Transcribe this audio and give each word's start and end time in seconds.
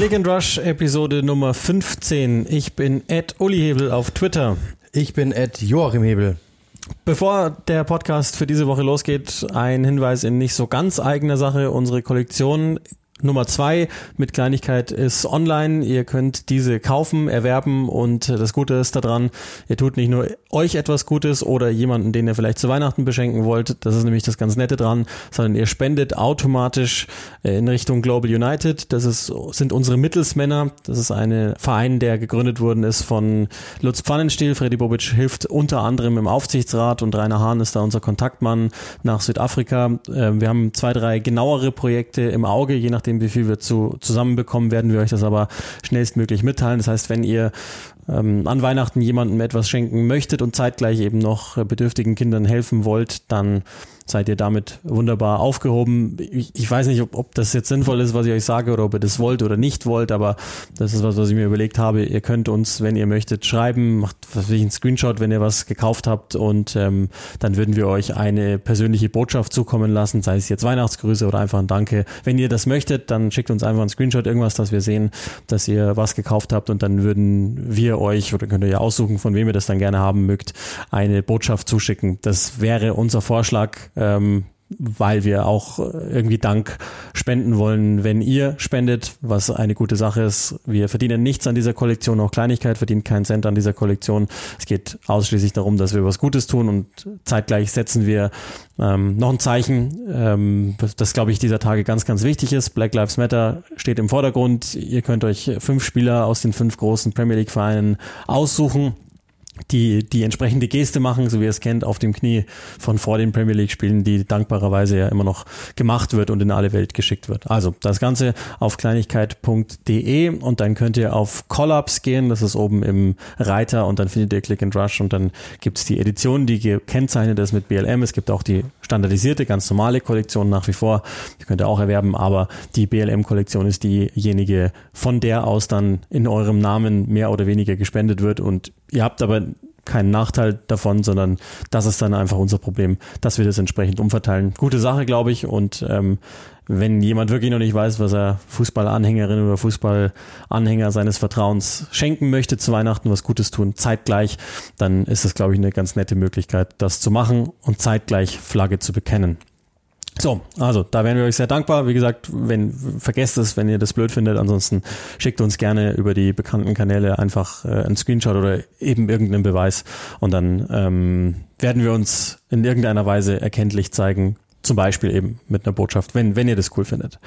Click 0.00 0.14
and 0.14 0.26
Rush 0.26 0.56
Episode 0.56 1.22
Nummer 1.22 1.52
15. 1.52 2.46
Ich 2.48 2.72
bin 2.72 3.02
Ed 3.08 3.34
Uli 3.38 3.58
Hebel 3.58 3.92
auf 3.92 4.10
Twitter. 4.12 4.56
Ich 4.94 5.12
bin 5.12 5.30
Ed 5.30 5.60
Joachim 5.60 6.02
Hebel. 6.02 6.38
Bevor 7.04 7.50
der 7.68 7.84
Podcast 7.84 8.34
für 8.34 8.46
diese 8.46 8.66
Woche 8.66 8.80
losgeht, 8.80 9.46
ein 9.52 9.84
Hinweis 9.84 10.24
in 10.24 10.38
nicht 10.38 10.54
so 10.54 10.66
ganz 10.68 11.00
eigener 11.00 11.36
Sache. 11.36 11.70
Unsere 11.70 12.00
Kollektion 12.00 12.80
Nummer 13.22 13.46
zwei 13.46 13.88
mit 14.16 14.32
Kleinigkeit 14.32 14.90
ist 14.90 15.26
online. 15.26 15.84
Ihr 15.84 16.04
könnt 16.04 16.48
diese 16.48 16.80
kaufen, 16.80 17.28
erwerben 17.28 17.88
und 17.88 18.28
das 18.28 18.52
Gute 18.52 18.74
ist 18.74 18.96
daran, 18.96 19.30
ihr 19.68 19.76
tut 19.76 19.96
nicht 19.96 20.08
nur 20.08 20.28
euch 20.50 20.74
etwas 20.74 21.06
Gutes 21.06 21.44
oder 21.44 21.68
jemanden, 21.68 22.12
den 22.12 22.26
ihr 22.26 22.34
vielleicht 22.34 22.58
zu 22.58 22.68
Weihnachten 22.68 23.04
beschenken 23.04 23.44
wollt. 23.44 23.76
Das 23.84 23.96
ist 23.96 24.04
nämlich 24.04 24.22
das 24.22 24.38
ganz 24.38 24.56
Nette 24.56 24.76
dran, 24.76 25.06
sondern 25.30 25.54
ihr 25.54 25.66
spendet 25.66 26.16
automatisch 26.16 27.06
äh, 27.42 27.58
in 27.58 27.68
Richtung 27.68 28.02
Global 28.02 28.30
United. 28.30 28.92
Das 28.92 29.04
ist, 29.04 29.32
sind 29.52 29.72
unsere 29.72 29.96
Mittelsmänner. 29.96 30.70
Das 30.84 30.98
ist 30.98 31.10
ein 31.10 31.54
Verein, 31.58 31.98
der 31.98 32.18
gegründet 32.18 32.60
worden 32.60 32.84
ist 32.84 33.02
von 33.02 33.48
Lutz 33.80 34.02
Pfannenstiel. 34.02 34.54
Freddy 34.54 34.76
Bobic 34.76 35.02
hilft 35.02 35.46
unter 35.46 35.80
anderem 35.80 36.18
im 36.18 36.26
Aufsichtsrat 36.26 37.02
und 37.02 37.14
Rainer 37.14 37.40
Hahn 37.40 37.60
ist 37.60 37.76
da 37.76 37.80
unser 37.80 38.00
Kontaktmann 38.00 38.70
nach 39.02 39.20
Südafrika. 39.20 39.98
Ähm, 40.14 40.40
wir 40.40 40.48
haben 40.48 40.72
zwei, 40.74 40.92
drei 40.92 41.18
genauere 41.18 41.72
Projekte 41.72 42.22
im 42.22 42.44
Auge, 42.44 42.74
je 42.74 42.90
nachdem 42.90 43.09
nachdem, 43.10 43.20
wie 43.20 43.28
viel 43.28 43.48
wir 43.48 43.58
zu, 43.58 43.96
zusammenbekommen, 44.00 44.70
werden 44.70 44.92
wir 44.92 45.00
euch 45.00 45.10
das 45.10 45.22
aber 45.22 45.48
schnellstmöglich 45.82 46.42
mitteilen. 46.42 46.78
Das 46.78 46.88
heißt, 46.88 47.10
wenn 47.10 47.24
ihr 47.24 47.50
ähm, 48.10 48.46
an 48.46 48.62
Weihnachten 48.62 49.00
jemandem 49.00 49.40
etwas 49.40 49.68
schenken 49.68 50.06
möchtet 50.06 50.42
und 50.42 50.56
zeitgleich 50.56 51.00
eben 51.00 51.18
noch 51.18 51.62
bedürftigen 51.64 52.14
Kindern 52.14 52.44
helfen 52.44 52.84
wollt, 52.84 53.30
dann 53.30 53.62
seid 54.10 54.28
ihr 54.28 54.36
damit 54.36 54.80
wunderbar 54.82 55.40
aufgehoben. 55.40 56.16
Ich, 56.18 56.50
ich 56.54 56.70
weiß 56.70 56.88
nicht, 56.88 57.00
ob, 57.00 57.16
ob, 57.16 57.34
das 57.34 57.52
jetzt 57.52 57.68
sinnvoll 57.68 58.00
ist, 58.00 58.12
was 58.12 58.26
ich 58.26 58.32
euch 58.32 58.44
sage, 58.44 58.72
oder 58.72 58.84
ob 58.84 58.94
ihr 58.94 59.00
das 59.00 59.18
wollt 59.18 59.42
oder 59.42 59.56
nicht 59.56 59.86
wollt, 59.86 60.12
aber 60.12 60.36
das 60.76 60.92
ist 60.92 61.02
was, 61.02 61.16
was 61.16 61.30
ich 61.30 61.34
mir 61.34 61.46
überlegt 61.46 61.78
habe. 61.78 62.04
Ihr 62.04 62.20
könnt 62.20 62.48
uns, 62.48 62.80
wenn 62.80 62.96
ihr 62.96 63.06
möchtet, 63.06 63.46
schreiben, 63.46 64.00
macht 64.00 64.16
was 64.34 64.50
einen 64.50 64.70
Screenshot, 64.70 65.20
wenn 65.20 65.30
ihr 65.30 65.40
was 65.40 65.66
gekauft 65.66 66.06
habt 66.06 66.34
und 66.34 66.76
ähm, 66.76 67.08
dann 67.38 67.56
würden 67.56 67.76
wir 67.76 67.86
euch 67.86 68.16
eine 68.16 68.58
persönliche 68.58 69.08
Botschaft 69.08 69.52
zukommen 69.52 69.92
lassen, 69.92 70.22
sei 70.22 70.36
es 70.36 70.48
jetzt 70.48 70.64
Weihnachtsgrüße 70.64 71.26
oder 71.26 71.38
einfach 71.38 71.58
ein 71.58 71.66
Danke. 71.66 72.04
Wenn 72.24 72.38
ihr 72.38 72.48
das 72.48 72.66
möchtet, 72.66 73.10
dann 73.10 73.30
schickt 73.30 73.50
uns 73.50 73.62
einfach 73.62 73.80
einen 73.80 73.90
Screenshot, 73.90 74.26
irgendwas, 74.26 74.54
dass 74.54 74.72
wir 74.72 74.80
sehen, 74.80 75.10
dass 75.46 75.68
ihr 75.68 75.96
was 75.96 76.14
gekauft 76.14 76.52
habt 76.52 76.70
und 76.70 76.82
dann 76.82 77.02
würden 77.02 77.76
wir 77.76 77.99
euch, 78.00 78.34
oder 78.34 78.46
könnt 78.46 78.64
ihr 78.64 78.70
ja 78.70 78.78
aussuchen, 78.78 79.18
von 79.18 79.34
wem 79.34 79.46
ihr 79.46 79.52
das 79.52 79.66
dann 79.66 79.78
gerne 79.78 79.98
haben 79.98 80.26
mögt, 80.26 80.54
eine 80.90 81.22
Botschaft 81.22 81.68
zuschicken. 81.68 82.18
Das 82.22 82.60
wäre 82.60 82.94
unser 82.94 83.20
Vorschlag 83.20 83.78
ähm, 83.96 84.44
weil 84.78 85.24
wir 85.24 85.46
auch 85.46 85.78
irgendwie 85.78 86.38
Dank 86.38 86.78
spenden 87.12 87.58
wollen, 87.58 88.04
wenn 88.04 88.22
ihr 88.22 88.54
spendet, 88.58 89.16
was 89.20 89.50
eine 89.50 89.74
gute 89.74 89.96
Sache 89.96 90.22
ist. 90.22 90.60
Wir 90.64 90.88
verdienen 90.88 91.22
nichts 91.22 91.46
an 91.46 91.54
dieser 91.54 91.74
Kollektion, 91.74 92.20
auch 92.20 92.30
Kleinigkeit 92.30 92.78
verdient 92.78 93.04
keinen 93.04 93.24
Cent 93.24 93.46
an 93.46 93.54
dieser 93.54 93.72
Kollektion. 93.72 94.28
Es 94.58 94.66
geht 94.66 94.98
ausschließlich 95.06 95.52
darum, 95.52 95.76
dass 95.76 95.94
wir 95.94 96.04
was 96.04 96.18
Gutes 96.18 96.46
tun 96.46 96.68
und 96.68 96.86
zeitgleich 97.24 97.72
setzen 97.72 98.06
wir 98.06 98.30
ähm, 98.78 99.16
noch 99.16 99.30
ein 99.30 99.38
Zeichen, 99.38 100.08
ähm, 100.12 100.76
das 100.96 101.12
glaube 101.12 101.32
ich 101.32 101.38
dieser 101.38 101.58
Tage 101.58 101.84
ganz, 101.84 102.04
ganz 102.04 102.22
wichtig 102.22 102.52
ist. 102.52 102.70
Black 102.70 102.94
Lives 102.94 103.16
Matter 103.16 103.62
steht 103.76 103.98
im 103.98 104.08
Vordergrund. 104.08 104.74
Ihr 104.74 105.02
könnt 105.02 105.24
euch 105.24 105.50
fünf 105.58 105.84
Spieler 105.84 106.26
aus 106.26 106.42
den 106.42 106.52
fünf 106.52 106.76
großen 106.76 107.12
Premier 107.12 107.36
League 107.36 107.50
Vereinen 107.50 107.96
aussuchen 108.26 108.94
die 109.70 110.04
die 110.04 110.22
entsprechende 110.22 110.68
Geste 110.68 111.00
machen, 111.00 111.28
so 111.30 111.40
wie 111.40 111.44
ihr 111.44 111.50
es 111.50 111.60
kennt, 111.60 111.84
auf 111.84 111.98
dem 111.98 112.12
Knie 112.12 112.44
von 112.78 112.98
vor 112.98 113.18
den 113.18 113.32
Premier 113.32 113.54
League 113.54 113.70
Spielen, 113.70 114.04
die 114.04 114.24
dankbarerweise 114.24 114.98
ja 114.98 115.08
immer 115.08 115.24
noch 115.24 115.46
gemacht 115.76 116.14
wird 116.14 116.30
und 116.30 116.40
in 116.42 116.50
alle 116.50 116.72
Welt 116.72 116.94
geschickt 116.94 117.28
wird. 117.28 117.50
Also 117.50 117.74
das 117.80 118.00
Ganze 118.00 118.34
auf 118.58 118.76
kleinigkeit.de 118.76 120.28
und 120.28 120.60
dann 120.60 120.74
könnt 120.74 120.96
ihr 120.96 121.14
auf 121.14 121.48
Collabs 121.48 122.02
gehen, 122.02 122.28
das 122.28 122.42
ist 122.42 122.56
oben 122.56 122.82
im 122.82 123.16
Reiter 123.38 123.86
und 123.86 123.98
dann 123.98 124.08
findet 124.08 124.32
ihr 124.32 124.40
Click 124.40 124.62
and 124.62 124.74
Rush 124.76 125.00
und 125.00 125.12
dann 125.12 125.30
gibt's 125.60 125.84
die 125.84 125.98
Edition, 125.98 126.46
die 126.46 126.58
gekennzeichnet 126.58 127.38
ist 127.38 127.52
mit 127.52 127.68
BLM. 127.68 128.02
Es 128.02 128.12
gibt 128.12 128.30
auch 128.30 128.42
die 128.42 128.64
standardisierte, 128.80 129.46
ganz 129.46 129.70
normale 129.70 130.00
Kollektion 130.00 130.48
nach 130.50 130.66
wie 130.66 130.72
vor, 130.72 131.02
die 131.40 131.44
könnt 131.44 131.60
ihr 131.60 131.68
auch 131.68 131.80
erwerben, 131.80 132.16
aber 132.16 132.48
die 132.74 132.86
BLM-Kollektion 132.86 133.66
ist 133.66 133.84
diejenige, 133.84 134.72
von 134.92 135.20
der 135.20 135.46
aus 135.46 135.68
dann 135.68 136.00
in 136.10 136.26
eurem 136.26 136.58
Namen 136.58 137.08
mehr 137.08 137.30
oder 137.30 137.46
weniger 137.46 137.76
gespendet 137.76 138.20
wird 138.20 138.40
und 138.40 138.72
Ihr 138.92 139.04
habt 139.04 139.22
aber 139.22 139.42
keinen 139.84 140.10
Nachteil 140.10 140.60
davon, 140.66 141.02
sondern 141.02 141.38
das 141.70 141.86
ist 141.86 142.00
dann 142.02 142.14
einfach 142.14 142.36
unser 142.36 142.58
Problem, 142.58 142.98
dass 143.20 143.38
wir 143.38 143.44
das 143.44 143.58
entsprechend 143.58 144.00
umverteilen. 144.00 144.54
Gute 144.56 144.78
Sache, 144.78 145.06
glaube 145.06 145.32
ich. 145.32 145.46
Und 145.46 145.84
ähm, 145.88 146.18
wenn 146.66 147.02
jemand 147.02 147.30
wirklich 147.30 147.50
noch 147.50 147.58
nicht 147.58 147.74
weiß, 147.74 147.98
was 147.98 148.12
er 148.12 148.38
Fußballanhängerin 148.46 149.44
oder 149.44 149.56
Fußballanhänger 149.56 150.92
seines 150.92 151.18
Vertrauens 151.18 151.88
schenken 151.90 152.30
möchte 152.30 152.56
zu 152.56 152.70
Weihnachten, 152.72 153.10
was 153.10 153.24
Gutes 153.24 153.50
tun, 153.50 153.74
zeitgleich, 153.74 154.38
dann 154.78 155.04
ist 155.06 155.24
das, 155.24 155.34
glaube 155.34 155.54
ich, 155.54 155.58
eine 155.58 155.70
ganz 155.70 155.96
nette 155.96 156.14
Möglichkeit, 156.14 156.74
das 156.78 157.00
zu 157.00 157.10
machen 157.10 157.50
und 157.62 157.80
zeitgleich 157.80 158.38
Flagge 158.38 158.78
zu 158.78 158.92
bekennen. 158.92 159.38
So, 160.20 160.40
also 160.58 160.82
da 160.82 161.04
wären 161.04 161.16
wir 161.16 161.24
euch 161.24 161.36
sehr 161.36 161.46
dankbar. 161.46 161.86
Wie 161.86 161.94
gesagt, 161.94 162.28
wenn 162.32 162.72
vergesst 162.72 163.38
es, 163.38 163.56
wenn 163.56 163.68
ihr 163.68 163.78
das 163.78 163.92
blöd 163.92 164.12
findet. 164.12 164.36
Ansonsten 164.36 164.82
schickt 165.18 165.40
uns 165.40 165.58
gerne 165.58 165.92
über 165.92 166.14
die 166.14 166.32
bekannten 166.32 166.74
Kanäle 166.74 167.18
einfach 167.18 167.64
äh, 167.64 167.68
einen 167.68 167.96
Screenshot 167.96 168.36
oder 168.36 168.60
eben 168.80 169.08
irgendeinen 169.08 169.42
Beweis 169.42 169.84
und 170.20 170.32
dann 170.32 170.66
ähm, 170.70 171.36
werden 171.58 171.82
wir 171.82 171.92
uns 171.92 172.38
in 172.50 172.64
irgendeiner 172.64 173.06
Weise 173.06 173.40
erkenntlich 173.40 173.92
zeigen. 173.92 174.36
Zum 174.62 174.76
Beispiel 174.76 175.10
eben 175.10 175.40
mit 175.48 175.66
einer 175.66 175.72
Botschaft, 175.72 176.14
wenn, 176.14 176.36
wenn 176.36 176.46
ihr 176.46 176.56
das 176.56 176.76
cool 176.76 176.84
findet. 176.84 177.18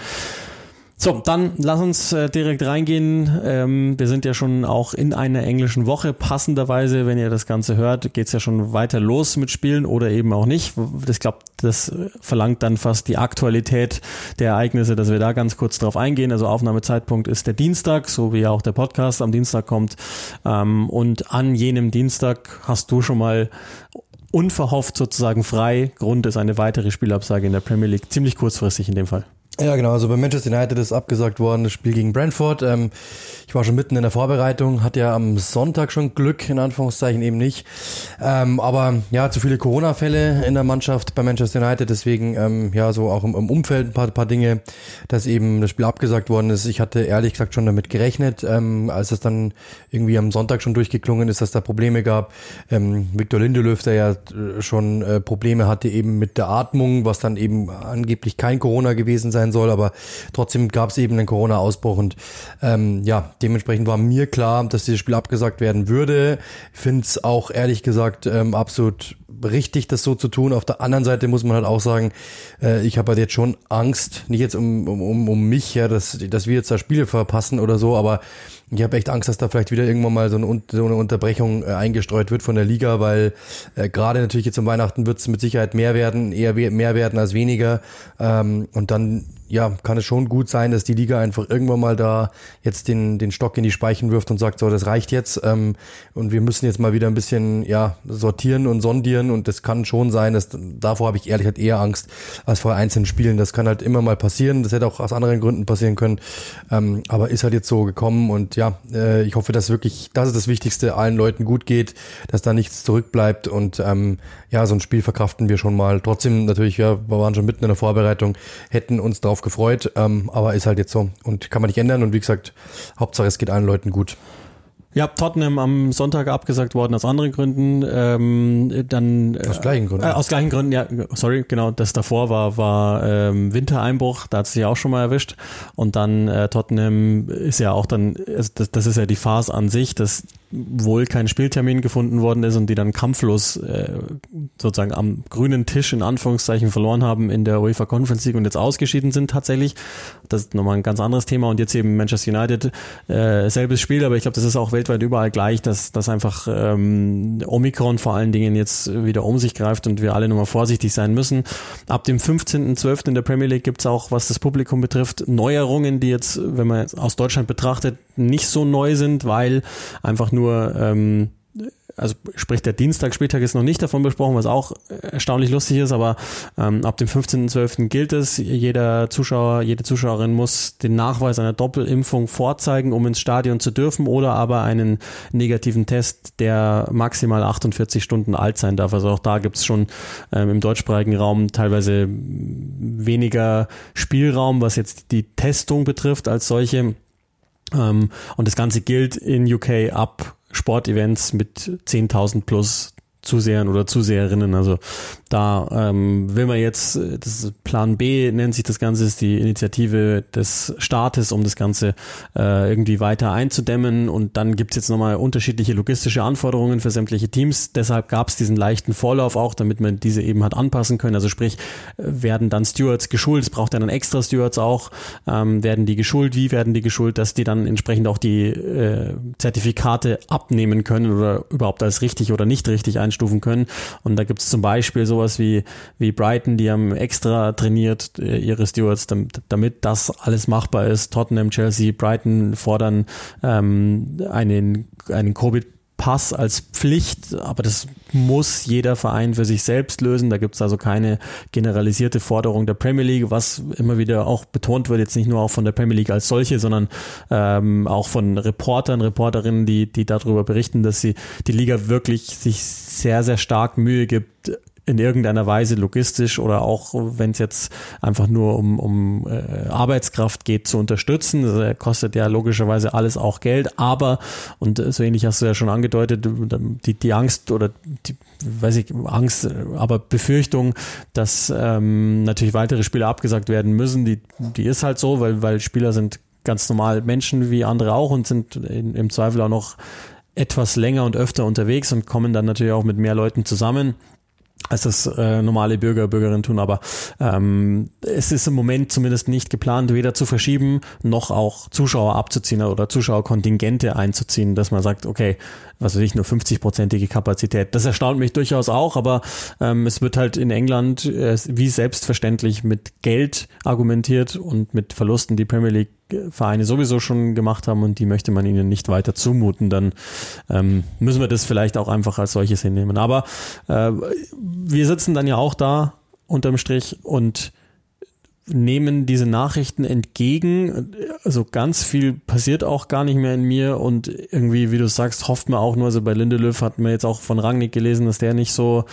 So, 0.95 1.21
dann 1.25 1.51
lass 1.57 1.81
uns 1.81 2.13
äh, 2.13 2.29
direkt 2.29 2.63
reingehen. 2.63 3.29
Ähm, 3.43 3.99
wir 3.99 4.07
sind 4.07 4.25
ja 4.25 4.33
schon 4.33 4.63
auch 4.63 4.93
in 4.93 5.13
einer 5.13 5.43
englischen 5.43 5.85
Woche. 5.85 6.13
Passenderweise, 6.13 7.05
wenn 7.05 7.17
ihr 7.17 7.29
das 7.29 7.45
Ganze 7.45 7.75
hört, 7.75 8.13
geht's 8.13 8.31
ja 8.31 8.39
schon 8.39 8.73
weiter 8.73 8.99
los 8.99 9.35
mit 9.35 9.51
Spielen 9.51 9.85
oder 9.85 10.11
eben 10.11 10.31
auch 10.31 10.45
nicht. 10.45 10.75
Ich 11.09 11.19
glaube, 11.19 11.39
das 11.57 11.91
verlangt 12.21 12.63
dann 12.63 12.77
fast 12.77 13.07
die 13.07 13.17
Aktualität 13.17 14.01
der 14.39 14.51
Ereignisse, 14.51 14.95
dass 14.95 15.09
wir 15.09 15.19
da 15.19 15.33
ganz 15.33 15.57
kurz 15.57 15.79
drauf 15.79 15.97
eingehen. 15.97 16.31
Also 16.31 16.47
Aufnahmezeitpunkt 16.47 17.27
ist 17.27 17.47
der 17.47 17.53
Dienstag, 17.53 18.07
so 18.07 18.31
wie 18.31 18.39
ja 18.39 18.51
auch 18.51 18.61
der 18.61 18.71
Podcast 18.71 19.21
am 19.21 19.31
Dienstag 19.31 19.65
kommt. 19.65 19.97
Ähm, 20.45 20.89
und 20.89 21.33
an 21.33 21.55
jenem 21.55 21.91
Dienstag 21.91 22.61
hast 22.63 22.91
du 22.91 23.01
schon 23.01 23.17
mal 23.17 23.49
unverhofft 24.31 24.95
sozusagen 24.95 25.43
frei. 25.43 25.91
Grund 25.97 26.25
ist 26.27 26.37
eine 26.37 26.57
weitere 26.57 26.91
Spielabsage 26.91 27.45
in 27.45 27.51
der 27.51 27.59
Premier 27.59 27.87
League. 27.87 28.09
Ziemlich 28.11 28.35
kurzfristig 28.35 28.87
in 28.87 28.95
dem 28.95 29.07
Fall. 29.07 29.25
Ja, 29.61 29.75
genau. 29.75 29.91
Also 29.91 30.07
bei 30.07 30.17
Manchester 30.17 30.49
United 30.49 30.79
ist 30.79 30.91
abgesagt 30.91 31.39
worden, 31.39 31.63
das 31.63 31.73
Spiel 31.73 31.93
gegen 31.93 32.11
Brentford. 32.11 32.63
Ähm, 32.63 32.89
ich 33.47 33.53
war 33.53 33.63
schon 33.63 33.75
mitten 33.75 33.95
in 33.95 34.01
der 34.01 34.09
Vorbereitung, 34.09 34.81
hatte 34.81 35.01
ja 35.01 35.13
am 35.13 35.37
Sonntag 35.37 35.91
schon 35.91 36.15
Glück, 36.15 36.49
in 36.49 36.57
Anführungszeichen 36.57 37.21
eben 37.21 37.37
nicht. 37.37 37.67
Ähm, 38.19 38.59
aber 38.59 38.95
ja, 39.11 39.29
zu 39.29 39.39
viele 39.39 39.59
Corona-Fälle 39.59 40.43
in 40.43 40.55
der 40.55 40.63
Mannschaft 40.63 41.13
bei 41.13 41.21
Manchester 41.21 41.61
United, 41.61 41.87
deswegen 41.87 42.35
ähm, 42.35 42.71
ja 42.73 42.93
so 42.93 43.11
auch 43.11 43.23
im, 43.23 43.35
im, 43.35 43.51
Umfeld 43.51 43.89
ein 43.89 43.93
paar, 43.93 44.07
paar 44.09 44.25
Dinge, 44.25 44.61
dass 45.07 45.27
eben 45.27 45.61
das 45.61 45.69
Spiel 45.69 45.85
abgesagt 45.85 46.31
worden 46.31 46.49
ist. 46.49 46.65
Ich 46.65 46.79
hatte 46.79 47.01
ehrlich 47.01 47.33
gesagt 47.33 47.53
schon 47.53 47.67
damit 47.67 47.91
gerechnet, 47.91 48.43
ähm, 48.43 48.89
als 48.89 49.11
es 49.11 49.19
dann 49.19 49.53
irgendwie 49.91 50.17
am 50.17 50.31
Sonntag 50.31 50.63
schon 50.63 50.73
durchgeklungen 50.73 51.29
ist, 51.29 51.41
dass 51.41 51.51
da 51.51 51.61
Probleme 51.61 52.01
gab. 52.01 52.33
Ähm, 52.71 53.09
Victor 53.13 53.39
Lindelöf, 53.39 53.83
der 53.83 53.93
ja 53.93 54.09
äh, 54.11 54.63
schon 54.63 55.03
äh, 55.03 55.19
Probleme 55.19 55.67
hatte 55.67 55.89
eben 55.89 56.17
mit 56.17 56.39
der 56.39 56.49
Atmung, 56.49 57.05
was 57.05 57.19
dann 57.19 57.37
eben 57.37 57.69
angeblich 57.69 58.35
kein 58.37 58.57
Corona 58.57 58.93
gewesen 58.93 59.31
sein 59.31 59.42
soll, 59.51 59.69
aber 59.69 59.91
trotzdem 60.31 60.69
gab 60.69 60.89
es 60.89 60.97
eben 60.97 61.17
einen 61.17 61.27
Corona-Ausbruch 61.27 61.97
und 61.97 62.15
ähm, 62.61 63.03
ja, 63.03 63.33
dementsprechend 63.41 63.87
war 63.87 63.97
mir 63.97 64.27
klar, 64.27 64.63
dass 64.65 64.85
dieses 64.85 64.99
Spiel 64.99 65.15
abgesagt 65.15 65.61
werden 65.61 65.87
würde. 65.87 66.39
Ich 66.73 66.79
finde 66.79 67.01
es 67.03 67.23
auch 67.23 67.51
ehrlich 67.51 67.83
gesagt 67.83 68.25
ähm, 68.25 68.55
absolut 68.55 69.17
richtig, 69.43 69.87
das 69.87 70.03
so 70.03 70.15
zu 70.15 70.27
tun. 70.27 70.53
Auf 70.53 70.65
der 70.65 70.81
anderen 70.81 71.03
Seite 71.03 71.27
muss 71.27 71.43
man 71.43 71.55
halt 71.55 71.65
auch 71.65 71.79
sagen, 71.79 72.11
äh, 72.61 72.85
ich 72.85 72.97
habe 72.97 73.09
halt 73.11 73.19
jetzt 73.19 73.33
schon 73.33 73.57
Angst, 73.69 74.25
nicht 74.27 74.39
jetzt 74.39 74.55
um, 74.55 74.87
um, 74.87 75.29
um 75.29 75.49
mich, 75.49 75.75
ja, 75.75 75.87
dass, 75.87 76.17
dass 76.17 76.47
wir 76.47 76.55
jetzt 76.55 76.71
da 76.71 76.77
Spiele 76.77 77.05
verpassen 77.05 77.59
oder 77.59 77.77
so, 77.77 77.95
aber 77.95 78.21
ich 78.71 78.81
habe 78.81 78.97
echt 78.97 79.09
Angst, 79.09 79.29
dass 79.29 79.37
da 79.37 79.49
vielleicht 79.49 79.71
wieder 79.71 79.83
irgendwann 79.83 80.13
mal 80.13 80.29
so 80.29 80.37
eine, 80.37 80.61
so 80.71 80.85
eine 80.85 80.95
Unterbrechung 80.95 81.63
äh, 81.63 81.73
eingestreut 81.73 82.31
wird 82.31 82.43
von 82.43 82.55
der 82.55 82.65
Liga, 82.65 82.99
weil 82.99 83.33
äh, 83.75 83.89
gerade 83.89 84.21
natürlich 84.21 84.45
jetzt 84.45 84.57
um 84.57 84.65
Weihnachten 84.65 85.05
wird 85.05 85.19
es 85.19 85.27
mit 85.27 85.41
Sicherheit 85.41 85.73
mehr 85.73 85.93
werden, 85.93 86.31
eher 86.31 86.53
mehr 86.53 86.95
werden 86.95 87.19
als 87.19 87.33
weniger. 87.33 87.81
Ähm, 88.19 88.67
und 88.73 88.91
dann 88.91 89.25
ja, 89.53 89.71
kann 89.83 89.99
es 89.99 90.03
schon 90.03 90.29
gut 90.29 90.49
sein, 90.49 90.71
dass 90.71 90.83
die 90.83 90.95
Liga 90.95 91.19
einfach 91.19 91.47
irgendwann 91.47 91.79
mal 91.79 91.95
da 91.95 92.31
jetzt 92.63 92.87
den, 92.87 93.19
den 93.19 93.31
Stock 93.31 93.55
in 93.55 93.63
die 93.63 93.69
Speichen 93.69 94.09
wirft 94.09 94.31
und 94.31 94.39
sagt, 94.39 94.57
so, 94.57 94.67
das 94.67 94.87
reicht 94.87 95.11
jetzt 95.11 95.39
ähm, 95.43 95.75
und 96.15 96.31
wir 96.31 96.41
müssen 96.41 96.65
jetzt 96.65 96.79
mal 96.79 96.91
wieder 96.91 97.05
ein 97.05 97.13
bisschen 97.13 97.61
ja 97.63 97.95
sortieren 98.03 98.65
und 98.65 98.81
sondieren 98.81 99.29
und 99.29 99.47
das 99.47 99.61
kann 99.61 99.85
schon 99.85 100.09
sein, 100.09 100.33
dass 100.33 100.49
davor 100.51 101.05
habe 101.05 101.17
ich 101.17 101.29
ehrlich 101.29 101.45
gesagt 101.45 101.59
eher 101.59 101.79
Angst 101.79 102.07
als 102.47 102.61
vor 102.61 102.73
einzelnen 102.73 103.05
Spielen. 103.05 103.37
Das 103.37 103.53
kann 103.53 103.67
halt 103.67 103.83
immer 103.83 104.01
mal 104.01 104.15
passieren, 104.15 104.63
das 104.63 104.71
hätte 104.71 104.87
auch 104.87 104.99
aus 104.99 105.13
anderen 105.13 105.39
Gründen 105.39 105.67
passieren 105.67 105.93
können, 105.93 106.19
ähm, 106.71 107.03
aber 107.07 107.29
ist 107.29 107.43
halt 107.43 107.53
jetzt 107.53 107.67
so 107.67 107.83
gekommen 107.83 108.31
und 108.31 108.55
ja, 108.55 108.79
äh, 108.91 109.21
ich 109.21 109.35
hoffe, 109.35 109.51
dass 109.51 109.69
wirklich, 109.69 110.09
das 110.15 110.29
ist 110.29 110.35
das 110.35 110.47
Wichtigste, 110.47 110.95
allen 110.95 111.15
Leuten 111.15 111.45
gut 111.45 111.67
geht, 111.67 111.93
dass 112.27 112.41
da 112.41 112.53
nichts 112.53 112.83
zurückbleibt 112.83 113.47
und 113.47 113.79
ähm, 113.79 114.17
ja, 114.53 114.67
so 114.67 114.75
ein 114.75 114.79
Spiel 114.79 115.01
verkraften 115.01 115.49
wir 115.49 115.57
schon 115.57 115.75
mal. 115.75 115.99
Trotzdem 115.99 116.45
natürlich, 116.45 116.77
ja, 116.77 116.99
wir 117.07 117.19
waren 117.19 117.33
schon 117.33 117.45
mitten 117.45 117.63
in 117.63 117.69
der 117.69 117.75
Vorbereitung, 117.75 118.37
hätten 118.69 118.99
uns 118.99 119.19
darauf 119.19 119.41
gefreut, 119.41 119.91
ähm, 119.95 120.29
aber 120.31 120.53
ist 120.53 120.67
halt 120.67 120.77
jetzt 120.77 120.91
so 120.91 121.09
und 121.23 121.49
kann 121.49 121.61
man 121.61 121.69
nicht 121.69 121.79
ändern. 121.79 122.03
Und 122.03 122.13
wie 122.13 122.19
gesagt, 122.19 122.53
Hauptsache 122.99 123.27
es 123.27 123.39
geht 123.39 123.49
allen 123.49 123.65
Leuten 123.65 123.89
gut. 123.89 124.15
Ja, 124.93 125.07
Tottenham 125.07 125.57
am 125.57 125.91
Sonntag 125.91 126.27
abgesagt 126.27 126.75
worden 126.75 126.93
aus 126.93 127.03
anderen 127.03 127.31
Gründen. 127.31 127.83
Ähm, 127.91 128.85
dann 128.87 129.39
aus 129.49 129.59
gleichen 129.59 129.87
Gründen. 129.87 130.05
Äh, 130.05 130.11
aus 130.11 130.27
gleichen 130.27 130.51
Gründen, 130.51 130.71
ja, 130.71 130.85
sorry, 131.15 131.43
genau. 131.47 131.71
Das 131.71 131.93
davor 131.93 132.29
war 132.29 132.57
war 132.57 133.03
ähm, 133.03 133.55
Wintereinbruch, 133.55 134.27
da 134.27 134.39
hat 134.39 134.45
es 134.45 134.53
sich 134.53 134.65
auch 134.65 134.77
schon 134.77 134.91
mal 134.91 135.01
erwischt. 135.01 135.35
Und 135.75 135.95
dann 135.95 136.27
äh, 136.27 136.47
Tottenham 136.47 137.27
ist 137.27 137.59
ja 137.59 137.71
auch 137.71 137.87
dann, 137.87 138.15
das, 138.27 138.53
das 138.53 138.85
ist 138.85 138.97
ja 138.97 139.07
die 139.07 139.15
Phase 139.15 139.51
an 139.51 139.69
sich, 139.69 139.95
dass 139.95 140.27
wohl 140.53 141.05
kein 141.05 141.27
Spieltermin 141.27 141.81
gefunden 141.81 142.21
worden 142.21 142.43
ist 142.43 142.55
und 142.55 142.67
die 142.67 142.75
dann 142.75 142.93
kampflos 142.93 143.57
äh, 143.57 143.89
sozusagen 144.61 144.93
am 144.93 145.23
grünen 145.29 145.65
Tisch 145.65 145.93
in 145.93 146.03
Anführungszeichen 146.03 146.69
verloren 146.69 147.03
haben 147.03 147.31
in 147.31 147.43
der 147.43 147.59
UEFA 147.59 147.85
Conference 147.85 148.23
League 148.25 148.35
und 148.35 148.45
jetzt 148.45 148.57
ausgeschieden 148.57 149.11
sind 149.11 149.31
tatsächlich. 149.31 149.75
Das 150.29 150.41
ist 150.41 150.53
nochmal 150.53 150.77
ein 150.77 150.83
ganz 150.83 150.99
anderes 150.99 151.25
Thema 151.25 151.49
und 151.49 151.59
jetzt 151.59 151.73
eben 151.73 151.97
Manchester 151.97 152.31
United 152.31 152.71
äh, 153.07 153.49
selbes 153.49 153.81
Spiel, 153.81 154.05
aber 154.05 154.15
ich 154.15 154.21
glaube, 154.23 154.35
das 154.35 154.43
ist 154.43 154.55
auch 154.55 154.71
weltweit 154.71 155.01
überall 155.01 155.31
gleich, 155.31 155.61
dass, 155.61 155.91
dass 155.91 156.07
einfach 156.07 156.47
ähm, 156.47 157.39
Omikron 157.45 157.97
vor 157.97 158.13
allen 158.13 158.31
Dingen 158.31 158.55
jetzt 158.55 158.93
wieder 159.05 159.23
um 159.23 159.39
sich 159.39 159.55
greift 159.55 159.87
und 159.87 160.01
wir 160.01 160.13
alle 160.13 160.27
nochmal 160.27 160.45
vorsichtig 160.45 160.93
sein 160.93 161.15
müssen. 161.15 161.45
Ab 161.87 162.03
dem 162.03 162.17
15.12. 162.17 163.07
in 163.07 163.15
der 163.15 163.23
Premier 163.23 163.47
League 163.47 163.63
gibt's 163.63 163.87
auch, 163.87 164.11
was 164.11 164.27
das 164.27 164.37
Publikum 164.37 164.81
betrifft, 164.81 165.27
Neuerungen, 165.27 165.99
die 165.99 166.09
jetzt, 166.09 166.39
wenn 166.43 166.67
man 166.67 166.85
aus 166.95 167.15
Deutschland 167.15 167.47
betrachtet, 167.47 167.97
nicht 168.15 168.47
so 168.47 168.65
neu 168.65 168.95
sind, 168.95 169.25
weil 169.25 169.63
einfach 170.03 170.31
nur 170.31 170.42
nur 170.43 170.75
ähm, 170.75 171.29
also 171.95 172.15
sprich 172.35 172.63
der 172.63 172.73
Dienstag, 172.73 173.13
Spieltag 173.13 173.43
ist 173.43 173.53
noch 173.53 173.61
nicht 173.61 173.81
davon 173.81 174.01
besprochen, 174.01 174.35
was 174.35 174.47
auch 174.47 174.71
erstaunlich 174.89 175.51
lustig 175.51 175.77
ist, 175.77 175.91
aber 175.91 176.15
ähm, 176.57 176.83
ab 176.85 176.97
dem 176.97 177.07
15.12. 177.07 177.87
gilt 177.87 178.13
es, 178.13 178.37
jeder 178.37 179.11
Zuschauer, 179.11 179.61
jede 179.61 179.83
Zuschauerin 179.83 180.33
muss 180.33 180.79
den 180.79 180.95
Nachweis 180.95 181.37
einer 181.37 181.53
Doppelimpfung 181.53 182.27
vorzeigen, 182.27 182.93
um 182.93 183.05
ins 183.05 183.19
Stadion 183.19 183.59
zu 183.59 183.69
dürfen 183.69 184.07
oder 184.07 184.33
aber 184.33 184.63
einen 184.63 184.97
negativen 185.31 185.85
Test, 185.85 186.39
der 186.39 186.87
maximal 186.91 187.43
48 187.43 188.03
Stunden 188.03 188.33
alt 188.33 188.57
sein 188.57 188.75
darf. 188.75 188.93
Also 188.93 189.09
auch 189.09 189.19
da 189.19 189.37
gibt 189.37 189.57
es 189.57 189.65
schon 189.65 189.85
ähm, 190.31 190.49
im 190.49 190.59
deutschsprachigen 190.61 191.15
Raum 191.15 191.51
teilweise 191.51 192.07
weniger 192.09 193.67
Spielraum, 193.93 194.61
was 194.61 194.77
jetzt 194.77 195.11
die 195.11 195.23
Testung 195.35 195.83
betrifft 195.83 196.27
als 196.27 196.47
solche. 196.47 196.95
Ähm, 197.73 198.09
und 198.37 198.47
das 198.47 198.55
Ganze 198.55 198.81
gilt 198.81 199.15
in 199.15 199.51
UK 199.51 199.93
ab 199.93 200.35
Sportevents 200.51 201.33
mit 201.33 201.59
10.000 201.59 202.43
plus 202.45 202.93
Zusehern 203.21 203.69
oder 203.69 203.87
Zuseherinnen. 203.87 204.53
Also 204.53 204.77
da 205.33 205.67
ähm, 205.71 206.35
will 206.35 206.45
man 206.45 206.59
jetzt, 206.59 206.95
das 206.95 207.43
ist 207.43 207.63
Plan 207.63 207.97
B 207.97 208.31
nennt 208.31 208.53
sich 208.53 208.63
das 208.63 208.77
Ganze, 208.77 209.03
ist 209.03 209.19
die 209.19 209.39
Initiative 209.39 210.23
des 210.35 210.75
Staates, 210.77 211.31
um 211.31 211.43
das 211.43 211.55
Ganze 211.55 211.95
äh, 212.35 212.69
irgendwie 212.69 212.99
weiter 212.99 213.31
einzudämmen. 213.31 214.09
Und 214.09 214.37
dann 214.37 214.55
gibt's 214.55 214.75
jetzt 214.75 214.89
nochmal 214.89 215.15
unterschiedliche 215.15 215.73
logistische 215.73 216.21
Anforderungen 216.21 216.81
für 216.81 216.91
sämtliche 216.91 217.29
Teams. 217.29 217.71
Deshalb 217.71 218.09
gab's 218.09 218.35
diesen 218.35 218.55
leichten 218.55 218.93
Vorlauf 218.93 219.35
auch, 219.35 219.55
damit 219.55 219.81
man 219.81 219.99
diese 219.99 220.21
eben 220.21 220.43
hat 220.43 220.55
anpassen 220.55 220.99
können. 220.99 221.15
Also 221.15 221.29
sprich, 221.29 221.57
werden 221.97 222.51
dann 222.51 222.63
Stewards 222.63 223.09
geschult, 223.09 223.41
es 223.41 223.49
braucht 223.49 223.73
dann 223.73 223.89
extra 223.89 224.21
Stewards 224.21 224.59
auch, 224.59 224.91
ähm, 225.25 225.63
werden 225.63 225.87
die 225.87 225.95
geschult, 225.95 226.35
wie 226.35 226.51
werden 226.51 226.75
die 226.75 226.81
geschult, 226.81 227.17
dass 227.17 227.33
die 227.33 227.43
dann 227.43 227.65
entsprechend 227.65 228.05
auch 228.05 228.19
die 228.19 228.49
äh, 228.49 229.15
Zertifikate 229.39 230.19
abnehmen 230.27 230.83
können 230.83 231.11
oder 231.11 231.45
überhaupt 231.49 231.81
als 231.81 232.03
richtig 232.03 232.31
oder 232.31 232.45
nicht 232.45 232.67
richtig 232.67 232.99
einstufen 232.99 233.41
können. 233.41 233.65
Und 234.03 234.15
da 234.15 234.25
gibt 234.25 234.39
es 234.39 234.49
zum 234.49 234.61
Beispiel 234.61 235.07
sowas 235.07 235.22
wie, 235.39 235.63
wie 235.97 236.11
Brighton, 236.11 236.57
die 236.57 236.69
haben 236.71 236.95
extra 236.95 237.51
trainiert, 237.53 238.19
äh, 238.19 238.37
ihre 238.37 238.67
Stewards, 238.67 239.07
damit, 239.07 239.41
damit 239.49 239.85
das 239.85 240.11
alles 240.19 240.47
machbar 240.47 240.87
ist. 240.87 241.13
Tottenham, 241.13 241.49
Chelsea, 241.49 241.91
Brighton 241.91 242.55
fordern 242.55 243.05
ähm, 243.43 244.17
einen, 244.29 244.87
einen 245.09 245.33
Covid 245.33 245.65
Pass 246.03 246.33
als 246.33 246.59
Pflicht, 246.59 247.33
aber 247.33 247.63
das 247.63 247.87
muss 248.11 248.65
jeder 248.65 248.97
Verein 248.97 249.35
für 249.35 249.45
sich 249.45 249.63
selbst 249.63 250.01
lösen. 250.01 250.29
Da 250.29 250.37
gibt 250.37 250.55
es 250.55 250.61
also 250.61 250.75
keine 250.75 251.17
generalisierte 251.53 252.19
Forderung 252.19 252.65
der 252.65 252.73
Premier 252.73 253.05
League, 253.05 253.31
was 253.31 253.63
immer 253.77 253.97
wieder 253.97 254.27
auch 254.27 254.43
betont 254.43 254.89
wird, 254.89 254.99
jetzt 254.99 255.15
nicht 255.15 255.29
nur 255.29 255.39
auch 255.39 255.47
von 255.47 255.63
der 255.63 255.71
Premier 255.71 255.95
League 255.95 256.09
als 256.09 256.27
solche, 256.27 256.59
sondern 256.59 256.89
ähm, 257.29 257.87
auch 257.87 258.09
von 258.09 258.37
Reportern, 258.37 258.99
Reporterinnen, 258.99 259.65
die, 259.65 259.89
die 259.89 260.05
darüber 260.05 260.43
berichten, 260.43 260.83
dass 260.83 260.99
sie 260.99 261.15
die 261.47 261.53
Liga 261.53 261.87
wirklich 261.87 262.25
sich 262.25 262.61
sehr, 262.61 263.23
sehr 263.23 263.37
stark 263.37 263.77
Mühe 263.77 264.05
gibt, 264.05 264.51
in 264.85 264.97
irgendeiner 264.97 265.45
Weise 265.45 265.75
logistisch 265.75 266.39
oder 266.39 266.61
auch 266.61 266.93
wenn 266.93 267.31
es 267.31 267.39
jetzt 267.39 267.71
einfach 268.01 268.27
nur 268.27 268.57
um, 268.57 268.79
um 268.79 269.25
äh, 269.27 269.69
Arbeitskraft 269.69 270.43
geht, 270.43 270.67
zu 270.67 270.77
unterstützen. 270.77 271.43
Das 271.43 271.55
äh, 271.55 271.75
kostet 271.75 272.15
ja 272.15 272.27
logischerweise 272.27 272.93
alles 272.93 273.15
auch 273.15 273.39
Geld, 273.39 273.79
aber, 273.79 274.19
und 274.59 274.83
so 274.93 275.03
ähnlich 275.03 275.25
hast 275.25 275.41
du 275.41 275.45
ja 275.45 275.53
schon 275.53 275.69
angedeutet, 275.69 276.27
die, 276.85 276.93
die 276.95 277.13
Angst 277.13 277.51
oder 277.51 277.71
die, 278.07 278.17
weiß 278.43 278.75
ich, 278.75 278.93
Angst, 279.05 279.49
aber 279.77 279.99
Befürchtung, 279.99 280.73
dass 281.13 281.53
ähm, 281.55 282.23
natürlich 282.23 282.53
weitere 282.53 282.83
Spiele 282.83 283.07
abgesagt 283.07 283.47
werden 283.47 283.71
müssen, 283.73 284.03
die, 284.03 284.19
die 284.39 284.63
ist 284.63 284.83
halt 284.83 284.99
so, 284.99 285.21
weil, 285.21 285.41
weil 285.41 285.61
Spieler 285.61 285.93
sind 285.93 286.19
ganz 286.43 286.67
normal 286.67 287.01
Menschen 287.01 287.49
wie 287.51 287.63
andere 287.63 287.93
auch 287.93 288.11
und 288.11 288.27
sind 288.27 288.57
in, 288.57 288.95
im 288.95 289.09
Zweifel 289.09 289.39
auch 289.41 289.49
noch 289.49 289.77
etwas 290.35 290.75
länger 290.75 291.05
und 291.05 291.15
öfter 291.15 291.45
unterwegs 291.45 291.93
und 291.93 292.05
kommen 292.05 292.33
dann 292.33 292.45
natürlich 292.45 292.73
auch 292.73 292.83
mit 292.83 292.97
mehr 292.97 293.15
Leuten 293.15 293.45
zusammen 293.45 293.95
als 294.69 294.83
das 294.83 295.07
äh, 295.07 295.41
normale 295.41 295.77
Bürger, 295.77 296.07
Bürgerinnen 296.07 296.43
tun. 296.43 296.59
Aber 296.59 296.79
ähm, 297.19 297.89
es 298.01 298.31
ist 298.31 298.47
im 298.47 298.53
Moment 298.53 298.91
zumindest 298.91 299.27
nicht 299.27 299.49
geplant, 299.49 299.93
weder 299.93 300.13
zu 300.13 300.25
verschieben, 300.25 300.81
noch 301.01 301.31
auch 301.31 301.69
Zuschauer 301.69 302.15
abzuziehen 302.15 302.61
oder 302.61 302.89
Zuschauerkontingente 302.89 303.95
einzuziehen, 303.95 304.55
dass 304.55 304.71
man 304.71 304.81
sagt, 304.81 305.05
okay, 305.05 305.37
was 305.79 305.95
weiß 305.95 306.01
ich, 306.01 306.15
nur 306.15 306.25
50-prozentige 306.25 307.07
Kapazität. 307.07 307.75
Das 307.75 307.85
erstaunt 307.85 308.19
mich 308.19 308.33
durchaus 308.33 308.69
auch, 308.69 308.95
aber 308.95 309.21
ähm, 309.59 309.85
es 309.87 310.01
wird 310.01 310.17
halt 310.17 310.37
in 310.37 310.51
England 310.51 311.05
äh, 311.05 311.37
wie 311.47 311.69
selbstverständlich 311.69 312.63
mit 312.63 313.01
Geld 313.01 313.47
argumentiert 313.63 314.35
und 314.35 314.73
mit 314.73 314.93
Verlusten 314.93 315.35
die 315.35 315.45
Premier 315.45 315.71
League 315.71 315.89
Vereine 316.29 316.65
sowieso 316.65 316.99
schon 316.99 317.33
gemacht 317.33 317.67
haben 317.67 317.83
und 317.83 317.97
die 317.97 318.05
möchte 318.05 318.31
man 318.31 318.45
ihnen 318.45 318.69
nicht 318.69 318.87
weiter 318.87 319.15
zumuten, 319.15 319.69
dann 319.69 319.93
ähm, 320.49 320.83
müssen 320.99 321.21
wir 321.21 321.27
das 321.27 321.45
vielleicht 321.45 321.77
auch 321.77 321.87
einfach 321.87 322.19
als 322.19 322.33
solches 322.33 322.61
hinnehmen. 322.61 322.97
Aber 322.97 323.23
äh, 323.67 323.91
wir 324.37 324.85
sitzen 324.85 325.13
dann 325.13 325.27
ja 325.27 325.37
auch 325.37 325.55
da 325.55 325.93
unterm 326.27 326.57
Strich 326.57 326.99
und 327.03 327.51
nehmen 328.45 329.05
diese 329.05 329.25
Nachrichten 329.25 329.85
entgegen. 329.85 330.93
Also 331.23 331.45
ganz 331.45 331.83
viel 331.83 332.13
passiert 332.13 332.63
auch 332.63 332.87
gar 332.87 333.03
nicht 333.03 333.15
mehr 333.15 333.33
in 333.33 333.43
mir 333.43 333.79
und 333.79 334.07
irgendwie, 334.07 334.71
wie 334.71 334.77
du 334.77 334.87
sagst, 334.87 335.27
hofft 335.27 335.49
man 335.49 335.59
auch 335.59 335.75
nur, 335.75 335.85
also 335.85 336.01
bei 336.01 336.13
Lindelöw 336.13 336.53
hat 336.61 336.77
man 336.79 336.91
jetzt 336.91 337.05
auch 337.05 337.21
von 337.21 337.39
Rangnick 337.39 337.71
gelesen, 337.71 338.05
dass 338.05 338.17
der 338.17 338.33
nicht 338.33 338.51
so, 338.51 338.85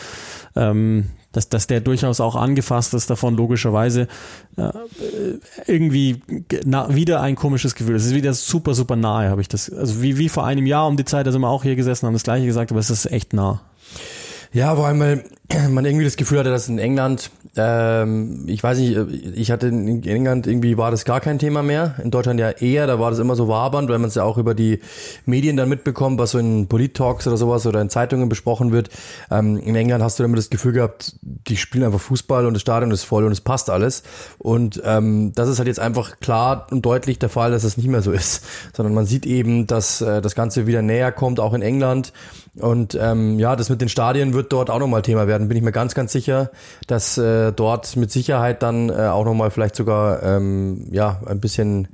ähm, 0.54 1.06
dass, 1.32 1.48
dass 1.48 1.66
der 1.66 1.80
durchaus 1.80 2.20
auch 2.20 2.36
angefasst 2.36 2.94
ist 2.94 3.10
davon, 3.10 3.36
logischerweise. 3.36 4.06
Äh, 4.56 4.70
irgendwie 5.66 6.22
na, 6.64 6.94
wieder 6.94 7.20
ein 7.20 7.34
komisches 7.34 7.74
Gefühl. 7.74 7.96
Es 7.96 8.06
ist 8.06 8.14
wieder 8.14 8.34
super, 8.34 8.74
super 8.74 8.96
nahe, 8.96 9.30
habe 9.30 9.40
ich 9.40 9.48
das. 9.48 9.70
Also 9.72 10.00
wie, 10.00 10.16
wie 10.16 10.28
vor 10.28 10.46
einem 10.46 10.66
Jahr 10.66 10.86
um 10.86 10.96
die 10.96 11.04
Zeit, 11.04 11.26
da 11.26 11.32
sind 11.32 11.40
wir 11.40 11.48
auch 11.48 11.64
hier 11.64 11.76
gesessen, 11.76 12.06
haben 12.06 12.14
das 12.14 12.22
gleiche 12.22 12.46
gesagt, 12.46 12.70
aber 12.70 12.80
es 12.80 12.90
ist 12.90 13.06
echt 13.06 13.32
nah. 13.32 13.62
Ja, 14.52 14.74
vor 14.74 14.86
allem, 14.86 15.00
weil 15.00 15.24
man 15.70 15.84
irgendwie 15.84 16.04
das 16.04 16.16
Gefühl 16.16 16.38
hatte, 16.38 16.50
dass 16.50 16.68
in 16.68 16.78
England, 16.78 17.30
ähm, 17.56 18.44
ich 18.46 18.62
weiß 18.62 18.78
nicht, 18.78 18.96
ich 19.34 19.50
hatte 19.50 19.66
in 19.66 20.04
England 20.04 20.46
irgendwie 20.46 20.78
war 20.78 20.90
das 20.90 21.04
gar 21.04 21.20
kein 21.20 21.38
Thema 21.38 21.62
mehr. 21.62 21.96
In 22.02 22.10
Deutschland 22.10 22.38
ja 22.38 22.50
eher, 22.50 22.86
da 22.86 23.00
war 23.00 23.10
das 23.10 23.18
immer 23.18 23.34
so 23.34 23.48
wabernd, 23.48 23.88
weil 23.88 23.98
man 23.98 24.08
es 24.08 24.14
ja 24.14 24.22
auch 24.22 24.38
über 24.38 24.54
die 24.54 24.80
Medien 25.26 25.56
dann 25.56 25.68
mitbekommt, 25.68 26.18
was 26.18 26.32
so 26.32 26.38
in 26.38 26.68
Polit-Talks 26.68 27.26
oder 27.26 27.36
sowas 27.36 27.66
oder 27.66 27.80
in 27.80 27.90
Zeitungen 27.90 28.28
besprochen 28.28 28.70
wird. 28.70 28.90
Ähm, 29.30 29.58
in 29.58 29.74
England 29.74 30.02
hast 30.04 30.18
du 30.18 30.24
immer 30.24 30.36
das 30.36 30.50
Gefühl 30.50 30.72
gehabt, 30.72 31.16
die 31.22 31.56
spielen 31.56 31.84
einfach 31.84 32.00
Fußball 32.00 32.46
und 32.46 32.54
das 32.54 32.62
Stadion 32.62 32.92
ist 32.92 33.02
voll 33.02 33.24
und 33.24 33.32
es 33.32 33.40
passt 33.40 33.68
alles. 33.68 34.04
Und 34.38 34.80
ähm, 34.84 35.32
das 35.34 35.48
ist 35.48 35.58
halt 35.58 35.66
jetzt 35.66 35.80
einfach 35.80 36.20
klar 36.20 36.68
und 36.70 36.86
deutlich 36.86 37.18
der 37.18 37.28
Fall, 37.28 37.50
dass 37.50 37.64
es 37.64 37.74
das 37.74 37.76
nicht 37.78 37.88
mehr 37.88 38.02
so 38.02 38.12
ist, 38.12 38.44
sondern 38.74 38.94
man 38.94 39.06
sieht 39.06 39.26
eben, 39.26 39.66
dass 39.66 40.00
äh, 40.00 40.20
das 40.20 40.34
Ganze 40.36 40.66
wieder 40.68 40.82
näher 40.82 41.10
kommt, 41.10 41.40
auch 41.40 41.54
in 41.54 41.62
England 41.62 42.12
und 42.56 42.98
ähm, 43.00 43.38
ja, 43.38 43.54
das 43.54 43.70
mit 43.70 43.80
den 43.80 43.88
Stadien 43.88 44.34
wird 44.34 44.52
dort 44.52 44.70
auch 44.70 44.80
nochmal 44.80 45.02
Thema 45.02 45.26
werden, 45.28 45.48
bin 45.48 45.56
ich 45.56 45.62
mir 45.62 45.72
ganz, 45.72 45.94
ganz 45.94 46.12
sicher, 46.12 46.50
dass 46.86 47.16
äh, 47.16 47.22
dort 47.48 47.96
mit 47.96 48.10
Sicherheit 48.10 48.62
dann 48.62 48.90
äh, 48.90 49.08
auch 49.08 49.24
nochmal 49.24 49.50
vielleicht 49.50 49.76
sogar 49.76 50.22
ähm, 50.22 50.86
ja 50.90 51.20
ein 51.26 51.40
bisschen 51.40 51.88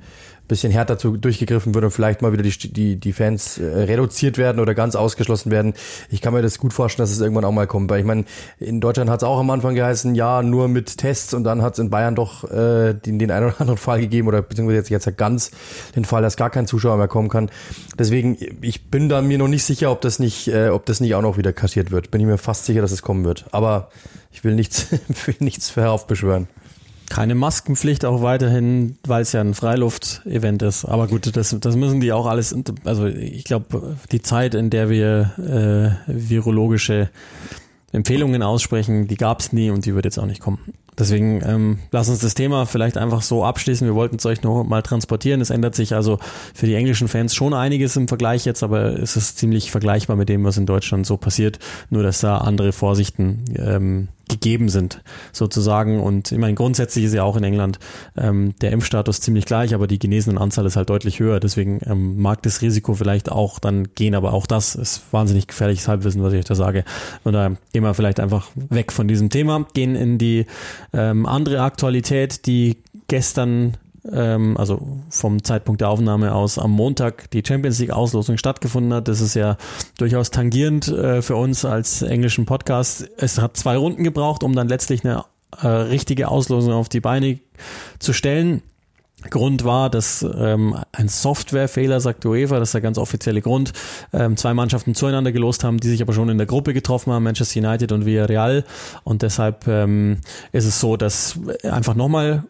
bisschen 0.47 0.71
härter 0.71 0.97
zu, 0.97 1.17
durchgegriffen 1.17 1.73
wird 1.75 1.85
und 1.85 1.91
vielleicht 1.91 2.21
mal 2.21 2.31
wieder 2.31 2.43
die, 2.43 2.73
die, 2.73 2.95
die 2.95 3.13
Fans 3.13 3.57
äh, 3.57 3.65
reduziert 3.65 4.37
werden 4.37 4.59
oder 4.59 4.73
ganz 4.73 4.95
ausgeschlossen 4.95 5.51
werden. 5.51 5.73
Ich 6.09 6.21
kann 6.21 6.33
mir 6.33 6.41
das 6.41 6.57
gut 6.57 6.73
vorstellen, 6.73 7.03
dass 7.03 7.11
es 7.11 7.19
irgendwann 7.19 7.45
auch 7.45 7.51
mal 7.51 7.67
kommt. 7.67 7.89
Weil 7.89 7.99
ich 7.99 8.05
meine, 8.05 8.25
in 8.59 8.81
Deutschland 8.81 9.09
hat 9.09 9.21
es 9.21 9.23
auch 9.23 9.39
am 9.39 9.49
Anfang 9.49 9.75
geheißen, 9.75 10.15
ja, 10.15 10.41
nur 10.41 10.67
mit 10.67 10.97
Tests 10.97 11.33
und 11.33 11.43
dann 11.43 11.61
hat 11.61 11.73
es 11.73 11.79
in 11.79 11.89
Bayern 11.89 12.15
doch 12.15 12.49
äh, 12.49 12.93
den, 12.93 13.19
den 13.19 13.31
einen 13.31 13.47
oder 13.47 13.61
anderen 13.61 13.77
Fall 13.77 13.99
gegeben 13.99 14.27
oder 14.27 14.41
beziehungsweise 14.41 14.77
jetzt, 14.77 14.89
jetzt 14.89 15.17
ganz 15.17 15.51
den 15.95 16.05
Fall, 16.05 16.21
dass 16.21 16.37
gar 16.37 16.49
kein 16.49 16.67
Zuschauer 16.67 16.97
mehr 16.97 17.07
kommen 17.07 17.29
kann. 17.29 17.49
Deswegen, 17.97 18.37
ich 18.61 18.89
bin 18.89 19.09
da 19.09 19.21
mir 19.21 19.37
noch 19.37 19.47
nicht 19.47 19.63
sicher, 19.63 19.91
ob 19.91 20.01
das 20.01 20.19
nicht, 20.19 20.47
äh, 20.47 20.69
ob 20.69 20.85
das 20.85 20.99
nicht 20.99 21.15
auch 21.15 21.21
noch 21.21 21.37
wieder 21.37 21.53
kassiert 21.53 21.91
wird. 21.91 22.11
Bin 22.11 22.21
ich 22.21 22.27
mir 22.27 22.37
fast 22.37 22.65
sicher, 22.65 22.81
dass 22.81 22.91
es 22.91 23.01
kommen 23.01 23.25
wird. 23.25 23.45
Aber 23.51 23.89
ich 24.31 24.43
will 24.43 24.55
nichts, 24.55 24.87
will 25.25 25.35
nichts 25.39 25.75
heraufbeschwören. 25.75 26.47
Keine 27.09 27.35
Maskenpflicht 27.35 28.03
auch 28.05 28.21
weiterhin, 28.21 28.97
weil 29.05 29.21
es 29.21 29.31
ja 29.31 29.41
ein 29.41 29.53
Freiluft-Event 29.53 30.61
ist. 30.61 30.85
Aber 30.85 31.07
gut, 31.07 31.35
das, 31.35 31.55
das 31.59 31.75
müssen 31.75 32.01
die 32.01 32.11
auch 32.11 32.25
alles, 32.25 32.55
also 32.83 33.05
ich 33.05 33.45
glaube, 33.45 33.95
die 34.11 34.21
Zeit, 34.21 34.55
in 34.55 34.69
der 34.69 34.89
wir 34.89 35.97
äh, 36.07 36.11
virologische 36.11 37.09
Empfehlungen 37.93 38.43
aussprechen, 38.43 39.07
die 39.07 39.15
gab 39.15 39.39
es 39.39 39.53
nie 39.53 39.69
und 39.69 39.85
die 39.85 39.95
wird 39.95 40.05
jetzt 40.05 40.17
auch 40.17 40.25
nicht 40.25 40.41
kommen. 40.41 40.59
Deswegen 40.97 41.41
ähm, 41.45 41.79
lass 41.91 42.09
uns 42.09 42.19
das 42.19 42.33
Thema 42.33 42.65
vielleicht 42.65 42.97
einfach 42.97 43.21
so 43.21 43.45
abschließen. 43.45 43.85
Wir 43.85 43.93
wollten 43.93 44.15
es 44.15 44.25
euch 44.25 44.41
noch 44.41 44.63
mal 44.63 44.81
transportieren. 44.81 45.41
Es 45.41 45.51
ändert 45.51 45.75
sich 45.75 45.93
also 45.93 46.17
für 46.55 46.65
die 46.65 46.73
englischen 46.73 47.07
Fans 47.07 47.35
schon 47.35 47.53
einiges 47.53 47.95
im 47.95 48.07
Vergleich 48.07 48.45
jetzt, 48.45 48.63
aber 48.63 48.99
es 48.99 49.15
ist 49.15 49.37
ziemlich 49.37 49.69
vergleichbar 49.69 50.15
mit 50.15 50.27
dem, 50.27 50.43
was 50.43 50.57
in 50.57 50.65
Deutschland 50.65 51.05
so 51.05 51.17
passiert. 51.17 51.59
Nur 51.91 52.01
dass 52.01 52.19
da 52.19 52.39
andere 52.39 52.71
Vorsichten 52.71 53.45
ähm, 53.55 54.07
gegeben 54.27 54.69
sind, 54.69 55.01
sozusagen. 55.31 55.99
Und 55.99 56.31
ich 56.31 56.37
meine, 56.37 56.53
grundsätzlich 56.53 57.05
ist 57.05 57.13
ja 57.13 57.23
auch 57.23 57.35
in 57.35 57.43
England 57.43 57.79
ähm, 58.17 58.53
der 58.61 58.71
Impfstatus 58.71 59.21
ziemlich 59.21 59.45
gleich, 59.45 59.73
aber 59.73 59.87
die 59.87 59.99
genesenen 59.99 60.37
Anzahl 60.37 60.65
ist 60.65 60.75
halt 60.75 60.89
deutlich 60.89 61.19
höher. 61.19 61.39
Deswegen 61.39 61.79
ähm, 61.85 62.21
mag 62.21 62.41
das 62.43 62.61
Risiko 62.61 62.93
vielleicht 62.93 63.31
auch 63.31 63.59
dann 63.59 63.93
gehen, 63.95 64.15
aber 64.15 64.33
auch 64.33 64.47
das 64.47 64.75
ist 64.75 65.01
wahnsinnig 65.11 65.47
gefährliches 65.47 65.87
Halbwissen, 65.87 66.23
was 66.23 66.33
ich 66.33 66.39
euch 66.39 66.45
da 66.45 66.55
sage. 66.55 66.83
Und 67.23 67.33
da 67.33 67.51
gehen 67.73 67.83
wir 67.83 67.93
vielleicht 67.93 68.19
einfach 68.19 68.49
weg 68.55 68.91
von 68.91 69.07
diesem 69.07 69.29
Thema, 69.29 69.65
gehen 69.73 69.95
in 69.95 70.17
die 70.17 70.45
ähm, 70.93 71.25
andere 71.25 71.61
Aktualität, 71.61 72.45
die 72.45 72.77
gestern 73.07 73.77
ähm, 74.11 74.57
also 74.57 74.81
vom 75.09 75.43
Zeitpunkt 75.43 75.81
der 75.81 75.89
Aufnahme 75.89 76.33
aus 76.33 76.57
am 76.57 76.71
Montag 76.71 77.29
die 77.31 77.43
Champions 77.45 77.79
League 77.79 77.91
Auslosung 77.91 78.37
stattgefunden 78.37 78.93
hat. 78.93 79.07
Das 79.07 79.21
ist 79.21 79.33
ja 79.33 79.57
durchaus 79.97 80.31
tangierend 80.31 80.87
äh, 80.87 81.21
für 81.21 81.35
uns 81.35 81.65
als 81.65 82.01
englischen 82.01 82.45
Podcast. 82.45 83.09
Es 83.17 83.39
hat 83.39 83.57
zwei 83.57 83.77
Runden 83.77 84.03
gebraucht, 84.03 84.43
um 84.43 84.55
dann 84.55 84.67
letztlich 84.67 85.03
eine 85.03 85.23
äh, 85.61 85.67
richtige 85.67 86.27
Auslosung 86.27 86.73
auf 86.73 86.89
die 86.89 86.99
Beine 86.99 87.39
zu 87.99 88.13
stellen. 88.13 88.61
Grund 89.29 89.63
war, 89.63 89.89
dass 89.89 90.23
ähm, 90.37 90.75
ein 90.91 91.07
Softwarefehler, 91.09 91.99
sagt 91.99 92.25
UEFA, 92.25 92.59
das 92.59 92.69
ist 92.69 92.73
der 92.73 92.81
ganz 92.81 92.99
offizielle 92.99 93.41
Grund, 93.41 93.73
ähm, 94.13 94.37
zwei 94.37 94.53
Mannschaften 94.53 94.93
zueinander 94.93 95.31
gelost 95.31 95.63
haben, 95.63 95.79
die 95.79 95.87
sich 95.89 96.03
aber 96.03 96.13
schon 96.13 96.29
in 96.29 96.37
der 96.37 96.45
Gruppe 96.45 96.73
getroffen 96.73 97.11
haben, 97.11 97.23
Manchester 97.23 97.59
United 97.59 97.91
und 97.91 98.05
Villarreal. 98.05 98.63
Und 99.03 99.23
deshalb 99.23 99.67
ähm, 99.67 100.19
ist 100.51 100.65
es 100.65 100.79
so, 100.79 100.97
dass 100.97 101.39
einfach 101.63 101.95
nochmal 101.95 102.43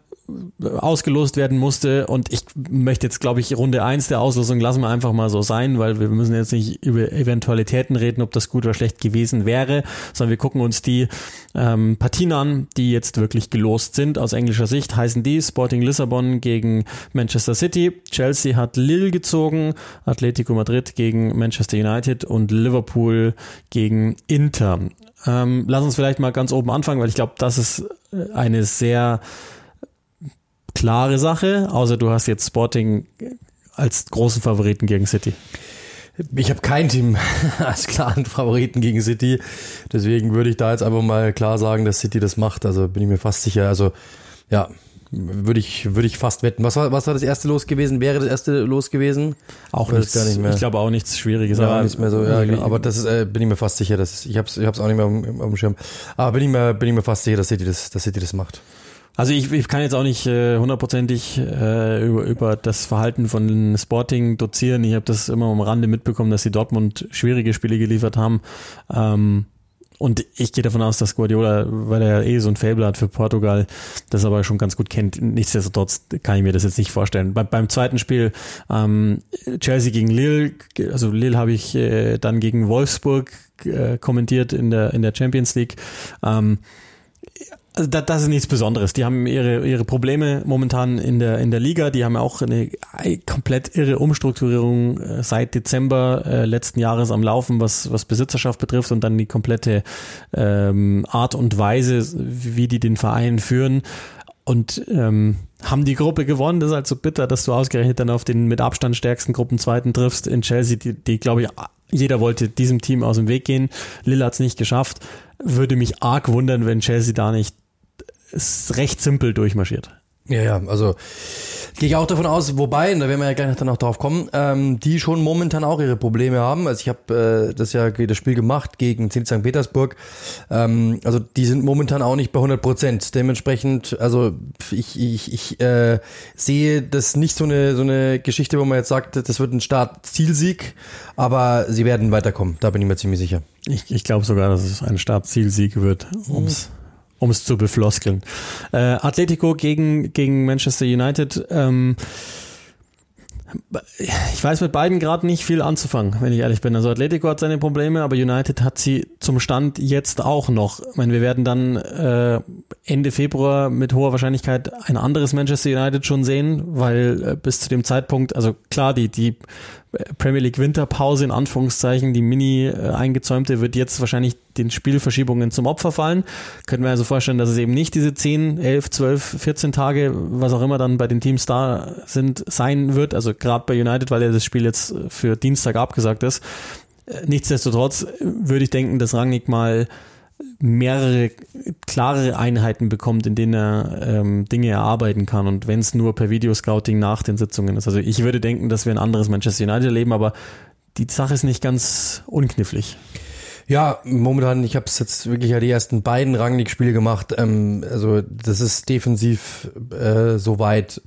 ausgelost 0.62 1.36
werden 1.36 1.58
musste. 1.58 2.06
Und 2.06 2.32
ich 2.32 2.40
möchte 2.70 3.06
jetzt, 3.06 3.20
glaube 3.20 3.40
ich, 3.40 3.56
Runde 3.56 3.82
eins 3.82 4.08
der 4.08 4.20
Auslosung 4.20 4.60
lassen 4.60 4.80
wir 4.80 4.88
einfach 4.88 5.12
mal 5.12 5.30
so 5.30 5.42
sein, 5.42 5.78
weil 5.78 6.00
wir 6.00 6.08
müssen 6.08 6.34
jetzt 6.34 6.52
nicht 6.52 6.84
über 6.84 7.10
Eventualitäten 7.12 7.96
reden, 7.96 8.22
ob 8.22 8.32
das 8.32 8.48
gut 8.48 8.64
oder 8.64 8.74
schlecht 8.74 9.00
gewesen 9.00 9.46
wäre, 9.46 9.84
sondern 10.12 10.30
wir 10.30 10.36
gucken 10.36 10.60
uns 10.60 10.82
die 10.82 11.08
ähm, 11.54 11.96
Partien 11.98 12.32
an, 12.32 12.68
die 12.76 12.92
jetzt 12.92 13.18
wirklich 13.18 13.50
gelost 13.50 13.94
sind. 13.94 14.18
Aus 14.18 14.32
englischer 14.32 14.66
Sicht 14.66 14.96
heißen 14.96 15.22
die 15.22 15.40
Sporting 15.40 15.82
Lissabon 15.82 16.40
gegen 16.40 16.84
Manchester 17.12 17.54
City, 17.54 18.00
Chelsea 18.10 18.56
hat 18.56 18.76
Lille 18.76 19.10
gezogen, 19.10 19.74
Atletico 20.04 20.54
Madrid 20.54 20.94
gegen 20.94 21.38
Manchester 21.38 21.78
United 21.78 22.24
und 22.24 22.50
Liverpool 22.50 23.34
gegen 23.70 24.16
Inter. 24.26 24.80
Ähm, 25.26 25.64
lass 25.68 25.82
uns 25.82 25.94
vielleicht 25.96 26.20
mal 26.20 26.32
ganz 26.32 26.52
oben 26.52 26.70
anfangen, 26.70 27.00
weil 27.00 27.08
ich 27.08 27.14
glaube, 27.14 27.32
das 27.38 27.58
ist 27.58 27.84
eine 28.34 28.64
sehr 28.64 29.20
klare 30.74 31.18
Sache, 31.18 31.68
außer 31.70 31.96
du 31.96 32.10
hast 32.10 32.26
jetzt 32.26 32.46
Sporting 32.46 33.06
als 33.74 34.06
großen 34.06 34.42
Favoriten 34.42 34.86
gegen 34.86 35.06
City. 35.06 35.32
Ich 36.34 36.50
habe 36.50 36.60
kein 36.60 36.88
Team 36.88 37.16
als 37.58 37.86
klaren 37.86 38.24
Favoriten 38.24 38.80
gegen 38.80 39.00
City. 39.00 39.40
Deswegen 39.92 40.34
würde 40.34 40.50
ich 40.50 40.56
da 40.56 40.72
jetzt 40.72 40.82
einfach 40.82 41.02
mal 41.02 41.32
klar 41.32 41.58
sagen, 41.58 41.84
dass 41.84 42.00
City 42.00 42.18
das 42.18 42.36
macht. 42.36 42.66
Also 42.66 42.88
bin 42.88 43.04
ich 43.04 43.08
mir 43.08 43.18
fast 43.18 43.42
sicher. 43.42 43.68
Also 43.68 43.92
ja, 44.50 44.68
würde 45.10 45.60
ich, 45.60 45.94
würde 45.94 46.06
ich 46.06 46.18
fast 46.18 46.42
wetten. 46.42 46.64
Was 46.64 46.76
war, 46.76 46.92
was 46.92 47.06
war 47.06 47.14
das 47.14 47.22
erste 47.22 47.48
Los 47.48 47.66
gewesen? 47.66 48.00
Wäre 48.00 48.18
das 48.18 48.28
erste 48.28 48.60
Los 48.60 48.90
gewesen? 48.90 49.36
Auch 49.72 49.92
nichts, 49.92 50.12
gar 50.12 50.24
nicht 50.24 50.40
mehr. 50.40 50.52
Ich 50.52 50.58
glaube 50.58 50.78
auch 50.78 50.90
nichts 50.90 51.16
Schwieriges. 51.18 51.58
Ja, 51.58 51.68
aber 51.68 51.82
nichts 51.82 51.98
mehr 51.98 52.10
so. 52.10 52.22
Ja, 52.24 52.44
genau. 52.44 52.62
Aber 52.62 52.78
das 52.78 52.96
ist, 52.98 53.04
äh, 53.04 53.24
bin 53.24 53.42
ich 53.42 53.48
mir 53.48 53.56
fast 53.56 53.78
sicher. 53.78 53.96
Dass, 53.96 54.26
ich 54.26 54.36
habe 54.36 54.48
es 54.48 54.56
ich 54.56 54.66
hab's 54.66 54.80
auch 54.80 54.86
nicht 54.86 54.96
mehr 54.96 55.06
auf, 55.06 55.12
auf 55.12 55.48
dem 55.48 55.56
Schirm. 55.56 55.76
Aber 56.16 56.32
bin 56.32 56.42
ich 56.42 56.48
mir, 56.48 56.74
bin 56.74 56.88
ich 56.88 56.94
mir 56.94 57.02
fast 57.02 57.24
sicher, 57.24 57.36
dass 57.36 57.48
City 57.48 57.64
das, 57.64 57.90
dass 57.90 58.02
City 58.02 58.20
das 58.20 58.32
macht. 58.32 58.60
Also 59.18 59.32
ich, 59.32 59.50
ich 59.50 59.66
kann 59.66 59.80
jetzt 59.80 59.96
auch 59.96 60.04
nicht 60.04 60.28
äh, 60.28 60.58
hundertprozentig 60.58 61.38
äh, 61.38 62.06
über, 62.06 62.22
über 62.22 62.54
das 62.54 62.86
Verhalten 62.86 63.28
von 63.28 63.76
Sporting 63.76 64.36
dozieren. 64.36 64.84
Ich 64.84 64.94
habe 64.94 65.04
das 65.04 65.28
immer 65.28 65.46
am 65.46 65.60
Rande 65.60 65.88
mitbekommen, 65.88 66.30
dass 66.30 66.44
sie 66.44 66.52
Dortmund 66.52 67.08
schwierige 67.10 67.52
Spiele 67.52 67.80
geliefert 67.80 68.16
haben. 68.16 68.42
Ähm, 68.94 69.46
und 69.98 70.24
ich 70.36 70.52
gehe 70.52 70.62
davon 70.62 70.82
aus, 70.82 70.98
dass 70.98 71.16
Guardiola, 71.16 71.66
weil 71.68 72.00
er 72.00 72.22
ja 72.22 72.28
eh 72.28 72.38
so 72.38 72.48
ein 72.48 72.54
Fable 72.54 72.86
hat 72.86 72.96
für 72.96 73.08
Portugal, 73.08 73.66
das 74.08 74.24
aber 74.24 74.44
schon 74.44 74.56
ganz 74.56 74.76
gut 74.76 74.88
kennt. 74.88 75.20
Nichtsdestotrotz 75.20 76.06
kann 76.22 76.36
ich 76.36 76.44
mir 76.44 76.52
das 76.52 76.62
jetzt 76.62 76.78
nicht 76.78 76.92
vorstellen. 76.92 77.34
Bei, 77.34 77.42
beim 77.42 77.68
zweiten 77.68 77.98
Spiel 77.98 78.30
ähm, 78.70 79.22
Chelsea 79.58 79.90
gegen 79.90 80.10
Lille, 80.10 80.52
also 80.92 81.10
Lille 81.10 81.36
habe 81.36 81.50
ich 81.50 81.74
äh, 81.74 82.18
dann 82.18 82.38
gegen 82.38 82.68
Wolfsburg 82.68 83.32
äh, 83.64 83.98
kommentiert 83.98 84.52
in 84.52 84.70
der 84.70 84.94
in 84.94 85.02
der 85.02 85.12
Champions 85.12 85.56
League. 85.56 85.74
Ähm, 86.22 86.58
also 87.78 87.88
das, 87.88 88.06
das 88.06 88.22
ist 88.22 88.28
nichts 88.28 88.46
Besonderes. 88.48 88.92
Die 88.92 89.04
haben 89.04 89.26
ihre, 89.26 89.66
ihre 89.66 89.84
Probleme 89.84 90.42
momentan 90.44 90.98
in 90.98 91.20
der, 91.20 91.38
in 91.38 91.52
der 91.52 91.60
Liga. 91.60 91.90
Die 91.90 92.04
haben 92.04 92.16
auch 92.16 92.42
eine 92.42 92.70
komplett 93.24 93.76
irre 93.76 94.00
Umstrukturierung 94.00 94.98
äh, 94.98 95.22
seit 95.22 95.54
Dezember 95.54 96.24
äh, 96.26 96.44
letzten 96.44 96.80
Jahres 96.80 97.12
am 97.12 97.22
Laufen, 97.22 97.60
was, 97.60 97.92
was 97.92 98.04
Besitzerschaft 98.04 98.58
betrifft 98.58 98.90
und 98.90 99.04
dann 99.04 99.16
die 99.16 99.26
komplette 99.26 99.84
ähm, 100.34 101.06
Art 101.08 101.36
und 101.36 101.56
Weise, 101.56 102.04
wie 102.16 102.66
die 102.66 102.80
den 102.80 102.96
Verein 102.96 103.38
führen. 103.38 103.82
Und 104.44 104.82
ähm, 104.88 105.36
haben 105.62 105.84
die 105.84 105.94
Gruppe 105.94 106.24
gewonnen. 106.24 106.58
Das 106.58 106.70
ist 106.70 106.74
halt 106.74 106.86
so 106.86 106.96
bitter, 106.96 107.26
dass 107.26 107.44
du 107.44 107.52
ausgerechnet 107.52 108.00
dann 108.00 108.10
auf 108.10 108.24
den 108.24 108.46
mit 108.46 108.60
Abstand 108.60 108.96
stärksten 108.96 109.32
Gruppenzweiten 109.32 109.92
triffst 109.92 110.26
in 110.26 110.42
Chelsea, 110.42 110.76
die, 110.76 110.94
die 110.94 111.20
glaube 111.20 111.42
ich, 111.42 111.48
jeder 111.90 112.20
wollte 112.20 112.48
diesem 112.48 112.80
Team 112.80 113.02
aus 113.02 113.16
dem 113.16 113.28
Weg 113.28 113.44
gehen. 113.44 113.68
Lille 114.04 114.24
hat 114.24 114.34
es 114.34 114.40
nicht 114.40 114.58
geschafft. 114.58 114.98
Würde 115.38 115.76
mich 115.76 116.02
arg 116.02 116.28
wundern, 116.28 116.66
wenn 116.66 116.80
Chelsea 116.80 117.14
da 117.14 117.32
nicht 117.32 117.54
ist 118.32 118.76
recht 118.76 119.00
simpel 119.00 119.34
durchmarschiert. 119.34 119.90
Ja, 120.28 120.42
ja, 120.42 120.60
also 120.66 120.94
gehe 121.78 121.88
ich 121.88 121.96
auch 121.96 122.06
davon 122.06 122.26
aus, 122.26 122.58
wobei, 122.58 122.92
da 122.92 123.08
werden 123.08 123.20
wir 123.20 123.28
ja 123.28 123.32
gleich 123.32 123.56
dann 123.56 123.66
noch 123.66 123.78
drauf 123.78 123.98
kommen, 123.98 124.28
ähm, 124.34 124.78
die 124.78 125.00
schon 125.00 125.22
momentan 125.22 125.64
auch 125.64 125.80
ihre 125.80 125.96
Probleme 125.96 126.38
haben. 126.38 126.66
Also 126.66 126.82
ich 126.82 126.88
habe 126.90 127.48
äh, 127.50 127.54
das 127.54 127.72
ja 127.72 127.88
das 127.90 128.16
Spiel 128.16 128.34
gemacht 128.34 128.76
gegen 128.76 129.10
Zenit 129.10 129.28
St. 129.28 129.42
Petersburg. 129.42 129.96
Ähm, 130.50 131.00
also 131.04 131.18
die 131.18 131.46
sind 131.46 131.64
momentan 131.64 132.02
auch 132.02 132.14
nicht 132.14 132.30
bei 132.30 132.40
100 132.40 132.60
Prozent. 132.60 133.14
Dementsprechend, 133.14 133.98
also 134.00 134.32
ich, 134.70 135.00
ich, 135.00 135.32
ich 135.32 135.60
äh, 135.62 135.98
sehe 136.36 136.82
das 136.82 137.16
nicht 137.16 137.34
so 137.34 137.44
eine 137.44 137.74
so 137.74 137.82
eine 137.82 138.18
Geschichte, 138.18 138.58
wo 138.58 138.66
man 138.66 138.76
jetzt 138.76 138.88
sagt, 138.88 139.16
das 139.16 139.40
wird 139.40 139.54
ein 139.54 139.62
Start-Zielsieg, 139.62 140.74
aber 141.16 141.66
sie 141.70 141.86
werden 141.86 142.10
weiterkommen. 142.10 142.58
Da 142.60 142.68
bin 142.68 142.82
ich 142.82 142.88
mir 142.88 142.96
ziemlich 142.96 143.18
sicher. 143.18 143.40
Ich, 143.66 143.90
ich 143.90 144.04
glaube 144.04 144.26
sogar, 144.26 144.50
dass 144.50 144.62
es 144.62 144.82
ein 144.82 144.98
Start-Zielsieg 144.98 145.80
wird, 145.80 146.06
ums 146.28 146.68
um 147.18 147.30
es 147.30 147.44
zu 147.44 147.56
befloskeln. 147.56 148.22
Äh, 148.72 148.76
Atletico 148.76 149.54
gegen, 149.54 150.12
gegen 150.12 150.44
Manchester 150.44 150.84
United. 150.86 151.46
Ähm, 151.50 151.96
ich 153.98 154.44
weiß 154.44 154.60
mit 154.60 154.72
beiden 154.72 154.98
gerade 154.98 155.26
nicht 155.26 155.44
viel 155.44 155.62
anzufangen, 155.62 156.16
wenn 156.20 156.32
ich 156.32 156.40
ehrlich 156.40 156.60
bin. 156.60 156.76
Also 156.76 156.90
Atletico 156.90 157.28
hat 157.28 157.40
seine 157.40 157.58
Probleme, 157.58 158.02
aber 158.02 158.14
United 158.14 158.62
hat 158.62 158.78
sie 158.78 159.06
zum 159.20 159.40
Stand 159.40 159.78
jetzt 159.78 160.22
auch 160.22 160.48
noch. 160.48 160.80
Ich 160.80 160.96
meine, 160.96 161.12
wir 161.12 161.20
werden 161.20 161.44
dann 161.44 161.76
äh, 161.76 162.40
Ende 162.84 163.10
Februar 163.10 163.70
mit 163.70 163.94
hoher 163.94 164.12
Wahrscheinlichkeit 164.12 164.70
ein 164.88 164.96
anderes 164.96 165.32
Manchester 165.32 165.70
United 165.70 166.04
schon 166.04 166.24
sehen, 166.24 166.62
weil 166.66 167.22
äh, 167.22 167.36
bis 167.36 167.60
zu 167.60 167.68
dem 167.68 167.84
Zeitpunkt, 167.84 168.36
also 168.36 168.54
klar, 168.70 168.92
die, 168.92 169.08
die 169.08 169.36
Premier 170.18 170.40
League 170.40 170.58
Winterpause 170.58 171.24
in 171.24 171.30
Anführungszeichen, 171.30 172.12
die 172.12 172.20
mini 172.20 172.66
äh, 172.66 172.90
eingezäumte, 172.90 173.60
wird 173.60 173.74
jetzt 173.74 174.00
wahrscheinlich 174.00 174.36
den 174.56 174.70
Spielverschiebungen 174.70 175.50
zum 175.50 175.66
Opfer 175.66 175.92
fallen. 175.92 176.24
Können 176.66 176.82
wir 176.82 176.90
also 176.90 177.04
vorstellen, 177.04 177.38
dass 177.38 177.48
es 177.48 177.56
eben 177.56 177.72
nicht 177.72 177.94
diese 177.94 178.12
10, 178.12 178.58
11, 178.58 178.90
12, 178.90 179.36
14 179.40 179.72
Tage, 179.72 180.12
was 180.14 180.52
auch 180.52 180.60
immer 180.60 180.76
dann 180.76 180.98
bei 180.98 181.06
den 181.06 181.20
Teams 181.20 181.46
da 181.46 181.94
sind, 182.06 182.44
sein 182.46 182.94
wird. 182.94 183.14
Also 183.14 183.32
gerade 183.32 183.64
bei 183.66 183.80
United, 183.80 184.10
weil 184.10 184.22
ja 184.22 184.30
das 184.30 184.44
Spiel 184.44 184.64
jetzt 184.64 184.94
für 185.08 185.36
Dienstag 185.36 185.76
abgesagt 185.76 186.22
ist. 186.22 186.42
Äh, 187.06 187.24
nichtsdestotrotz 187.26 188.06
würde 188.20 188.64
ich 188.64 188.70
denken, 188.70 188.98
dass 188.98 189.14
Rangnick 189.14 189.48
mal 189.48 189.88
mehrere 190.60 191.30
klare 191.86 192.36
Einheiten 192.36 192.88
bekommt, 192.88 193.26
in 193.26 193.34
denen 193.34 193.54
er 193.54 193.98
ähm, 194.02 194.44
Dinge 194.46 194.68
erarbeiten 194.68 195.26
kann 195.26 195.46
und 195.46 195.66
wenn 195.66 195.80
es 195.80 195.94
nur 195.94 196.14
per 196.14 196.30
Videoscouting 196.30 196.98
nach 196.98 197.22
den 197.22 197.36
Sitzungen 197.36 197.76
ist. 197.76 197.86
Also 197.86 197.98
ich 197.98 198.22
würde 198.22 198.40
denken, 198.40 198.68
dass 198.68 198.86
wir 198.86 198.92
ein 198.92 198.98
anderes 198.98 199.28
Manchester 199.28 199.64
United 199.64 199.86
erleben, 199.86 200.12
aber 200.12 200.32
die 200.96 201.06
Sache 201.08 201.34
ist 201.34 201.44
nicht 201.44 201.62
ganz 201.62 202.22
unknifflig. 202.26 202.96
Ja, 203.68 204.00
momentan, 204.04 204.64
ich 204.64 204.76
habe 204.76 204.86
es 204.86 204.98
jetzt 204.98 205.28
wirklich 205.28 205.50
ja 205.50 205.60
die 205.60 205.70
ersten 205.70 206.02
beiden 206.02 206.34
Rangnick-Spiele 206.34 206.94
gemacht. 206.94 207.34
Ähm, 207.36 207.84
also 207.88 208.22
das 208.22 208.60
ist 208.60 208.88
defensiv 208.88 209.70
äh, 209.92 210.38
soweit 210.38 211.02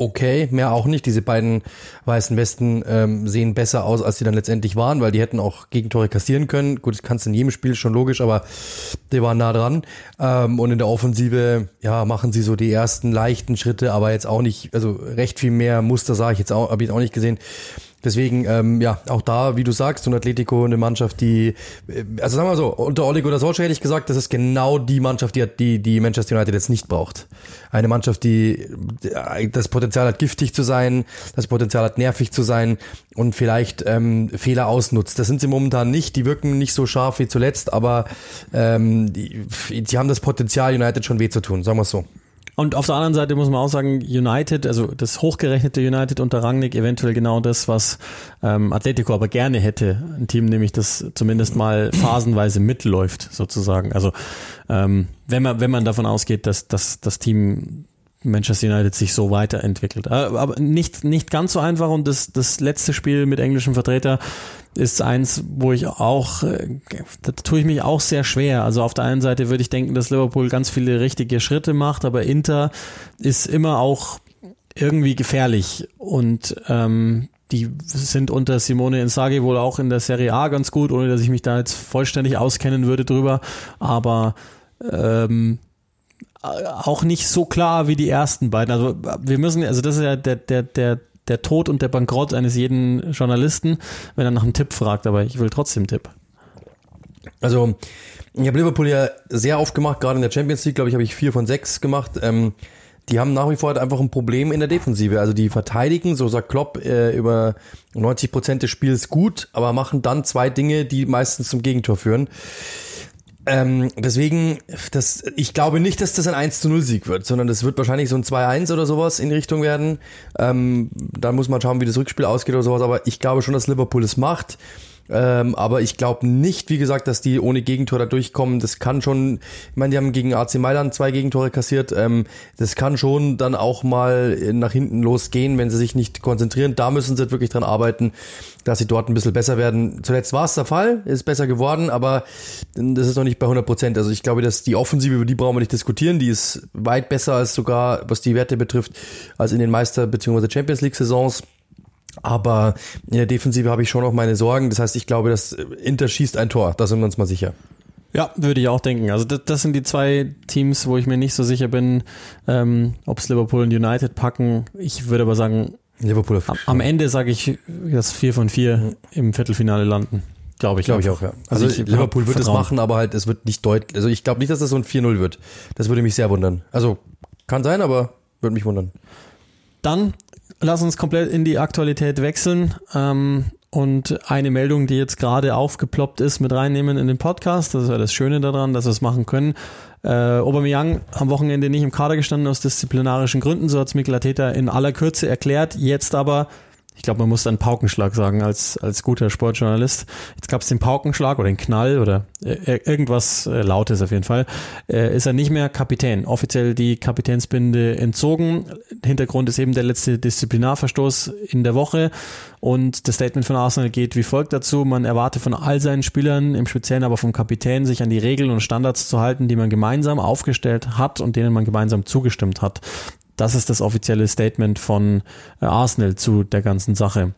okay, 0.00 0.48
mehr 0.50 0.72
auch 0.72 0.86
nicht. 0.86 1.04
Diese 1.06 1.22
beiden 1.22 1.62
weißen 2.06 2.36
Westen 2.36 2.82
ähm, 2.88 3.28
sehen 3.28 3.54
besser 3.54 3.84
aus, 3.84 4.02
als 4.02 4.18
sie 4.18 4.24
dann 4.24 4.34
letztendlich 4.34 4.74
waren, 4.74 5.00
weil 5.00 5.12
die 5.12 5.20
hätten 5.20 5.38
auch 5.38 5.68
Gegentore 5.68 6.08
kassieren 6.08 6.46
können. 6.46 6.80
Gut, 6.80 6.94
das 6.94 7.02
kannst 7.02 7.26
du 7.26 7.30
in 7.30 7.34
jedem 7.34 7.50
Spiel 7.50 7.74
schon 7.74 7.92
logisch, 7.92 8.20
aber 8.20 8.44
die 9.12 9.20
waren 9.20 9.38
nah 9.38 9.52
dran. 9.52 9.82
Ähm, 10.18 10.58
und 10.58 10.72
in 10.72 10.78
der 10.78 10.88
Offensive, 10.88 11.68
ja, 11.82 12.04
machen 12.06 12.32
sie 12.32 12.42
so 12.42 12.56
die 12.56 12.72
ersten 12.72 13.12
leichten 13.12 13.58
Schritte, 13.58 13.92
aber 13.92 14.12
jetzt 14.12 14.26
auch 14.26 14.40
nicht, 14.42 14.74
also 14.74 14.92
recht 14.92 15.38
viel 15.38 15.50
mehr 15.50 15.82
Muster 15.82 16.14
sah 16.14 16.32
ich 16.32 16.38
jetzt 16.38 16.52
auch, 16.52 16.70
habe 16.70 16.82
ich 16.82 16.90
auch 16.90 16.98
nicht 16.98 17.12
gesehen. 17.12 17.38
Deswegen, 18.02 18.46
ähm, 18.46 18.80
ja, 18.80 18.98
auch 19.08 19.20
da, 19.20 19.56
wie 19.56 19.64
du 19.64 19.72
sagst, 19.72 20.06
und 20.06 20.14
Atletico 20.14 20.64
eine 20.64 20.78
Mannschaft, 20.78 21.20
die, 21.20 21.54
äh, 21.86 22.04
also 22.22 22.36
sagen 22.36 22.48
wir 22.48 22.52
mal 22.52 22.56
so, 22.56 22.74
unter 22.74 23.04
Oleg 23.04 23.26
oder 23.26 23.38
Solskjaer 23.38 23.64
hätte 23.64 23.72
ich 23.74 23.80
gesagt, 23.80 24.08
das 24.08 24.16
ist 24.16 24.30
genau 24.30 24.78
die 24.78 25.00
Mannschaft, 25.00 25.36
die, 25.36 25.46
die, 25.46 25.80
die 25.80 26.00
Manchester 26.00 26.36
United 26.36 26.54
jetzt 26.54 26.70
nicht 26.70 26.88
braucht. 26.88 27.26
Eine 27.70 27.88
Mannschaft, 27.88 28.24
die 28.24 28.66
das 29.52 29.68
Potenzial 29.68 30.06
hat, 30.06 30.18
giftig 30.18 30.54
zu 30.54 30.62
sein, 30.62 31.04
das 31.36 31.46
Potenzial 31.46 31.84
hat, 31.84 31.98
nervig 31.98 32.32
zu 32.32 32.42
sein 32.42 32.78
und 33.14 33.34
vielleicht 33.34 33.84
ähm, 33.86 34.30
Fehler 34.30 34.66
ausnutzt. 34.66 35.18
Das 35.18 35.26
sind 35.26 35.40
sie 35.40 35.46
momentan 35.46 35.90
nicht, 35.90 36.16
die 36.16 36.24
wirken 36.24 36.58
nicht 36.58 36.72
so 36.72 36.86
scharf 36.86 37.18
wie 37.18 37.28
zuletzt, 37.28 37.72
aber 37.72 38.06
ähm, 38.52 39.12
die, 39.12 39.46
die 39.70 39.98
haben 39.98 40.08
das 40.08 40.20
Potenzial, 40.20 40.74
United 40.74 41.04
schon 41.04 41.18
weh 41.18 41.28
zu 41.28 41.40
tun, 41.40 41.62
sagen 41.62 41.78
wir 41.78 41.82
es 41.82 41.90
so. 41.90 42.04
Und 42.60 42.74
auf 42.74 42.84
der 42.84 42.96
anderen 42.96 43.14
Seite 43.14 43.36
muss 43.36 43.48
man 43.48 43.58
auch 43.58 43.70
sagen, 43.70 44.02
United, 44.02 44.66
also 44.66 44.88
das 44.88 45.22
hochgerechnete 45.22 45.80
United 45.80 46.20
unter 46.20 46.42
Rangnick, 46.42 46.74
eventuell 46.74 47.14
genau 47.14 47.40
das, 47.40 47.68
was 47.68 47.98
ähm, 48.42 48.74
Atletico 48.74 49.14
aber 49.14 49.28
gerne 49.28 49.58
hätte. 49.58 50.02
Ein 50.18 50.26
Team 50.26 50.44
nämlich, 50.44 50.70
das 50.70 51.06
zumindest 51.14 51.56
mal 51.56 51.90
phasenweise 51.90 52.60
mitläuft, 52.60 53.32
sozusagen. 53.32 53.94
Also 53.94 54.12
ähm, 54.68 55.08
wenn 55.26 55.42
man, 55.42 55.60
wenn 55.60 55.70
man 55.70 55.86
davon 55.86 56.04
ausgeht, 56.04 56.46
dass, 56.46 56.68
dass 56.68 57.00
das 57.00 57.18
Team 57.18 57.86
Manchester 58.22 58.66
United 58.66 58.94
sich 58.94 59.14
so 59.14 59.30
weiterentwickelt. 59.30 60.08
Äh, 60.08 60.10
aber 60.10 60.60
nicht, 60.60 61.02
nicht 61.02 61.30
ganz 61.30 61.54
so 61.54 61.60
einfach 61.60 61.88
und 61.88 62.06
das, 62.06 62.30
das 62.30 62.60
letzte 62.60 62.92
Spiel 62.92 63.24
mit 63.24 63.40
englischem 63.40 63.72
Vertreter 63.72 64.18
ist 64.74 65.02
eins, 65.02 65.42
wo 65.48 65.72
ich 65.72 65.86
auch, 65.86 66.42
äh, 66.42 66.80
da 67.22 67.32
tue 67.32 67.60
ich 67.60 67.66
mich 67.66 67.82
auch 67.82 68.00
sehr 68.00 68.24
schwer. 68.24 68.64
Also 68.64 68.82
auf 68.82 68.94
der 68.94 69.04
einen 69.04 69.20
Seite 69.20 69.48
würde 69.48 69.62
ich 69.62 69.70
denken, 69.70 69.94
dass 69.94 70.10
Liverpool 70.10 70.48
ganz 70.48 70.70
viele 70.70 71.00
richtige 71.00 71.40
Schritte 71.40 71.74
macht, 71.74 72.04
aber 72.04 72.22
Inter 72.22 72.70
ist 73.18 73.46
immer 73.46 73.78
auch 73.78 74.20
irgendwie 74.74 75.16
gefährlich 75.16 75.88
und 75.98 76.54
ähm, 76.68 77.28
die 77.50 77.68
sind 77.84 78.30
unter 78.30 78.60
Simone 78.60 79.02
Inzaghi 79.02 79.42
wohl 79.42 79.56
auch 79.56 79.80
in 79.80 79.90
der 79.90 79.98
Serie 79.98 80.32
A 80.32 80.48
ganz 80.48 80.70
gut, 80.70 80.92
ohne 80.92 81.08
dass 81.08 81.20
ich 81.20 81.30
mich 81.30 81.42
da 81.42 81.58
jetzt 81.58 81.74
vollständig 81.74 82.36
auskennen 82.36 82.86
würde 82.86 83.04
drüber, 83.04 83.40
aber 83.80 84.36
ähm, 84.88 85.58
auch 86.42 87.02
nicht 87.02 87.28
so 87.28 87.44
klar 87.44 87.86
wie 87.88 87.96
die 87.96 88.08
ersten 88.08 88.50
beiden. 88.50 88.72
Also 88.72 88.96
wir 89.20 89.38
müssen, 89.38 89.64
also 89.64 89.82
das 89.82 89.96
ist 89.96 90.02
ja 90.02 90.16
der, 90.16 90.36
der, 90.36 90.62
der 90.62 91.00
der 91.30 91.42
Tod 91.42 91.68
und 91.68 91.80
der 91.82 91.88
Bankrott 91.88 92.34
eines 92.34 92.56
jeden 92.56 93.12
Journalisten, 93.12 93.78
wenn 94.16 94.26
er 94.26 94.30
nach 94.30 94.42
einem 94.42 94.52
Tipp 94.52 94.72
fragt, 94.72 95.06
aber 95.06 95.22
ich 95.22 95.38
will 95.38 95.50
trotzdem 95.50 95.86
Tipp. 95.86 96.10
Also, 97.40 97.76
ich 98.34 98.46
habe 98.46 98.58
Liverpool 98.58 98.88
ja 98.88 99.08
sehr 99.28 99.58
oft 99.58 99.74
gemacht, 99.74 100.00
gerade 100.00 100.16
in 100.16 100.22
der 100.22 100.30
Champions 100.30 100.64
League, 100.64 100.74
glaube 100.74 100.88
ich, 100.88 100.94
habe 100.94 101.02
ich 101.02 101.14
vier 101.14 101.32
von 101.32 101.46
sechs 101.46 101.80
gemacht. 101.80 102.12
Ähm, 102.22 102.52
die 103.08 103.18
haben 103.18 103.32
nach 103.32 103.50
wie 103.50 103.56
vor 103.56 103.70
halt 103.70 103.78
einfach 103.78 103.98
ein 103.98 104.10
Problem 104.10 104.52
in 104.52 104.60
der 104.60 104.68
Defensive. 104.68 105.18
Also 105.18 105.32
die 105.32 105.48
verteidigen, 105.48 106.14
so 106.14 106.28
sagt 106.28 106.48
Klopp, 106.48 106.84
äh, 106.84 107.10
über 107.10 107.56
90 107.94 108.30
Prozent 108.30 108.62
des 108.62 108.70
Spiels 108.70 109.08
gut, 109.08 109.48
aber 109.52 109.72
machen 109.72 110.02
dann 110.02 110.22
zwei 110.22 110.48
Dinge, 110.48 110.84
die 110.84 111.06
meistens 111.06 111.48
zum 111.48 111.62
Gegentor 111.62 111.96
führen. 111.96 112.28
Ähm, 113.46 113.90
deswegen, 113.96 114.58
das, 114.92 115.24
ich 115.36 115.54
glaube 115.54 115.80
nicht, 115.80 116.00
dass 116.00 116.12
das 116.12 116.26
ein 116.26 116.34
1 116.34 116.60
zu 116.60 116.68
0 116.68 116.82
Sieg 116.82 117.08
wird, 117.08 117.24
sondern 117.24 117.46
das 117.46 117.64
wird 117.64 117.78
wahrscheinlich 117.78 118.08
so 118.08 118.16
ein 118.16 118.24
2-1 118.24 118.72
oder 118.72 118.84
sowas 118.84 119.18
in 119.18 119.30
die 119.30 119.34
Richtung 119.34 119.62
werden. 119.62 119.98
Ähm, 120.38 120.90
da 120.94 121.32
muss 121.32 121.48
man 121.48 121.60
schauen, 121.60 121.80
wie 121.80 121.86
das 121.86 121.96
Rückspiel 121.96 122.26
ausgeht 122.26 122.54
oder 122.54 122.62
sowas, 122.62 122.82
aber 122.82 123.06
ich 123.06 123.18
glaube 123.18 123.42
schon, 123.42 123.54
dass 123.54 123.66
Liverpool 123.66 124.04
es 124.04 124.16
macht. 124.16 124.58
Ähm, 125.10 125.54
aber 125.54 125.80
ich 125.80 125.96
glaube 125.96 126.26
nicht, 126.26 126.70
wie 126.70 126.78
gesagt, 126.78 127.08
dass 127.08 127.20
die 127.20 127.40
ohne 127.40 127.62
Gegentor 127.62 127.98
da 127.98 128.06
durchkommen. 128.06 128.60
Das 128.60 128.78
kann 128.78 129.02
schon, 129.02 129.40
ich 129.70 129.76
meine, 129.76 129.90
die 129.90 129.96
haben 129.96 130.12
gegen 130.12 130.34
AC 130.34 130.54
Mailand 130.56 130.94
zwei 130.94 131.10
Gegentore 131.10 131.50
kassiert. 131.50 131.92
Ähm, 131.92 132.24
das 132.56 132.76
kann 132.76 132.96
schon 132.96 133.36
dann 133.36 133.54
auch 133.54 133.82
mal 133.82 134.36
nach 134.52 134.72
hinten 134.72 135.02
losgehen, 135.02 135.58
wenn 135.58 135.70
sie 135.70 135.76
sich 135.76 135.94
nicht 135.94 136.22
konzentrieren. 136.22 136.76
Da 136.76 136.90
müssen 136.90 137.16
sie 137.16 137.30
wirklich 137.30 137.50
dran 137.50 137.64
arbeiten, 137.64 138.12
dass 138.64 138.78
sie 138.78 138.86
dort 138.86 139.08
ein 139.08 139.14
bisschen 139.14 139.32
besser 139.32 139.56
werden. 139.58 140.02
Zuletzt 140.02 140.32
war 140.32 140.44
es 140.44 140.54
der 140.54 140.64
Fall, 140.64 141.02
ist 141.04 141.24
besser 141.24 141.46
geworden, 141.46 141.90
aber 141.90 142.24
das 142.74 143.06
ist 143.08 143.16
noch 143.16 143.24
nicht 143.24 143.38
bei 143.38 143.46
100 143.46 143.66
Prozent. 143.66 143.98
Also 143.98 144.10
ich 144.10 144.22
glaube, 144.22 144.42
dass 144.42 144.62
die 144.62 144.76
Offensive, 144.76 145.14
über 145.14 145.24
die 145.24 145.34
brauchen 145.34 145.56
wir 145.56 145.60
nicht 145.60 145.72
diskutieren. 145.72 146.18
Die 146.18 146.28
ist 146.28 146.68
weit 146.72 147.08
besser 147.08 147.34
als 147.34 147.54
sogar, 147.54 148.02
was 148.08 148.20
die 148.20 148.34
Werte 148.34 148.56
betrifft, 148.56 148.92
als 149.38 149.52
in 149.52 149.58
den 149.58 149.70
Meister- 149.70 150.06
bzw. 150.06 150.48
Champions 150.50 150.80
League 150.80 150.94
Saisons. 150.94 151.42
Aber 152.22 152.74
in 153.06 153.16
der 153.16 153.26
Defensive 153.26 153.70
habe 153.70 153.82
ich 153.82 153.90
schon 153.90 154.02
noch 154.02 154.12
meine 154.12 154.36
Sorgen. 154.36 154.70
Das 154.70 154.78
heißt, 154.78 154.96
ich 154.96 155.06
glaube, 155.06 155.30
dass 155.30 155.52
Inter 155.52 156.08
schießt 156.08 156.36
ein 156.36 156.48
Tor. 156.48 156.74
Da 156.76 156.86
sind 156.86 156.98
wir 156.98 157.04
uns 157.04 157.18
mal 157.18 157.26
sicher. 157.26 157.54
Ja, 158.12 158.32
würde 158.36 158.60
ich 158.60 158.68
auch 158.68 158.80
denken. 158.80 159.10
Also 159.10 159.24
das, 159.24 159.40
das 159.44 159.62
sind 159.62 159.74
die 159.74 159.82
zwei 159.82 160.34
Teams, 160.48 160.86
wo 160.86 160.96
ich 160.96 161.06
mir 161.06 161.16
nicht 161.16 161.34
so 161.34 161.44
sicher 161.44 161.68
bin, 161.68 162.02
ähm, 162.48 162.94
ob 163.06 163.18
es 163.18 163.28
Liverpool 163.28 163.62
und 163.62 163.72
United 163.72 164.16
packen. 164.16 164.64
Ich 164.76 165.06
würde 165.08 165.22
aber 165.22 165.36
sagen, 165.36 165.74
Liverpool 166.00 166.42
am, 166.46 166.56
am 166.66 166.80
Ende 166.80 167.08
sage 167.08 167.30
ich, 167.30 167.58
dass 167.68 168.10
vier 168.12 168.34
von 168.34 168.48
vier 168.48 168.76
mhm. 168.76 168.96
im 169.12 169.32
Viertelfinale 169.32 169.84
landen. 169.84 170.22
Glaube 170.58 170.80
ich. 170.80 170.86
Glaube 170.86 171.00
ich 171.00 171.08
auch, 171.08 171.22
ja. 171.22 171.32
Also, 171.48 171.66
also 171.66 171.82
Liverpool 171.84 172.26
wird 172.26 172.38
es 172.38 172.46
machen, 172.46 172.78
aber 172.78 172.96
halt, 172.96 173.14
es 173.14 173.26
wird 173.26 173.46
nicht 173.46 173.64
deutlich. 173.64 173.96
Also 173.96 174.08
ich 174.08 174.24
glaube 174.24 174.40
nicht, 174.40 174.50
dass 174.50 174.58
das 174.58 174.70
so 174.70 174.76
ein 174.76 174.84
4-0 174.84 175.18
wird. 175.18 175.38
Das 175.76 175.88
würde 175.88 176.02
mich 176.02 176.14
sehr 176.14 176.28
wundern. 176.28 176.62
Also 176.72 176.98
kann 177.46 177.64
sein, 177.64 177.80
aber 177.80 178.14
würde 178.40 178.54
mich 178.54 178.64
wundern. 178.64 178.90
Dann 179.82 180.14
lass 180.60 180.82
uns 180.82 180.96
komplett 180.96 181.30
in 181.30 181.44
die 181.44 181.58
Aktualität 181.58 182.20
wechseln 182.22 182.74
ähm, 182.94 183.46
und 183.70 184.18
eine 184.30 184.50
Meldung, 184.50 184.86
die 184.86 184.96
jetzt 184.96 185.16
gerade 185.16 185.54
aufgeploppt 185.54 186.20
ist, 186.20 186.40
mit 186.40 186.52
reinnehmen 186.52 186.98
in 186.98 187.06
den 187.06 187.18
Podcast. 187.18 187.74
Das 187.74 187.84
ist 187.84 187.88
ja 187.88 187.98
das 187.98 188.12
Schöne 188.12 188.40
daran, 188.40 188.72
dass 188.72 188.84
wir 188.84 188.90
es 188.90 189.00
machen 189.00 189.26
können. 189.26 189.54
Äh, 190.02 190.08
Aubameyang 190.08 191.00
am 191.12 191.30
Wochenende 191.30 191.70
nicht 191.70 191.82
im 191.82 191.90
Kader 191.90 192.16
gestanden 192.16 192.48
aus 192.48 192.60
disziplinarischen 192.60 193.40
Gründen, 193.40 193.68
so 193.68 193.78
hat 193.78 193.88
es 193.88 193.94
Mikel 193.94 194.14
Arteta 194.14 194.50
in 194.50 194.68
aller 194.68 194.92
Kürze 194.92 195.28
erklärt. 195.28 195.76
Jetzt 195.76 196.14
aber 196.14 196.48
ich 197.00 197.02
glaube, 197.02 197.20
man 197.20 197.30
muss 197.30 197.44
dann 197.44 197.56
Paukenschlag 197.56 198.14
sagen 198.14 198.42
als, 198.42 198.76
als 198.76 199.02
guter 199.02 199.30
Sportjournalist. 199.30 200.04
Jetzt 200.34 200.48
gab 200.48 200.60
es 200.60 200.68
den 200.68 200.80
Paukenschlag 200.80 201.38
oder 201.38 201.48
den 201.48 201.56
Knall 201.56 201.98
oder 201.98 202.26
äh, 202.44 202.78
irgendwas 202.84 203.46
äh, 203.46 203.62
Lautes 203.62 204.02
auf 204.02 204.10
jeden 204.10 204.22
Fall. 204.22 204.44
Äh, 204.86 205.16
ist 205.16 205.24
er 205.24 205.32
nicht 205.32 205.48
mehr 205.48 205.70
Kapitän. 205.70 206.26
Offiziell 206.26 206.74
die 206.74 206.98
Kapitänsbinde 206.98 207.96
entzogen. 207.96 208.66
Hintergrund 209.02 209.48
ist 209.48 209.58
eben 209.58 209.72
der 209.72 209.84
letzte 209.84 210.18
Disziplinarverstoß 210.18 211.28
in 211.48 211.64
der 211.64 211.74
Woche. 211.74 212.10
Und 212.60 213.08
das 213.08 213.14
Statement 213.14 213.46
von 213.46 213.56
Arsenal 213.56 213.88
geht 213.88 214.14
wie 214.14 214.22
folgt 214.22 214.52
dazu. 214.52 214.84
Man 214.84 215.06
erwarte 215.06 215.40
von 215.40 215.54
all 215.54 215.80
seinen 215.80 216.02
Spielern, 216.02 216.54
im 216.54 216.66
Speziellen 216.66 217.02
aber 217.02 217.16
vom 217.16 217.32
Kapitän, 217.32 217.86
sich 217.86 218.02
an 218.02 218.10
die 218.10 218.18
Regeln 218.18 218.50
und 218.50 218.60
Standards 218.60 219.08
zu 219.08 219.20
halten, 219.20 219.48
die 219.48 219.56
man 219.56 219.70
gemeinsam 219.70 220.18
aufgestellt 220.18 220.98
hat 220.98 221.22
und 221.22 221.34
denen 221.34 221.54
man 221.54 221.64
gemeinsam 221.64 222.04
zugestimmt 222.04 222.60
hat. 222.60 222.82
Das 223.40 223.54
ist 223.54 223.70
das 223.70 223.80
offizielle 223.80 224.28
Statement 224.28 224.78
von 224.78 225.22
äh, 225.62 225.64
Arsenal 225.64 226.14
zu 226.14 226.44
der 226.44 226.60
ganzen 226.60 226.94
Sache. 226.94 227.32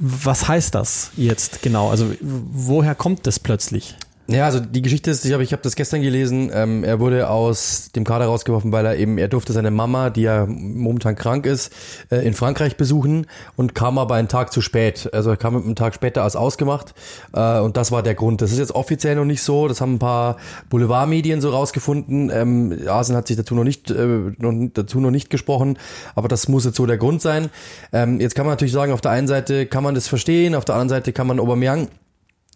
Was 0.00 0.48
heißt 0.48 0.74
das 0.74 1.12
jetzt 1.16 1.62
genau? 1.62 1.88
Also 1.88 2.12
woher 2.20 2.96
kommt 2.96 3.26
das 3.28 3.38
plötzlich? 3.38 3.94
Ja, 4.30 4.44
also 4.44 4.60
die 4.60 4.82
Geschichte 4.82 5.10
ist, 5.10 5.24
ich 5.24 5.32
habe 5.32 5.42
ich 5.42 5.54
hab 5.54 5.62
das 5.62 5.74
gestern 5.74 6.02
gelesen, 6.02 6.50
ähm, 6.52 6.84
er 6.84 7.00
wurde 7.00 7.30
aus 7.30 7.92
dem 7.96 8.04
Kader 8.04 8.26
rausgeworfen, 8.26 8.72
weil 8.72 8.84
er 8.84 8.96
eben, 8.96 9.16
er 9.16 9.28
durfte 9.28 9.54
seine 9.54 9.70
Mama, 9.70 10.10
die 10.10 10.20
ja 10.20 10.44
momentan 10.46 11.16
krank 11.16 11.46
ist, 11.46 11.72
äh, 12.10 12.26
in 12.26 12.34
Frankreich 12.34 12.76
besuchen 12.76 13.26
und 13.56 13.74
kam 13.74 13.96
aber 13.96 14.16
einen 14.16 14.28
Tag 14.28 14.52
zu 14.52 14.60
spät. 14.60 15.08
Also 15.14 15.30
er 15.30 15.38
kam 15.38 15.56
einen 15.56 15.76
Tag 15.76 15.94
später 15.94 16.24
als 16.24 16.36
ausgemacht 16.36 16.92
äh, 17.32 17.58
und 17.60 17.78
das 17.78 17.90
war 17.90 18.02
der 18.02 18.14
Grund. 18.14 18.42
Das 18.42 18.52
ist 18.52 18.58
jetzt 18.58 18.74
offiziell 18.74 19.16
noch 19.16 19.24
nicht 19.24 19.42
so, 19.42 19.66
das 19.66 19.80
haben 19.80 19.94
ein 19.94 19.98
paar 19.98 20.36
Boulevardmedien 20.68 21.40
so 21.40 21.48
rausgefunden. 21.48 22.30
Ähm, 22.30 22.80
Arsen 22.86 23.16
hat 23.16 23.28
sich 23.28 23.38
dazu 23.38 23.54
noch 23.54 23.64
nicht, 23.64 23.90
äh, 23.90 24.32
noch, 24.36 24.52
dazu 24.74 25.00
noch 25.00 25.10
nicht 25.10 25.30
gesprochen, 25.30 25.78
aber 26.14 26.28
das 26.28 26.48
muss 26.48 26.66
jetzt 26.66 26.76
so 26.76 26.84
der 26.84 26.98
Grund 26.98 27.22
sein. 27.22 27.48
Ähm, 27.94 28.20
jetzt 28.20 28.34
kann 28.34 28.44
man 28.44 28.52
natürlich 28.52 28.74
sagen, 28.74 28.92
auf 28.92 29.00
der 29.00 29.10
einen 29.10 29.26
Seite 29.26 29.64
kann 29.64 29.82
man 29.82 29.94
das 29.94 30.06
verstehen, 30.06 30.54
auf 30.54 30.66
der 30.66 30.74
anderen 30.74 30.90
Seite 30.90 31.14
kann 31.14 31.26
man 31.26 31.40
Aubameyang 31.40 31.88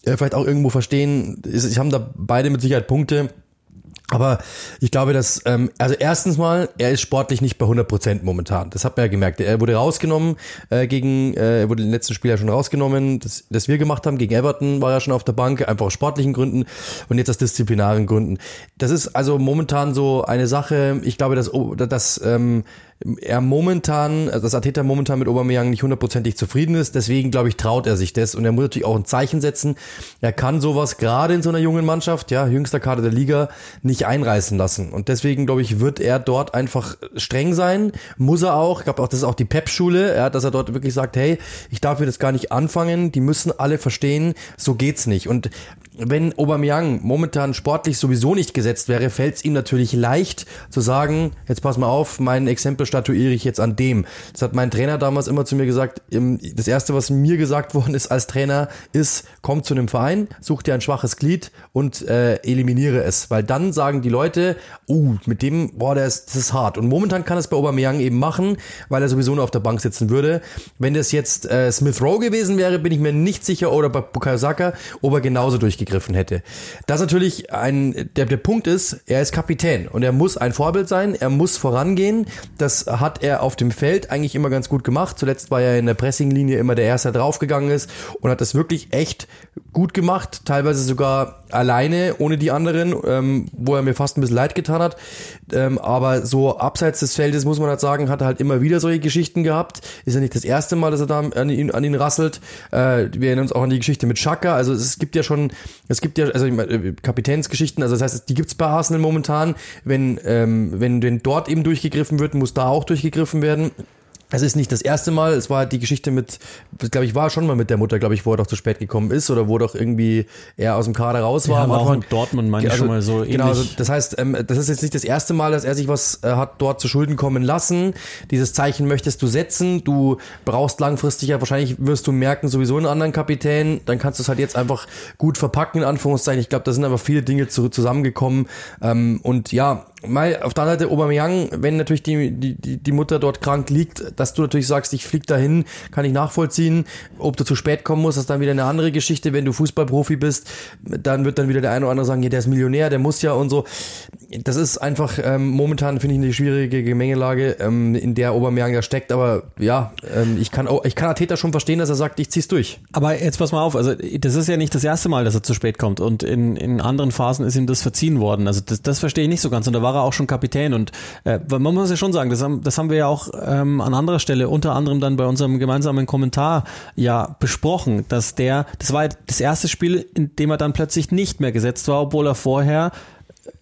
äh, 0.05 0.17
vielleicht 0.17 0.35
auch 0.35 0.47
irgendwo 0.47 0.71
verstehen. 0.71 1.43
Ich 1.45 1.79
haben 1.79 1.91
da 1.91 2.11
beide 2.15 2.51
mit 2.51 2.61
Sicherheit 2.61 2.87
Punkte. 2.87 3.31
Aber 4.13 4.39
ich 4.81 4.91
glaube, 4.91 5.15
dass, 5.15 5.41
ähm, 5.47 5.71
also 5.79 5.95
erstens 5.99 6.37
mal, 6.37 6.69
er 6.77 6.91
ist 6.91 7.01
sportlich 7.01 7.41
nicht 7.41 7.57
bei 7.57 7.65
100 7.65 7.89
Prozent 7.89 8.25
momentan. 8.25 8.69
Das 8.69 8.85
hat 8.85 8.97
man 8.97 9.07
ja 9.07 9.11
gemerkt. 9.11 9.41
Er 9.41 9.59
wurde 9.59 9.75
rausgenommen 9.75 10.37
äh, 10.69 10.87
gegen, 10.87 11.33
äh, 11.33 11.63
er 11.63 11.71
wurde 11.71 11.83
im 11.83 11.91
letzten 11.91 12.13
Spiel 12.13 12.31
ja 12.31 12.37
schon 12.37 12.51
rausgenommen, 12.51 13.21
das, 13.21 13.45
das 13.49 13.69
wir 13.69 13.79
gemacht 13.79 14.07
haben. 14.07 14.19
Gegen 14.19 14.35
Everton 14.35 14.83
war 14.83 14.93
er 14.93 15.01
schon 15.01 15.15
auf 15.15 15.25
der 15.25 15.33
Bank, 15.33 15.67
einfach 15.67 15.87
aus 15.87 15.95
sportlichen 15.95 16.35
Gründen 16.35 16.67
und 17.09 17.17
jetzt 17.17 17.31
aus 17.31 17.39
disziplinaren 17.39 18.07
Gründen. 18.07 18.37
Das 18.77 18.91
ist 18.91 19.17
also 19.17 19.39
momentan 19.39 19.95
so 19.95 20.23
eine 20.25 20.47
Sache, 20.47 21.01
ich 21.05 21.17
glaube, 21.17 21.35
dass, 21.35 21.51
dass 21.89 22.21
ähm, 22.23 22.65
er 23.21 23.41
momentan, 23.41 24.29
also 24.29 24.41
dass 24.41 24.55
Ateta 24.55 24.83
momentan 24.83 25.19
mit 25.19 25.29
Aubameyang 25.29 25.71
nicht 25.71 25.83
hundertprozentig 25.83 26.37
zufrieden 26.37 26.75
ist. 26.75 26.95
Deswegen, 26.95 27.31
glaube 27.31 27.49
ich, 27.49 27.57
traut 27.57 27.87
er 27.87 27.97
sich 27.97 28.13
das 28.13 28.35
und 28.35 28.45
er 28.45 28.53
muss 28.53 28.65
natürlich 28.65 28.87
auch 28.87 28.97
ein 28.97 29.05
Zeichen 29.05 29.41
setzen. 29.41 29.77
Er 30.21 30.33
kann 30.33 30.61
sowas 30.61 30.99
gerade 30.99 31.35
in 31.35 31.43
so 31.43 31.49
einer 31.49 31.59
jungen 31.59 31.85
Mannschaft, 31.85 32.31
ja, 32.31 32.47
jüngster 32.47 32.81
Kader 32.81 33.03
der 33.03 33.13
Liga, 33.13 33.49
nicht 33.83 34.07
einreißen 34.07 34.57
lassen. 34.57 34.91
Und 34.91 35.09
deswegen, 35.09 35.47
glaube 35.47 35.63
ich, 35.63 35.81
wird 35.81 36.01
er 36.01 36.19
dort 36.19 36.55
einfach 36.55 36.97
streng 37.17 37.55
sein. 37.55 37.93
Muss 38.17 38.43
er 38.43 38.55
auch. 38.55 38.81
Ich 38.81 38.85
glaube 38.85 39.03
auch, 39.03 39.09
das 39.09 39.21
ist 39.21 39.25
auch 39.25 39.35
die 39.35 39.45
Pep-Schule, 39.45 40.17
ja, 40.17 40.31
dass 40.31 40.45
er 40.45 40.51
dort 40.51 40.73
wirklich 40.75 40.95
sagt, 40.95 41.17
hey, 41.17 41.39
ich 41.71 41.81
darf 41.81 42.01
mir 42.01 42.07
das 42.07 42.19
gar 42.19 42.33
nicht 42.33 42.53
anfangen. 42.53 43.13
Die 43.13 43.21
müssen 43.21 43.53
alle 43.59 43.79
verstehen, 43.79 44.35
so 44.57 44.75
geht's 44.75 45.07
nicht. 45.07 45.29
Und 45.29 45.51
wenn 45.99 46.37
Aubameyang 46.39 47.01
momentan 47.03 47.53
sportlich 47.53 47.99
sowieso 47.99 48.35
nicht 48.35 48.55
gesetzt 48.55 48.89
wäre, 48.89 49.11
fällt 49.11 49.37
es 49.37 49.45
ihm 49.45 49.53
natürlich 49.53 49.93
leicht 49.93 50.47
zu 50.71 50.81
sagen, 50.81 51.33
jetzt 51.49 51.61
pass 51.61 51.77
mal 51.77 51.89
auf, 51.89 52.19
mein 52.19 52.47
Exempel 52.47 52.87
statuiere 52.87 53.33
ich 53.33 53.45
jetzt 53.45 53.61
an 53.61 53.77
dem. 53.77 54.07
Das 54.33 54.43
hat 54.43 54.55
mein 54.55 54.71
Trainer 54.71 54.97
damals 54.97 55.29
immer 55.29 55.45
zu 55.45 55.55
mir 55.55 55.67
gesagt, 55.67 56.01
das 56.11 56.67
erste, 56.67 56.95
was 56.95 57.11
mir 57.11 57.37
gesagt 57.37 57.75
worden 57.75 57.95
ist 57.95 58.07
als 58.07 58.27
Trainer, 58.27 58.69
ist, 58.93 59.27
komm 59.43 59.63
zu 59.63 59.75
einem 59.75 59.89
Verein, 59.89 60.29
such 60.41 60.63
dir 60.63 60.73
ein 60.73 60.81
schwaches 60.81 61.17
Glied 61.17 61.53
und 61.73 62.07
äh, 62.09 62.37
eliminiere 62.37 63.05
es, 63.05 63.31
weil 63.31 63.43
dann 63.43 63.75
sagen 63.75 64.01
die 64.01 64.09
Leute, 64.09 64.57
uh, 64.89 65.17
mit 65.27 65.43
dem, 65.43 65.77
boah, 65.77 65.95
der 65.95 66.07
ist, 66.07 66.29
das 66.29 66.37
ist 66.37 66.53
hart. 66.55 66.79
Und 66.79 66.89
momentan 66.89 67.25
kann 67.25 67.37
es 67.37 67.49
bei 67.49 67.57
Aubameyang 67.57 68.01
eben 68.01 68.19
machen, 68.19 68.57
weil 68.89 69.03
er 69.03 69.09
sowieso 69.09 69.35
nur 69.35 69.45
auf 69.45 69.51
der 69.51 69.61
Bank 69.61 69.81
sitzen 69.81 70.09
würde. 70.09 70.41
Wenn 70.79 70.95
das 70.95 71.13
jetzt 71.13 71.51
äh, 71.51 71.71
Smith 71.71 72.01
Rowe 72.01 72.21
gewesen 72.21 72.57
wäre, 72.57 72.79
bin 72.79 72.93
ich 72.93 72.99
mir 72.99 73.13
nicht 73.13 73.45
sicher, 73.45 73.73
oder 73.73 73.91
bei 73.91 74.01
Bukayo 74.01 74.39
Saka, 74.39 74.73
ob 75.03 75.13
er 75.13 75.21
genauso 75.21 75.59
durchgegriffen 75.83 76.15
hätte. 76.15 76.43
Das 76.87 77.01
natürlich 77.01 77.53
ein, 77.53 78.11
der, 78.17 78.27
der 78.27 78.37
Punkt 78.37 78.67
ist, 78.67 79.03
er 79.07 79.21
ist 79.23 79.33
Kapitän 79.33 79.89
und 79.89 80.03
er 80.03 80.13
muss 80.13 80.37
ein 80.37 80.53
Vorbild 80.53 80.89
sein, 80.89 81.15
er 81.15 81.31
muss 81.31 81.57
vorangehen. 81.57 82.27
Das 82.59 82.87
hat 82.87 83.23
er 83.23 83.43
auf 83.43 83.57
dem 83.57 83.71
Feld 83.71 84.11
eigentlich 84.11 84.35
immer 84.35 84.51
ganz 84.51 84.69
gut 84.69 84.85
gemacht. 84.85 85.19
Zuletzt 85.19 85.51
war 85.51 85.61
er 85.61 85.79
in 85.79 85.87
der 85.87 85.95
Pressinglinie 85.95 86.59
immer 86.59 86.75
der 86.75 86.87
Erste, 86.87 87.13
der 87.13 87.21
draufgegangen 87.21 87.71
ist 87.71 87.91
und 88.21 88.31
hat 88.31 88.41
das 88.41 88.55
wirklich 88.55 88.93
echt 88.93 89.29
gut 89.73 89.95
gemacht, 89.95 90.43
teilweise 90.45 90.83
sogar 90.83 91.43
alleine, 91.51 92.17
ohne 92.19 92.39
die 92.39 92.51
anderen, 92.51 92.95
ähm, 93.07 93.47
wo 93.53 93.77
er 93.77 93.83
mir 93.83 93.95
fast 93.95 94.17
ein 94.17 94.21
bisschen 94.21 94.37
leid 94.37 94.55
getan 94.55 94.81
hat. 94.81 94.97
Ähm, 95.53 95.79
aber 95.79 96.25
so 96.25 96.59
abseits 96.59 97.01
des 97.01 97.15
Feldes, 97.15 97.45
muss 97.45 97.59
man 97.59 97.69
halt 97.69 97.81
sagen, 97.81 98.09
hat 98.09 98.21
er 98.21 98.27
halt 98.27 98.41
immer 98.41 98.61
wieder 98.61 98.81
solche 98.81 99.01
Geschichten 99.01 99.43
gehabt. 99.43 99.81
Ist 100.05 100.15
ja 100.15 100.21
nicht 100.21 100.35
das 100.35 100.45
erste 100.45 100.77
Mal, 100.77 100.91
dass 100.91 101.01
er 101.01 101.07
da 101.07 101.21
an 101.21 101.51
ihn, 101.51 101.71
an 101.71 101.85
ihn 101.85 101.95
rasselt. 101.95 102.41
Äh, 102.71 103.09
wir 103.13 103.29
erinnern 103.29 103.45
uns 103.45 103.53
auch 103.53 103.63
an 103.63 103.71
die 103.71 103.79
Geschichte 103.79 104.07
mit 104.07 104.17
Chaka. 104.17 104.55
Also 104.55 104.73
es 104.73 104.99
gibt 104.99 105.15
ja 105.15 105.23
schon, 105.23 105.53
es 105.89 106.01
gibt 106.01 106.19
ja, 106.19 106.27
also 106.27 106.47
äh, 106.47 106.95
Kapitänsgeschichten, 107.03 107.83
also 107.83 107.95
das 107.95 108.03
heißt, 108.03 108.29
die 108.29 108.35
gibt's 108.35 108.55
bei 108.55 108.67
Arsenal 108.67 109.01
momentan. 109.01 109.55
Wenn, 109.85 110.19
ähm, 110.25 110.81
wenn, 110.81 111.03
wenn 111.03 111.23
dort 111.23 111.49
eben 111.49 111.65
durchgegriffen 111.65 112.19
wird, 112.19 112.35
muss 112.35 112.55
da 112.55 112.67
auch 112.67 112.85
durchgegriffen 112.85 113.43
werden. 113.43 113.73
Es 114.33 114.43
ist 114.43 114.57
nicht 114.57 114.73
das 114.73 114.83
erste 114.83 115.11
Mal, 115.11 115.35
es 115.35 115.51
war 115.51 115.67
die 115.67 115.79
Geschichte 115.79 116.11
mit, 116.11 116.39
glaube 116.91 117.05
ich, 117.05 117.15
war 117.15 117.31
schon 117.31 117.47
mal 117.47 117.57
mit 117.57 117.71
der 117.71 117.77
Mutter, 117.77 117.99
glaube 117.99 118.15
ich, 118.15 118.25
wo 118.27 118.33
er 118.33 118.39
doch 118.39 118.47
zu 118.47 118.57
spät 118.57 118.79
gekommen 118.79 119.11
ist 119.11 119.31
oder 119.31 119.49
wo 119.49 119.59
doch 119.59 119.75
irgendwie 119.75 120.27
er 120.57 120.77
aus 120.77 120.87
dem 120.87 120.95
Kader 120.95 121.21
raus 121.21 121.49
war. 121.49 121.63
Ja, 121.63 121.69
war 121.69 121.81
auch 121.81 121.93
in 121.93 122.05
Dortmund 122.09 122.49
meine 122.49 122.71
also, 122.71 122.75
ich 122.75 122.79
schon 122.79 122.89
mal 122.89 123.03
so 123.03 123.25
Genau, 123.27 123.49
also 123.49 123.65
das 123.77 123.89
heißt, 123.89 124.19
ähm, 124.19 124.37
das 124.47 124.59
ist 124.59 124.69
jetzt 124.69 124.83
nicht 124.83 124.95
das 124.95 125.05
erste 125.05 125.35
Mal, 125.35 125.53
dass 125.53 125.65
er 125.65 125.75
sich 125.75 125.89
was 125.89 126.21
äh, 126.23 126.31
hat 126.33 126.55
dort 126.59 126.81
zu 126.81 126.89
Schulden 126.89 127.17
kommen 127.17 127.43
lassen. 127.43 127.95
Dieses 128.31 128.53
Zeichen 128.53 128.89
möchtest 128.89 129.23
du 129.23 129.27
setzen, 129.27 129.85
du 129.85 130.17
brauchst 130.45 130.81
langfristig 130.81 131.29
ja, 131.29 131.41
wahrscheinlich 131.41 131.77
wirst 131.79 132.07
du 132.07 132.13
merken, 132.13 132.49
sowieso 132.49 132.77
einen 132.77 132.87
anderen 132.87 133.13
Kapitän, 133.13 133.81
dann 133.87 133.99
kannst 133.99 134.19
du 134.19 134.23
es 134.23 134.29
halt 134.29 134.39
jetzt 134.39 134.57
einfach 134.57 134.87
gut 135.19 135.39
verpacken, 135.39 135.83
in 135.83 135.85
Anführungszeichen. 135.85 136.41
Ich 136.41 136.49
glaube, 136.49 136.65
da 136.65 136.73
sind 136.73 136.85
aber 136.85 136.99
viele 136.99 137.23
Dinge 137.23 137.49
zu, 137.49 137.69
zusammengekommen 137.69 138.49
ähm, 138.81 139.21
und 139.23 139.53
ja, 139.53 139.87
mal 140.07 140.43
auf 140.43 140.55
der 140.55 140.65
anderen 140.65 140.81
Seite 140.81 140.93
Aubameyang, 140.93 141.49
wenn 141.53 141.77
natürlich 141.77 142.03
die, 142.03 142.31
die, 142.33 142.77
die 142.77 142.93
Mutter 142.93 143.19
dort 143.19 143.41
krank 143.41 143.71
liegt, 143.71 144.19
dass 144.19 144.35
du 144.35 144.43
natürlich 144.43 144.67
sagst, 144.67 144.93
ich 144.93 145.07
flieg 145.07 145.27
dahin, 145.27 145.65
kann 145.91 146.05
ich 146.05 146.13
nachvollziehen. 146.13 146.85
Ob 147.19 147.37
du 147.37 147.45
zu 147.45 147.55
spät 147.55 147.85
kommen 147.85 148.03
musst, 148.03 148.19
ist 148.19 148.31
dann 148.31 148.41
wieder 148.41 148.51
eine 148.53 148.65
andere 148.65 148.93
Geschichte. 148.93 149.33
Wenn 149.33 149.45
du 149.45 149.53
Fußballprofi 149.53 150.17
bist, 150.17 150.49
dann 150.83 151.25
wird 151.25 151.39
dann 151.39 151.49
wieder 151.49 151.61
der 151.61 151.73
eine 151.73 151.85
oder 151.85 151.93
andere 151.93 152.07
sagen, 152.07 152.23
ja, 152.23 152.29
der 152.29 152.41
ist 152.41 152.47
Millionär, 152.47 152.91
der 152.91 152.99
muss 152.99 153.23
ja 153.23 153.33
und 153.33 153.51
so. 153.51 153.65
Das 154.45 154.57
ist 154.57 154.79
einfach 154.79 155.19
ähm, 155.23 155.49
momentan, 155.49 156.01
finde 156.01 156.17
ich, 156.17 156.23
eine 156.23 156.33
schwierige 156.33 156.83
Gemengelage, 156.83 157.57
ähm, 157.61 157.95
in 157.95 158.15
der 158.15 158.33
Aubameyang 158.33 158.73
da 158.73 158.83
steckt. 158.83 159.13
Aber 159.13 159.45
ja, 159.59 159.93
ähm, 160.15 160.39
ich 160.41 160.51
kann 160.51 160.69
ich 160.85 160.95
kann 160.95 161.11
Ateta 161.11 161.37
schon 161.37 161.53
verstehen, 161.53 161.79
dass 161.79 161.89
er 161.89 161.95
sagt, 161.95 162.19
ich 162.19 162.31
zieh's 162.31 162.49
durch. 162.49 162.81
Aber 162.93 163.21
jetzt 163.21 163.39
pass 163.39 163.53
mal 163.53 163.63
auf, 163.63 163.77
also 163.77 163.95
das 163.95 164.35
ist 164.35 164.49
ja 164.49 164.57
nicht 164.57 164.75
das 164.75 164.85
erste 164.85 165.09
Mal, 165.09 165.25
dass 165.25 165.35
er 165.35 165.43
zu 165.43 165.55
spät 165.55 165.79
kommt. 165.79 166.01
Und 166.01 166.23
in, 166.23 166.57
in 166.57 166.81
anderen 166.81 167.13
Phasen 167.13 167.47
ist 167.47 167.57
ihm 167.57 167.67
das 167.67 167.83
verziehen 167.83 168.21
worden. 168.21 168.47
Also 168.47 168.61
das, 168.65 168.83
das 168.83 168.99
verstehe 168.99 169.25
ich 169.25 169.31
nicht 169.31 169.41
so 169.41 169.51
ganz. 169.51 169.67
Und 169.67 169.75
da 169.75 169.83
war 169.83 169.92
war 169.93 170.03
er 170.03 170.05
auch 170.05 170.13
schon 170.13 170.27
Kapitän 170.27 170.75
und 170.75 170.93
äh, 171.25 171.39
man 171.49 171.75
muss 171.75 171.91
ja 171.91 171.97
schon 171.97 172.13
sagen, 172.13 172.31
das 172.31 172.43
haben, 172.43 172.63
das 172.63 172.79
haben 172.79 172.91
wir 172.91 172.97
ja 172.97 173.07
auch 173.07 173.29
ähm, 173.45 173.81
an 173.81 173.95
anderer 173.95 174.19
Stelle, 174.19 174.49
unter 174.49 174.75
anderem 174.75 175.01
dann 175.01 175.17
bei 175.17 175.27
unserem 175.27 175.59
gemeinsamen 175.59 176.07
Kommentar 176.07 176.65
ja 176.97 177.37
besprochen, 177.39 178.05
dass 178.09 178.35
der, 178.35 178.67
das 178.79 178.93
war 178.93 179.09
das 179.27 179.41
erste 179.41 179.69
Spiel, 179.69 180.07
in 180.15 180.35
dem 180.37 180.51
er 180.51 180.57
dann 180.57 180.73
plötzlich 180.73 181.11
nicht 181.11 181.41
mehr 181.41 181.53
gesetzt 181.53 181.89
war, 181.89 182.03
obwohl 182.03 182.27
er 182.27 182.35
vorher 182.35 182.93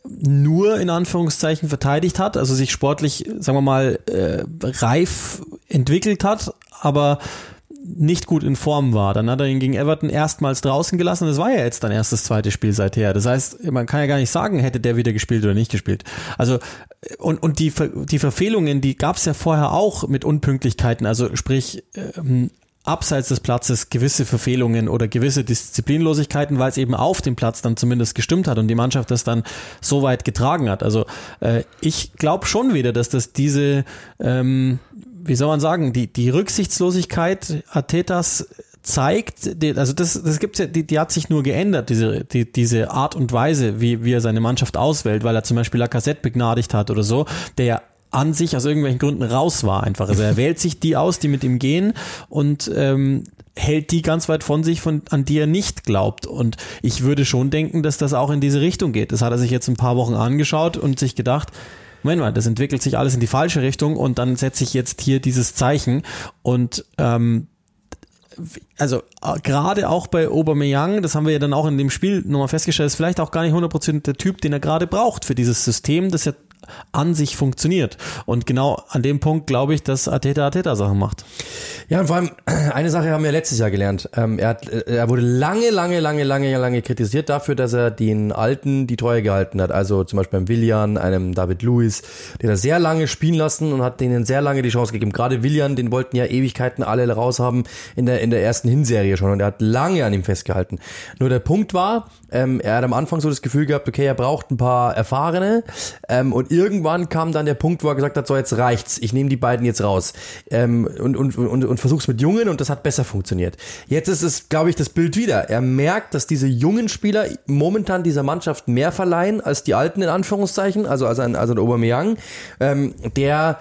nur 0.05 0.79
in 0.79 0.91
Anführungszeichen 0.91 1.69
verteidigt 1.69 2.19
hat, 2.19 2.37
also 2.37 2.55
sich 2.55 2.71
sportlich, 2.71 3.29
sagen 3.39 3.57
wir 3.57 3.63
mal, 3.63 3.99
äh, 4.07 4.45
reif 4.63 5.43
entwickelt 5.69 6.25
hat, 6.25 6.55
aber 6.81 7.19
nicht 7.97 8.27
gut 8.27 8.45
in 8.45 8.57
Form 8.57 8.95
war. 8.95 9.15
Dann 9.15 9.31
hat 9.31 9.41
er 9.41 9.47
ihn 9.47 9.61
gegen 9.61 9.75
Everton 9.75 10.11
erstmals 10.11 10.61
draußen 10.61 10.99
gelassen. 10.99 11.27
Das 11.27 11.39
war 11.39 11.51
ja 11.51 11.65
jetzt 11.65 11.83
dann 11.85 11.93
erst 11.93 12.13
das 12.13 12.25
zweite 12.25 12.51
Spiel 12.51 12.73
seither. 12.73 13.13
Das 13.13 13.27
heißt, 13.27 13.71
man 13.71 13.87
kann 13.87 14.01
ja 14.01 14.07
gar 14.07 14.19
nicht 14.19 14.31
sagen, 14.31 14.59
hätte 14.59 14.81
der 14.81 14.97
wieder 14.97 15.13
gespielt 15.13 15.45
oder 15.45 15.55
nicht 15.55 15.71
gespielt. 15.71 16.05
Also 16.39 16.59
und, 17.19 17.43
und 17.43 17.59
die, 17.59 17.73
die 18.07 18.19
Verfehlungen, 18.19 18.81
die 18.81 18.97
gab 18.97 19.17
es 19.17 19.25
ja 19.25 19.35
vorher 19.35 19.73
auch 19.73 20.07
mit 20.09 20.25
Unpünktlichkeiten. 20.25 21.07
Also 21.07 21.35
sprich, 21.35 21.83
ähm, 21.95 22.51
abseits 22.85 23.29
des 23.29 23.41
Platzes 23.41 23.91
gewisse 23.91 24.25
Verfehlungen 24.25 24.89
oder 24.89 25.07
gewisse 25.07 25.45
Disziplinlosigkeiten, 25.45 26.59
weil 26.59 26.71
es 26.71 26.79
eben 26.79 26.95
auf 26.95 27.21
dem 27.21 27.37
Platz 27.37 27.61
dann 27.63 27.77
zumindest 27.77 28.15
gestimmt 28.15 28.49
hat 28.49 28.59
und 28.59 28.69
die 28.69 28.75
Mannschaft 28.75 29.11
das 29.11 29.23
dann 29.23 29.45
so 29.81 30.03
weit 30.03 30.25
getragen 30.25 30.71
hat. 30.71 30.83
Also 30.83 31.05
äh, 31.41 31.65
ich 31.81 32.15
glaube 32.15 32.47
schon 32.47 32.73
wieder, 32.73 32.93
dass 32.93 33.11
das 33.11 33.33
diese 33.33 33.85
ähm, 34.19 34.79
wie 35.25 35.35
soll 35.35 35.49
man 35.49 35.61
sagen, 35.61 35.93
die, 35.93 36.13
die 36.13 36.31
Rücksichtslosigkeit 36.31 37.65
Atetas 37.71 38.49
zeigt, 38.83 39.63
die, 39.63 39.77
also 39.77 39.93
das, 39.93 40.21
das 40.23 40.39
gibt's 40.39 40.59
ja, 40.59 40.67
die, 40.67 40.87
die 40.87 40.99
hat 40.99 41.13
sich 41.13 41.29
nur 41.29 41.43
geändert, 41.43 41.91
diese, 41.91 42.25
die, 42.25 42.51
diese 42.51 42.91
Art 42.91 43.15
und 43.15 43.33
Weise, 43.33 43.81
wie, 43.81 44.05
wie 44.05 44.13
er 44.13 44.21
seine 44.21 44.41
Mannschaft 44.41 44.77
auswählt, 44.77 45.23
weil 45.23 45.37
er 45.37 45.45
zum 45.45 45.57
Beispiel 45.57 45.81
Lacazette 45.81 46.23
begnadigt 46.23 46.73
hat 46.75 46.91
oder 46.91 47.03
so, 47.03 47.27
der 47.59 47.67
ja 47.67 47.83
an 48.11 48.33
sich 48.33 48.57
aus 48.57 48.65
irgendwelchen 48.65 48.99
Gründen 48.99 49.23
raus 49.23 49.65
war 49.65 49.85
einfach. 49.85 50.09
Also 50.09 50.23
er 50.23 50.37
wählt 50.39 50.59
sich 50.59 50.81
die 50.81 50.97
aus, 50.97 51.19
die 51.19 51.29
mit 51.29 51.45
ihm 51.45 51.59
gehen 51.59 51.93
und 52.29 52.71
ähm, 52.75 53.25
hält 53.57 53.91
die 53.91 54.03
ganz 54.03 54.29
weit 54.29 54.43
von 54.43 54.65
sich, 54.65 54.81
von, 54.81 55.03
an 55.11 55.25
die 55.25 55.39
er 55.39 55.47
nicht 55.47 55.85
glaubt. 55.85 56.27
Und 56.27 56.57
ich 56.83 57.03
würde 57.03 57.25
schon 57.25 57.51
denken, 57.51 57.83
dass 57.83 57.99
das 57.99 58.15
auch 58.15 58.31
in 58.31 58.41
diese 58.41 58.61
Richtung 58.61 58.93
geht. 58.93 59.13
Das 59.13 59.23
hat 59.23 59.33
er 59.33 59.39
sich 59.39 59.51
jetzt 59.51 59.69
ein 59.69 59.77
paar 59.77 59.97
Wochen 59.97 60.15
angeschaut 60.15 60.77
und 60.77 60.99
sich 60.99 61.15
gedacht, 61.15 61.51
Moment 62.03 62.21
mal, 62.21 62.33
das 62.33 62.47
entwickelt 62.47 62.83
sich 62.83 62.99
alles 62.99 63.15
in 63.15 63.21
die 63.21 63.27
falsche 63.27 63.63
Richtung 63.63 63.97
und 63.97 64.19
dann 64.19 64.37
setze 64.37 64.65
ich 64.65 64.75
jetzt 64.75 65.01
hier 65.01 65.21
dieses 65.21 65.55
Zeichen 65.55 66.03
und 66.43 66.85
ähm, 66.99 67.49
also 68.79 69.03
äh, 69.23 69.39
gerade 69.43 69.89
auch 69.89 70.07
bei 70.07 70.29
Aubameyang, 70.29 71.03
das 71.03 71.15
haben 71.15 71.27
wir 71.27 71.33
ja 71.33 71.39
dann 71.39 71.53
auch 71.53 71.67
in 71.67 71.79
dem 71.79 71.91
Spiel 71.91 72.23
nochmal 72.27 72.49
festgestellt, 72.49 72.87
ist 72.87 72.97
vielleicht 72.97 73.21
auch 73.21 73.31
gar 73.31 73.43
nicht 73.43 73.55
100% 73.55 74.03
der 74.03 74.15
Typ, 74.15 74.41
den 74.41 74.53
er 74.53 74.61
gerade 74.61 74.87
braucht 74.87 75.25
für 75.25 75.35
dieses 75.35 75.65
System, 75.65 76.11
das 76.11 76.25
ja 76.25 76.33
an 76.93 77.15
sich 77.15 77.37
funktioniert. 77.37 77.97
Und 78.27 78.47
genau 78.47 78.83
an 78.89 79.03
dem 79.03 79.21
Punkt 79.21 79.47
glaube 79.47 79.75
ich, 79.75 79.83
dass 79.83 80.09
Ateta 80.09 80.47
Ateta 80.47 80.77
Sachen 80.77 80.99
macht. 80.99 81.25
Ja, 81.89 82.01
und 82.01 82.07
vor 82.07 82.17
allem 82.17 82.31
eine 82.47 82.91
Sache 82.91 83.11
haben 83.11 83.25
wir 83.25 83.33
letztes 83.33 83.59
Jahr 83.59 83.71
gelernt. 83.71 84.09
Ähm, 84.17 84.39
er, 84.39 84.49
hat, 84.49 84.69
äh, 84.69 84.97
er 84.97 85.09
wurde 85.09 85.23
lange, 85.23 85.71
lange, 85.71 86.01
lange, 86.01 86.25
lange, 86.25 86.57
lange 86.57 86.83
kritisiert 86.83 87.29
dafür, 87.29 87.55
dass 87.55 87.73
er 87.73 87.91
den 87.91 88.33
Alten 88.33 88.87
die 88.87 88.97
Treue 88.97 89.23
gehalten 89.23 89.61
hat. 89.61 89.73
Also 89.73 90.05
zum 90.05 90.17
Beispiel 90.19 90.41
beim 90.41 90.49
Willian, 90.49 90.99
einem 90.99 91.35
David 91.35 91.63
Lewis, 91.63 92.03
den 92.43 92.51
er 92.51 92.57
sehr 92.57 92.79
lange 92.79 93.09
spielen 93.09 93.35
lassen 93.35 93.73
und 93.73 93.83
hat 93.83 94.01
denen 94.01 94.25
sehr 94.25 94.41
lange 94.41 94.63
die 94.63 94.71
Chance 94.71 94.93
gegeben. 94.93 95.13
Gerade 95.13 95.43
Willian, 95.43 95.77
den 95.77 95.91
wollten 95.93 96.17
ja 96.17 96.27
Ewigkeiten 96.27 96.83
alle 96.83 97.11
raushaben 97.11 97.65
in 97.97 98.07
der, 98.07 98.21
in 98.21 98.31
der 98.31 98.43
ersten 98.43 98.69
Hinserie 98.69 99.17
schon 99.17 99.31
und 99.33 99.41
er 99.41 99.47
hat 99.47 99.61
lange 99.61 100.05
an 100.05 100.13
ihm 100.13 100.25
festgehalten. 100.25 100.79
Nur 101.19 101.29
der 101.29 101.41
Punkt 101.41 101.75
war, 101.75 102.09
ähm, 102.33 102.61
er 102.61 102.77
hat 102.77 102.85
am 102.85 102.93
Anfang 102.93 103.21
so 103.21 103.29
das 103.29 103.43
Gefühl 103.43 103.67
gehabt, 103.67 103.89
okay, 103.89 104.05
er 104.05 104.15
braucht 104.15 104.51
ein 104.51 104.57
paar 104.57 104.97
Erfahrene 104.97 105.65
ähm, 106.09 106.33
und 106.33 106.50
irgendwann 106.51 107.09
kam 107.09 107.33
dann 107.33 107.47
der 107.47 107.55
Punkt, 107.55 107.85
wo 107.85 107.89
er 107.89 107.95
gesagt 107.95 108.17
hat, 108.17 108.27
so 108.27 108.37
jetzt 108.37 108.57
reicht's, 108.57 108.99
ich 108.99 109.13
nehme 109.13 109.29
die 109.29 109.37
beiden 109.37 109.65
jetzt 109.65 109.83
raus 109.83 110.13
ähm, 110.51 110.87
und, 110.87 111.17
und, 111.17 111.37
und, 111.37 111.65
und 111.65 111.81
versuch's 111.81 112.09
mit 112.09 112.21
Jungen 112.21 112.49
und 112.49 112.61
das 112.61 112.71
hat 112.71 112.83
besser 112.83 113.05
funktioniert. 113.05 113.57
Jetzt 113.87 114.09
ist 114.09 114.23
es, 114.23 114.49
glaube 114.49 114.71
ich, 114.71 114.77
das 114.77 114.89
Bild 114.89 115.17
wieder. 115.17 115.49
Er 115.49 115.61
merkt, 115.61 116.15
dass 116.15 116.27
diese 116.27 116.47
jungen 116.47 116.89
Spieler 116.89 117.27
momentan 117.47 118.03
dieser 118.03 118.23
Mannschaft 118.23 118.69
mehr 118.69 118.93
verleihen 118.93 119.41
als 119.41 119.65
die 119.65 119.75
alten 119.75 120.03
in 120.03 120.09
Anführungszeichen, 120.09 120.87
also 120.87 121.07
als 121.07 121.19
ein, 121.19 121.37
also 121.37 121.55
ein 121.55 121.59
Aubameyang, 121.59 122.17
ähm, 122.61 122.95
der 123.17 123.61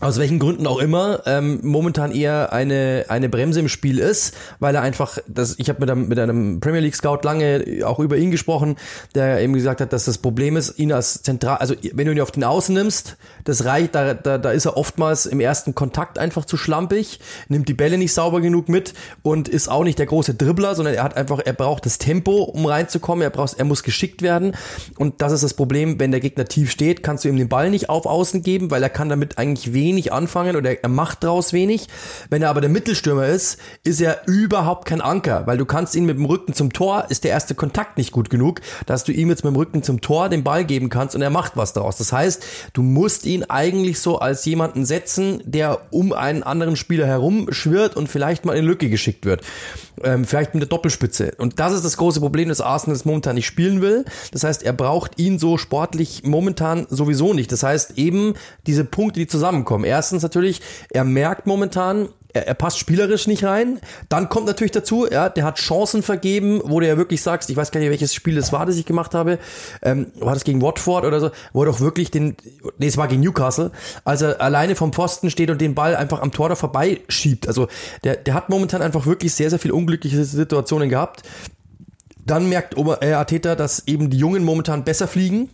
aus 0.00 0.18
welchen 0.18 0.40
Gründen 0.40 0.66
auch 0.66 0.80
immer, 0.80 1.22
ähm, 1.24 1.60
momentan 1.62 2.10
eher 2.10 2.52
eine, 2.52 3.04
eine 3.08 3.28
Bremse 3.28 3.60
im 3.60 3.68
Spiel 3.68 4.00
ist, 4.00 4.34
weil 4.58 4.74
er 4.74 4.82
einfach, 4.82 5.18
das, 5.28 5.54
ich 5.58 5.68
habe 5.68 5.80
mit 5.80 5.90
einem, 5.90 6.08
mit 6.08 6.18
einem 6.18 6.58
Premier 6.58 6.80
League 6.80 6.96
Scout 6.96 7.20
lange 7.22 7.64
auch 7.84 8.00
über 8.00 8.16
ihn 8.16 8.32
gesprochen, 8.32 8.76
der 9.14 9.40
eben 9.40 9.52
gesagt 9.52 9.80
hat, 9.80 9.92
dass 9.92 10.04
das 10.04 10.18
Problem 10.18 10.56
ist, 10.56 10.78
ihn 10.80 10.92
als 10.92 11.22
zentral, 11.22 11.58
also 11.58 11.76
wenn 11.92 12.06
du 12.06 12.12
ihn 12.12 12.20
auf 12.20 12.32
den 12.32 12.42
Außen 12.42 12.74
nimmst, 12.74 13.16
das 13.44 13.66
reicht, 13.66 13.94
da, 13.94 14.14
da, 14.14 14.36
da 14.36 14.50
ist 14.50 14.64
er 14.64 14.76
oftmals 14.76 15.26
im 15.26 15.38
ersten 15.38 15.76
Kontakt 15.76 16.18
einfach 16.18 16.44
zu 16.44 16.56
schlampig, 16.56 17.20
nimmt 17.48 17.68
die 17.68 17.74
Bälle 17.74 17.96
nicht 17.96 18.12
sauber 18.12 18.40
genug 18.40 18.68
mit 18.68 18.94
und 19.22 19.48
ist 19.48 19.68
auch 19.68 19.84
nicht 19.84 20.00
der 20.00 20.06
große 20.06 20.34
Dribbler, 20.34 20.74
sondern 20.74 20.94
er 20.94 21.04
hat 21.04 21.16
einfach, 21.16 21.40
er 21.44 21.52
braucht 21.52 21.86
das 21.86 21.98
Tempo, 21.98 22.42
um 22.42 22.66
reinzukommen, 22.66 23.22
er 23.22 23.30
braucht, 23.30 23.60
er 23.60 23.64
muss 23.64 23.84
geschickt 23.84 24.22
werden 24.22 24.56
und 24.98 25.22
das 25.22 25.30
ist 25.30 25.44
das 25.44 25.54
Problem, 25.54 26.00
wenn 26.00 26.10
der 26.10 26.20
Gegner 26.20 26.46
tief 26.46 26.72
steht, 26.72 27.04
kannst 27.04 27.24
du 27.24 27.28
ihm 27.28 27.36
den 27.36 27.48
Ball 27.48 27.70
nicht 27.70 27.90
auf 27.90 28.06
Außen 28.06 28.42
geben, 28.42 28.72
weil 28.72 28.82
er 28.82 28.90
kann 28.90 29.08
damit 29.08 29.38
eigentlich 29.38 29.72
wenig 29.72 29.83
wenig 29.84 30.12
anfangen 30.12 30.56
oder 30.56 30.82
er 30.82 30.88
macht 30.88 31.22
draus 31.22 31.52
wenig. 31.52 31.88
Wenn 32.30 32.42
er 32.42 32.48
aber 32.48 32.62
der 32.62 32.70
Mittelstürmer 32.70 33.26
ist, 33.26 33.58
ist 33.84 34.00
er 34.00 34.26
überhaupt 34.26 34.86
kein 34.86 35.02
Anker, 35.02 35.46
weil 35.46 35.58
du 35.58 35.66
kannst 35.66 35.94
ihn 35.94 36.06
mit 36.06 36.16
dem 36.16 36.24
Rücken 36.24 36.54
zum 36.54 36.72
Tor, 36.72 37.06
ist 37.10 37.24
der 37.24 37.32
erste 37.32 37.54
Kontakt 37.54 37.98
nicht 37.98 38.10
gut 38.12 38.30
genug, 38.30 38.60
dass 38.86 39.04
du 39.04 39.12
ihm 39.12 39.28
jetzt 39.28 39.44
mit 39.44 39.52
dem 39.52 39.56
Rücken 39.56 39.82
zum 39.82 40.00
Tor 40.00 40.30
den 40.30 40.42
Ball 40.42 40.64
geben 40.64 40.88
kannst 40.88 41.14
und 41.14 41.22
er 41.22 41.30
macht 41.30 41.56
was 41.56 41.74
daraus. 41.74 41.98
Das 41.98 42.12
heißt, 42.12 42.42
du 42.72 42.82
musst 42.82 43.26
ihn 43.26 43.44
eigentlich 43.44 44.00
so 44.00 44.18
als 44.18 44.44
jemanden 44.46 44.86
setzen, 44.86 45.42
der 45.44 45.80
um 45.90 46.12
einen 46.12 46.42
anderen 46.42 46.76
Spieler 46.76 47.06
herum 47.06 47.48
schwirrt 47.50 47.96
und 47.96 48.08
vielleicht 48.08 48.44
mal 48.46 48.56
in 48.56 48.64
Lücke 48.64 48.88
geschickt 48.88 49.26
wird. 49.26 49.42
Ähm, 50.02 50.24
vielleicht 50.24 50.54
mit 50.54 50.62
der 50.62 50.68
Doppelspitze. 50.68 51.32
Und 51.38 51.60
das 51.60 51.72
ist 51.72 51.84
das 51.84 51.96
große 51.96 52.20
Problem, 52.20 52.48
dass 52.48 52.60
Arsenal 52.60 52.96
das 52.96 53.04
momentan 53.04 53.36
nicht 53.36 53.46
spielen 53.46 53.80
will. 53.80 54.04
Das 54.32 54.42
heißt, 54.42 54.62
er 54.62 54.72
braucht 54.72 55.20
ihn 55.20 55.38
so 55.38 55.58
sportlich 55.58 56.22
momentan 56.24 56.86
sowieso 56.90 57.32
nicht. 57.32 57.52
Das 57.52 57.62
heißt 57.62 57.96
eben 57.96 58.34
diese 58.66 58.84
Punkte, 58.84 59.20
die 59.20 59.26
zusammenkommen. 59.26 59.73
Erstens 59.82 60.22
natürlich, 60.22 60.60
er 60.90 61.02
merkt 61.02 61.46
momentan, 61.46 62.10
er, 62.34 62.48
er 62.48 62.54
passt 62.54 62.78
spielerisch 62.78 63.26
nicht 63.26 63.44
rein. 63.44 63.80
Dann 64.10 64.28
kommt 64.28 64.46
natürlich 64.46 64.72
dazu, 64.72 65.06
ja, 65.10 65.30
der 65.30 65.44
hat 65.44 65.56
Chancen 65.56 66.02
vergeben, 66.02 66.60
wo 66.64 66.80
du 66.80 66.86
ja 66.86 66.98
wirklich 66.98 67.22
sagst, 67.22 67.48
ich 67.48 67.56
weiß 67.56 67.70
gar 67.70 67.80
nicht, 67.80 67.90
welches 67.90 68.12
Spiel 68.12 68.34
das 68.34 68.52
war, 68.52 68.66
das 68.66 68.76
ich 68.76 68.84
gemacht 68.84 69.14
habe. 69.14 69.38
Ähm, 69.82 70.08
war 70.16 70.34
das 70.34 70.44
gegen 70.44 70.60
Watford 70.60 71.04
oder 71.04 71.20
so, 71.20 71.30
wo 71.52 71.62
er 71.62 71.66
doch 71.66 71.80
wirklich 71.80 72.10
den, 72.10 72.36
nee, 72.78 72.88
es 72.88 72.96
war 72.96 73.08
gegen 73.08 73.22
Newcastle, 73.22 73.70
als 74.04 74.20
er 74.20 74.40
alleine 74.40 74.74
vom 74.74 74.92
Pfosten 74.92 75.30
steht 75.30 75.50
und 75.50 75.60
den 75.60 75.74
Ball 75.74 75.96
einfach 75.96 76.20
am 76.20 76.32
Tor 76.32 76.50
da 76.50 76.56
vorbeischiebt. 76.56 77.48
Also 77.48 77.68
der, 78.02 78.16
der 78.16 78.34
hat 78.34 78.50
momentan 78.50 78.82
einfach 78.82 79.06
wirklich 79.06 79.32
sehr, 79.32 79.48
sehr 79.48 79.58
viel 79.58 79.72
unglückliche 79.72 80.24
Situationen 80.24 80.90
gehabt. 80.90 81.22
Dann 82.26 82.48
merkt 82.48 82.76
Ober 82.76 83.02
äh, 83.02 83.12
Arteta, 83.12 83.54
dass 83.54 83.86
eben 83.86 84.10
die 84.10 84.18
Jungen 84.18 84.44
momentan 84.44 84.84
besser 84.84 85.06
fliegen 85.06 85.50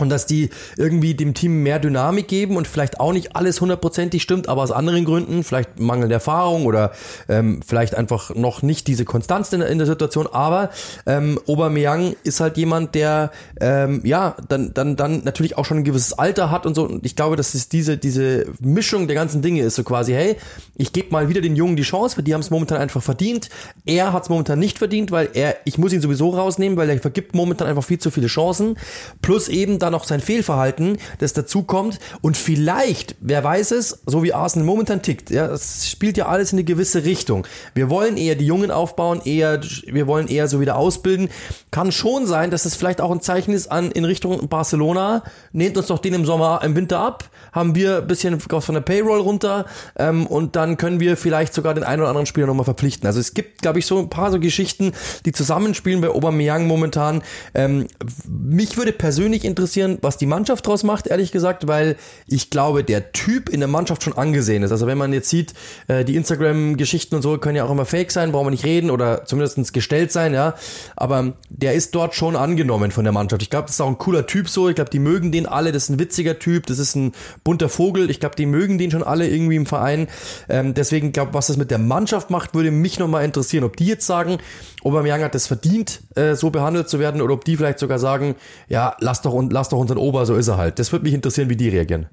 und 0.00 0.08
dass 0.10 0.26
die 0.26 0.50
irgendwie 0.76 1.14
dem 1.14 1.34
Team 1.34 1.62
mehr 1.62 1.78
Dynamik 1.78 2.28
geben 2.28 2.56
und 2.56 2.66
vielleicht 2.66 3.00
auch 3.00 3.12
nicht 3.12 3.36
alles 3.36 3.60
hundertprozentig 3.60 4.22
stimmt, 4.22 4.48
aber 4.48 4.62
aus 4.62 4.72
anderen 4.72 5.04
Gründen, 5.04 5.44
vielleicht 5.44 5.78
mangelnde 5.78 6.14
Erfahrung 6.14 6.66
oder 6.66 6.92
ähm, 7.28 7.60
vielleicht 7.66 7.94
einfach 7.94 8.34
noch 8.34 8.62
nicht 8.62 8.86
diese 8.86 9.04
Konstanz 9.04 9.52
in, 9.52 9.60
in 9.60 9.78
der 9.78 9.86
Situation, 9.86 10.26
aber 10.30 10.70
ähm, 11.06 11.38
Aubameyang 11.46 12.14
ist 12.24 12.40
halt 12.40 12.56
jemand, 12.56 12.94
der 12.94 13.30
ähm, 13.60 14.00
ja 14.04 14.36
dann 14.48 14.72
dann 14.74 14.96
dann 14.96 15.22
natürlich 15.24 15.58
auch 15.58 15.64
schon 15.64 15.78
ein 15.78 15.84
gewisses 15.84 16.12
Alter 16.12 16.50
hat 16.50 16.66
und 16.66 16.74
so. 16.74 16.84
Und 16.84 17.04
ich 17.04 17.16
glaube, 17.16 17.36
dass 17.36 17.54
es 17.54 17.68
diese 17.68 17.96
diese 17.96 18.46
Mischung 18.60 19.06
der 19.06 19.16
ganzen 19.16 19.42
Dinge 19.42 19.62
ist 19.62 19.76
so 19.76 19.84
quasi, 19.84 20.12
hey, 20.12 20.36
ich 20.76 20.92
gebe 20.92 21.10
mal 21.10 21.28
wieder 21.28 21.40
den 21.40 21.56
Jungen 21.56 21.76
die 21.76 21.82
Chance, 21.82 22.16
weil 22.16 22.24
die 22.24 22.34
haben 22.34 22.40
es 22.40 22.50
momentan 22.50 22.78
einfach 22.78 23.02
verdient. 23.02 23.48
Er 23.84 24.12
hat 24.12 24.24
es 24.24 24.28
momentan 24.28 24.58
nicht 24.58 24.78
verdient, 24.78 25.10
weil 25.10 25.30
er 25.34 25.56
ich 25.64 25.78
muss 25.78 25.92
ihn 25.92 26.00
sowieso 26.00 26.30
rausnehmen, 26.30 26.76
weil 26.76 26.90
er 26.90 26.98
vergibt 26.98 27.34
momentan 27.34 27.66
einfach 27.68 27.84
viel 27.84 27.98
zu 27.98 28.10
viele 28.10 28.26
Chancen, 28.26 28.76
plus 29.22 29.48
eben 29.48 29.78
dann 29.78 29.89
noch 29.90 30.04
sein 30.04 30.20
Fehlverhalten, 30.20 30.98
das 31.18 31.32
dazu 31.32 31.62
kommt 31.62 31.98
und 32.20 32.36
vielleicht, 32.36 33.16
wer 33.20 33.44
weiß 33.44 33.72
es, 33.72 34.02
so 34.06 34.22
wie 34.22 34.32
Arsenal 34.32 34.66
momentan 34.66 35.02
tickt, 35.02 35.30
ja, 35.30 35.46
es 35.46 35.88
spielt 35.88 36.16
ja 36.16 36.26
alles 36.26 36.52
in 36.52 36.58
eine 36.58 36.64
gewisse 36.64 37.04
Richtung. 37.04 37.46
Wir 37.74 37.90
wollen 37.90 38.16
eher 38.16 38.34
die 38.34 38.46
Jungen 38.46 38.70
aufbauen, 38.70 39.20
eher, 39.24 39.60
wir 39.86 40.06
wollen 40.06 40.28
eher 40.28 40.48
so 40.48 40.60
wieder 40.60 40.76
ausbilden. 40.76 41.28
Kann 41.70 41.92
schon 41.92 42.26
sein, 42.26 42.50
dass 42.50 42.64
es 42.64 42.74
vielleicht 42.74 43.00
auch 43.00 43.10
ein 43.10 43.20
Zeichen 43.20 43.52
ist 43.52 43.70
an, 43.70 43.90
in 43.90 44.04
Richtung 44.04 44.48
Barcelona. 44.48 45.22
Nehmt 45.52 45.76
uns 45.76 45.86
doch 45.86 45.98
den 45.98 46.14
im 46.14 46.24
Sommer, 46.24 46.60
im 46.64 46.76
Winter 46.76 46.98
ab, 46.98 47.30
haben 47.52 47.74
wir 47.74 47.98
ein 47.98 48.06
bisschen 48.06 48.40
von 48.40 48.74
der 48.74 48.82
Payroll 48.82 49.20
runter 49.20 49.66
ähm, 49.96 50.26
und 50.26 50.56
dann 50.56 50.76
können 50.76 51.00
wir 51.00 51.16
vielleicht 51.16 51.54
sogar 51.54 51.74
den 51.74 51.84
einen 51.84 52.00
oder 52.00 52.08
anderen 52.08 52.26
Spieler 52.26 52.46
nochmal 52.46 52.64
verpflichten. 52.64 53.06
Also 53.06 53.20
es 53.20 53.34
gibt, 53.34 53.62
glaube 53.62 53.78
ich, 53.78 53.86
so 53.86 53.98
ein 53.98 54.10
paar 54.10 54.30
so 54.30 54.40
Geschichten, 54.40 54.92
die 55.24 55.32
zusammenspielen 55.32 56.00
bei 56.00 56.08
Aubameyang 56.08 56.66
momentan. 56.66 57.22
Ähm, 57.54 57.86
mich 58.26 58.76
würde 58.76 58.92
persönlich 58.92 59.44
interessieren, 59.44 59.79
interessieren, 59.80 59.98
was 60.02 60.16
die 60.16 60.26
Mannschaft 60.26 60.66
draus 60.66 60.82
macht, 60.82 61.06
ehrlich 61.06 61.32
gesagt, 61.32 61.66
weil 61.66 61.96
ich 62.26 62.50
glaube, 62.50 62.84
der 62.84 63.12
Typ 63.12 63.48
in 63.48 63.60
der 63.60 63.68
Mannschaft 63.68 64.02
schon 64.02 64.16
angesehen 64.16 64.62
ist. 64.62 64.72
Also 64.72 64.86
wenn 64.86 64.98
man 64.98 65.12
jetzt 65.12 65.28
sieht, 65.28 65.54
äh, 65.88 66.04
die 66.04 66.16
Instagram-Geschichten 66.16 67.16
und 67.16 67.22
so 67.22 67.38
können 67.38 67.56
ja 67.56 67.64
auch 67.64 67.70
immer 67.70 67.84
fake 67.84 68.10
sein, 68.10 68.32
brauchen 68.32 68.46
wir 68.46 68.50
nicht 68.50 68.64
reden 68.64 68.90
oder 68.90 69.24
zumindest 69.24 69.72
gestellt 69.72 70.12
sein, 70.12 70.34
ja. 70.34 70.54
Aber 70.96 71.34
der 71.48 71.74
ist 71.74 71.94
dort 71.94 72.14
schon 72.14 72.36
angenommen 72.36 72.90
von 72.90 73.04
der 73.04 73.12
Mannschaft. 73.12 73.42
Ich 73.42 73.50
glaube, 73.50 73.66
das 73.66 73.76
ist 73.76 73.80
auch 73.80 73.88
ein 73.88 73.98
cooler 73.98 74.26
Typ 74.26 74.48
so. 74.48 74.68
Ich 74.68 74.74
glaube, 74.74 74.90
die 74.90 74.98
mögen 74.98 75.32
den 75.32 75.46
alle. 75.46 75.72
Das 75.72 75.84
ist 75.84 75.88
ein 75.90 75.98
witziger 75.98 76.38
Typ. 76.38 76.66
Das 76.66 76.78
ist 76.78 76.94
ein 76.94 77.12
bunter 77.44 77.68
Vogel. 77.68 78.10
Ich 78.10 78.20
glaube, 78.20 78.36
die 78.36 78.46
mögen 78.46 78.78
den 78.78 78.90
schon 78.90 79.02
alle 79.02 79.28
irgendwie 79.28 79.56
im 79.56 79.66
Verein. 79.66 80.08
Ähm, 80.48 80.74
deswegen 80.74 81.12
glaube, 81.12 81.34
was 81.34 81.48
das 81.48 81.56
mit 81.56 81.70
der 81.70 81.78
Mannschaft 81.78 82.30
macht, 82.30 82.54
würde 82.54 82.70
mich 82.70 82.98
nochmal 82.98 83.24
interessieren. 83.24 83.64
Ob 83.64 83.76
die 83.76 83.86
jetzt 83.86 84.06
sagen, 84.06 84.38
Aubameyang 84.82 85.22
hat 85.22 85.34
es 85.34 85.46
verdient, 85.46 86.02
äh, 86.16 86.34
so 86.34 86.50
behandelt 86.50 86.88
zu 86.88 86.98
werden, 86.98 87.20
oder 87.20 87.34
ob 87.34 87.44
die 87.44 87.56
vielleicht 87.56 87.78
sogar 87.78 87.98
sagen, 87.98 88.34
ja, 88.68 88.96
lass 89.00 89.22
doch, 89.22 89.40
lass 89.50 89.68
doch 89.72 89.78
unseren 89.78 89.98
Ober, 89.98 90.26
so 90.26 90.34
ist 90.34 90.48
er 90.48 90.56
halt. 90.56 90.78
Das 90.78 90.92
würde 90.92 91.04
mich 91.04 91.14
interessieren, 91.14 91.48
wie 91.48 91.56
die 91.56 91.68
reagieren. 91.68 92.06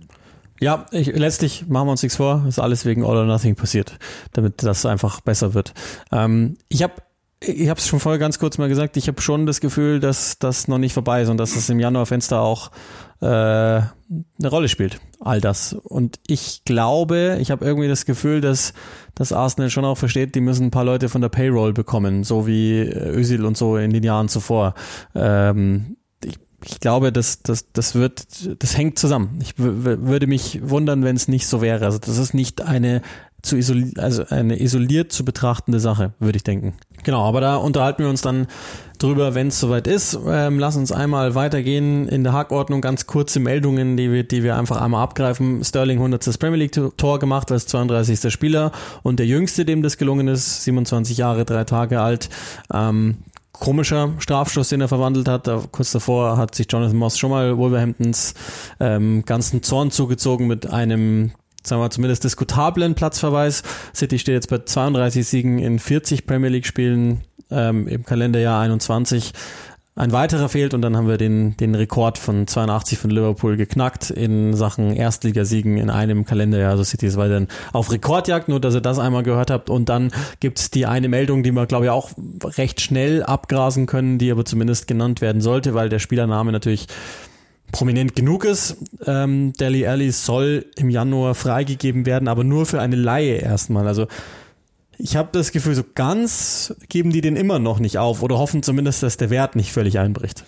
Ja, 0.59 0.87
ich, 0.91 1.07
letztlich 1.07 1.67
machen 1.67 1.87
wir 1.87 1.91
uns 1.91 2.01
nichts 2.01 2.17
vor, 2.17 2.45
ist 2.47 2.59
alles 2.59 2.85
wegen 2.85 3.03
All 3.03 3.17
or 3.17 3.25
Nothing 3.25 3.55
passiert, 3.55 3.97
damit 4.33 4.63
das 4.63 4.85
einfach 4.85 5.21
besser 5.21 5.53
wird. 5.53 5.73
Ähm, 6.11 6.57
ich 6.67 6.81
habe 6.81 6.93
ich 7.39 7.67
es 7.67 7.87
schon 7.87 7.99
vorher 7.99 8.17
ganz 8.17 8.39
kurz 8.39 8.57
mal 8.57 8.67
gesagt, 8.67 8.97
ich 8.97 9.07
habe 9.07 9.21
schon 9.21 9.45
das 9.45 9.61
Gefühl, 9.61 9.99
dass 9.99 10.39
das 10.39 10.67
noch 10.67 10.79
nicht 10.79 10.93
vorbei 10.93 11.21
ist 11.21 11.29
und 11.29 11.37
dass 11.37 11.55
es 11.55 11.69
im 11.69 11.79
Januarfenster 11.79 12.41
auch 12.41 12.71
äh, 13.21 13.25
eine 13.25 13.91
Rolle 14.43 14.69
spielt, 14.69 14.99
all 15.19 15.39
das. 15.39 15.73
Und 15.73 16.19
ich 16.25 16.63
glaube, 16.65 17.37
ich 17.39 17.51
habe 17.51 17.63
irgendwie 17.63 17.87
das 17.87 18.05
Gefühl, 18.05 18.41
dass, 18.41 18.73
dass 19.13 19.33
Arsenal 19.33 19.69
schon 19.69 19.85
auch 19.85 19.97
versteht, 19.97 20.33
die 20.33 20.41
müssen 20.41 20.65
ein 20.65 20.71
paar 20.71 20.85
Leute 20.85 21.09
von 21.09 21.21
der 21.21 21.29
Payroll 21.29 21.73
bekommen, 21.73 22.23
so 22.23 22.47
wie 22.47 22.81
Özil 22.81 23.45
und 23.45 23.55
so 23.55 23.77
in 23.77 23.91
den 23.91 24.03
Jahren 24.03 24.29
zuvor. 24.29 24.73
Ähm, 25.13 25.96
ich, 26.63 26.79
glaube, 26.79 27.11
das, 27.11 27.43
das, 27.43 27.71
das 27.71 27.95
wird, 27.95 28.61
das 28.61 28.77
hängt 28.77 28.97
zusammen. 28.99 29.39
Ich 29.41 29.53
würde 29.57 30.27
mich 30.27 30.59
wundern, 30.63 31.03
wenn 31.03 31.15
es 31.15 31.27
nicht 31.27 31.47
so 31.47 31.61
wäre. 31.61 31.85
Also 31.85 31.99
das 31.99 32.17
ist 32.17 32.33
nicht 32.33 32.61
eine 32.61 33.01
zu 33.43 33.55
isoli 33.55 33.93
also 33.97 34.23
eine 34.29 34.59
isoliert 34.59 35.11
zu 35.11 35.23
betrachtende 35.23 35.79
Sache, 35.79 36.13
würde 36.19 36.37
ich 36.37 36.43
denken. 36.43 36.73
Genau, 37.03 37.23
aber 37.23 37.39
da 37.39 37.55
unterhalten 37.55 38.03
wir 38.03 38.09
uns 38.09 38.21
dann 38.21 38.47
drüber, 38.97 39.35
wenn 39.35 39.47
es 39.47 39.59
soweit 39.59 39.87
ist. 39.87 40.19
Ähm, 40.27 40.59
lass 40.59 40.75
uns 40.75 40.91
einmal 40.91 41.35
weitergehen 41.35 42.07
in 42.07 42.23
der 42.23 42.33
Hackordnung. 42.33 42.81
Ganz 42.81 43.05
kurze 43.05 43.39
Meldungen, 43.39 43.95
die 43.95 44.11
wir, 44.11 44.23
die 44.23 44.43
wir 44.43 44.57
einfach 44.57 44.81
einmal 44.81 45.03
abgreifen. 45.03 45.63
Sterling 45.63 45.99
100. 45.99 46.39
Premier 46.39 46.57
League 46.57 46.97
Tor 46.97 47.19
gemacht 47.19 47.51
als 47.51 47.67
32. 47.67 48.31
Spieler 48.33 48.71
und 49.03 49.19
der 49.19 49.27
jüngste, 49.27 49.65
dem 49.65 49.83
das 49.83 49.97
gelungen 49.97 50.27
ist, 50.27 50.63
27 50.63 51.17
Jahre, 51.17 51.45
drei 51.45 51.63
Tage 51.63 52.01
alt. 52.01 52.29
Ähm, 52.73 53.17
komischer 53.59 54.13
Strafstoß, 54.19 54.69
den 54.69 54.81
er 54.81 54.87
verwandelt 54.87 55.27
hat. 55.27 55.49
Kurz 55.71 55.91
davor 55.91 56.37
hat 56.37 56.55
sich 56.55 56.67
Jonathan 56.69 56.97
Moss 56.97 57.17
schon 57.17 57.31
mal 57.31 57.57
Wolverhamptons 57.57 58.33
ähm, 58.79 59.23
ganzen 59.25 59.63
Zorn 59.63 59.91
zugezogen 59.91 60.47
mit 60.47 60.67
einem 60.67 61.31
sagen 61.63 61.81
wir 61.81 61.89
zumindest 61.89 62.23
diskutablen 62.23 62.95
Platzverweis. 62.95 63.61
City 63.93 64.19
steht 64.19 64.35
jetzt 64.35 64.49
bei 64.49 64.59
32 64.59 65.27
Siegen 65.27 65.59
in 65.59 65.79
40 65.79 66.25
Premier 66.25 66.49
League 66.49 66.65
Spielen 66.65 67.21
ähm, 67.51 67.87
im 67.87 68.05
Kalenderjahr 68.05 68.61
21. 68.61 69.33
Ein 69.97 70.11
weiterer 70.11 70.47
fehlt 70.47 70.75
und 70.75 70.83
dann 70.83 70.95
haben 70.95 71.07
wir 71.07 71.17
den, 71.17 71.57
den 71.57 71.73
Rekord 71.73 72.19
von 72.19 72.45
82 72.45 72.99
von 72.99 73.09
Liverpool 73.09 73.57
geknackt 73.57 74.11
in 74.11 74.53
Sachen 74.53 74.95
Erstligasiegen 74.95 75.77
in 75.77 75.89
einem 75.89 76.23
Kalenderjahr. 76.23 76.69
Also 76.69 76.83
City 76.83 77.07
ist 77.07 77.17
weiterhin 77.17 77.47
auf 77.73 77.91
Rekordjagd, 77.91 78.47
nur 78.47 78.59
dass 78.59 78.75
ihr 78.75 78.81
das 78.81 78.99
einmal 78.99 79.23
gehört 79.23 79.49
habt. 79.49 79.71
Und 79.71 79.89
dann 79.89 80.11
gibt's 80.39 80.69
die 80.69 80.85
eine 80.85 81.09
Meldung, 81.09 81.41
die 81.41 81.51
wir, 81.51 81.65
glaube 81.65 81.85
ich, 81.85 81.89
auch 81.89 82.11
recht 82.43 82.79
schnell 82.79 83.23
abgrasen 83.23 83.87
können, 83.87 84.19
die 84.19 84.29
aber 84.29 84.45
zumindest 84.45 84.87
genannt 84.87 85.19
werden 85.21 85.41
sollte, 85.41 85.73
weil 85.73 85.89
der 85.89 85.97
Spielername 85.97 86.51
natürlich 86.51 86.85
prominent 87.71 88.15
genug 88.15 88.45
ist. 88.45 88.77
Ähm, 89.03 89.53
Deli 89.53 89.87
Alli 89.87 90.11
soll 90.11 90.67
im 90.75 90.91
Januar 90.91 91.33
freigegeben 91.33 92.05
werden, 92.05 92.27
aber 92.27 92.43
nur 92.43 92.67
für 92.67 92.79
eine 92.81 92.95
Laie 92.95 93.37
erstmal. 93.37 93.87
Also 93.87 94.05
ich 94.97 95.15
habe 95.15 95.29
das 95.31 95.51
Gefühl, 95.51 95.75
so 95.75 95.83
ganz 95.95 96.73
geben 96.89 97.11
die 97.11 97.21
den 97.21 97.35
immer 97.35 97.59
noch 97.59 97.79
nicht 97.79 97.97
auf 97.97 98.23
oder 98.23 98.37
hoffen 98.37 98.63
zumindest, 98.63 99.03
dass 99.03 99.17
der 99.17 99.29
Wert 99.29 99.55
nicht 99.55 99.71
völlig 99.71 99.99
einbricht. 99.99 100.43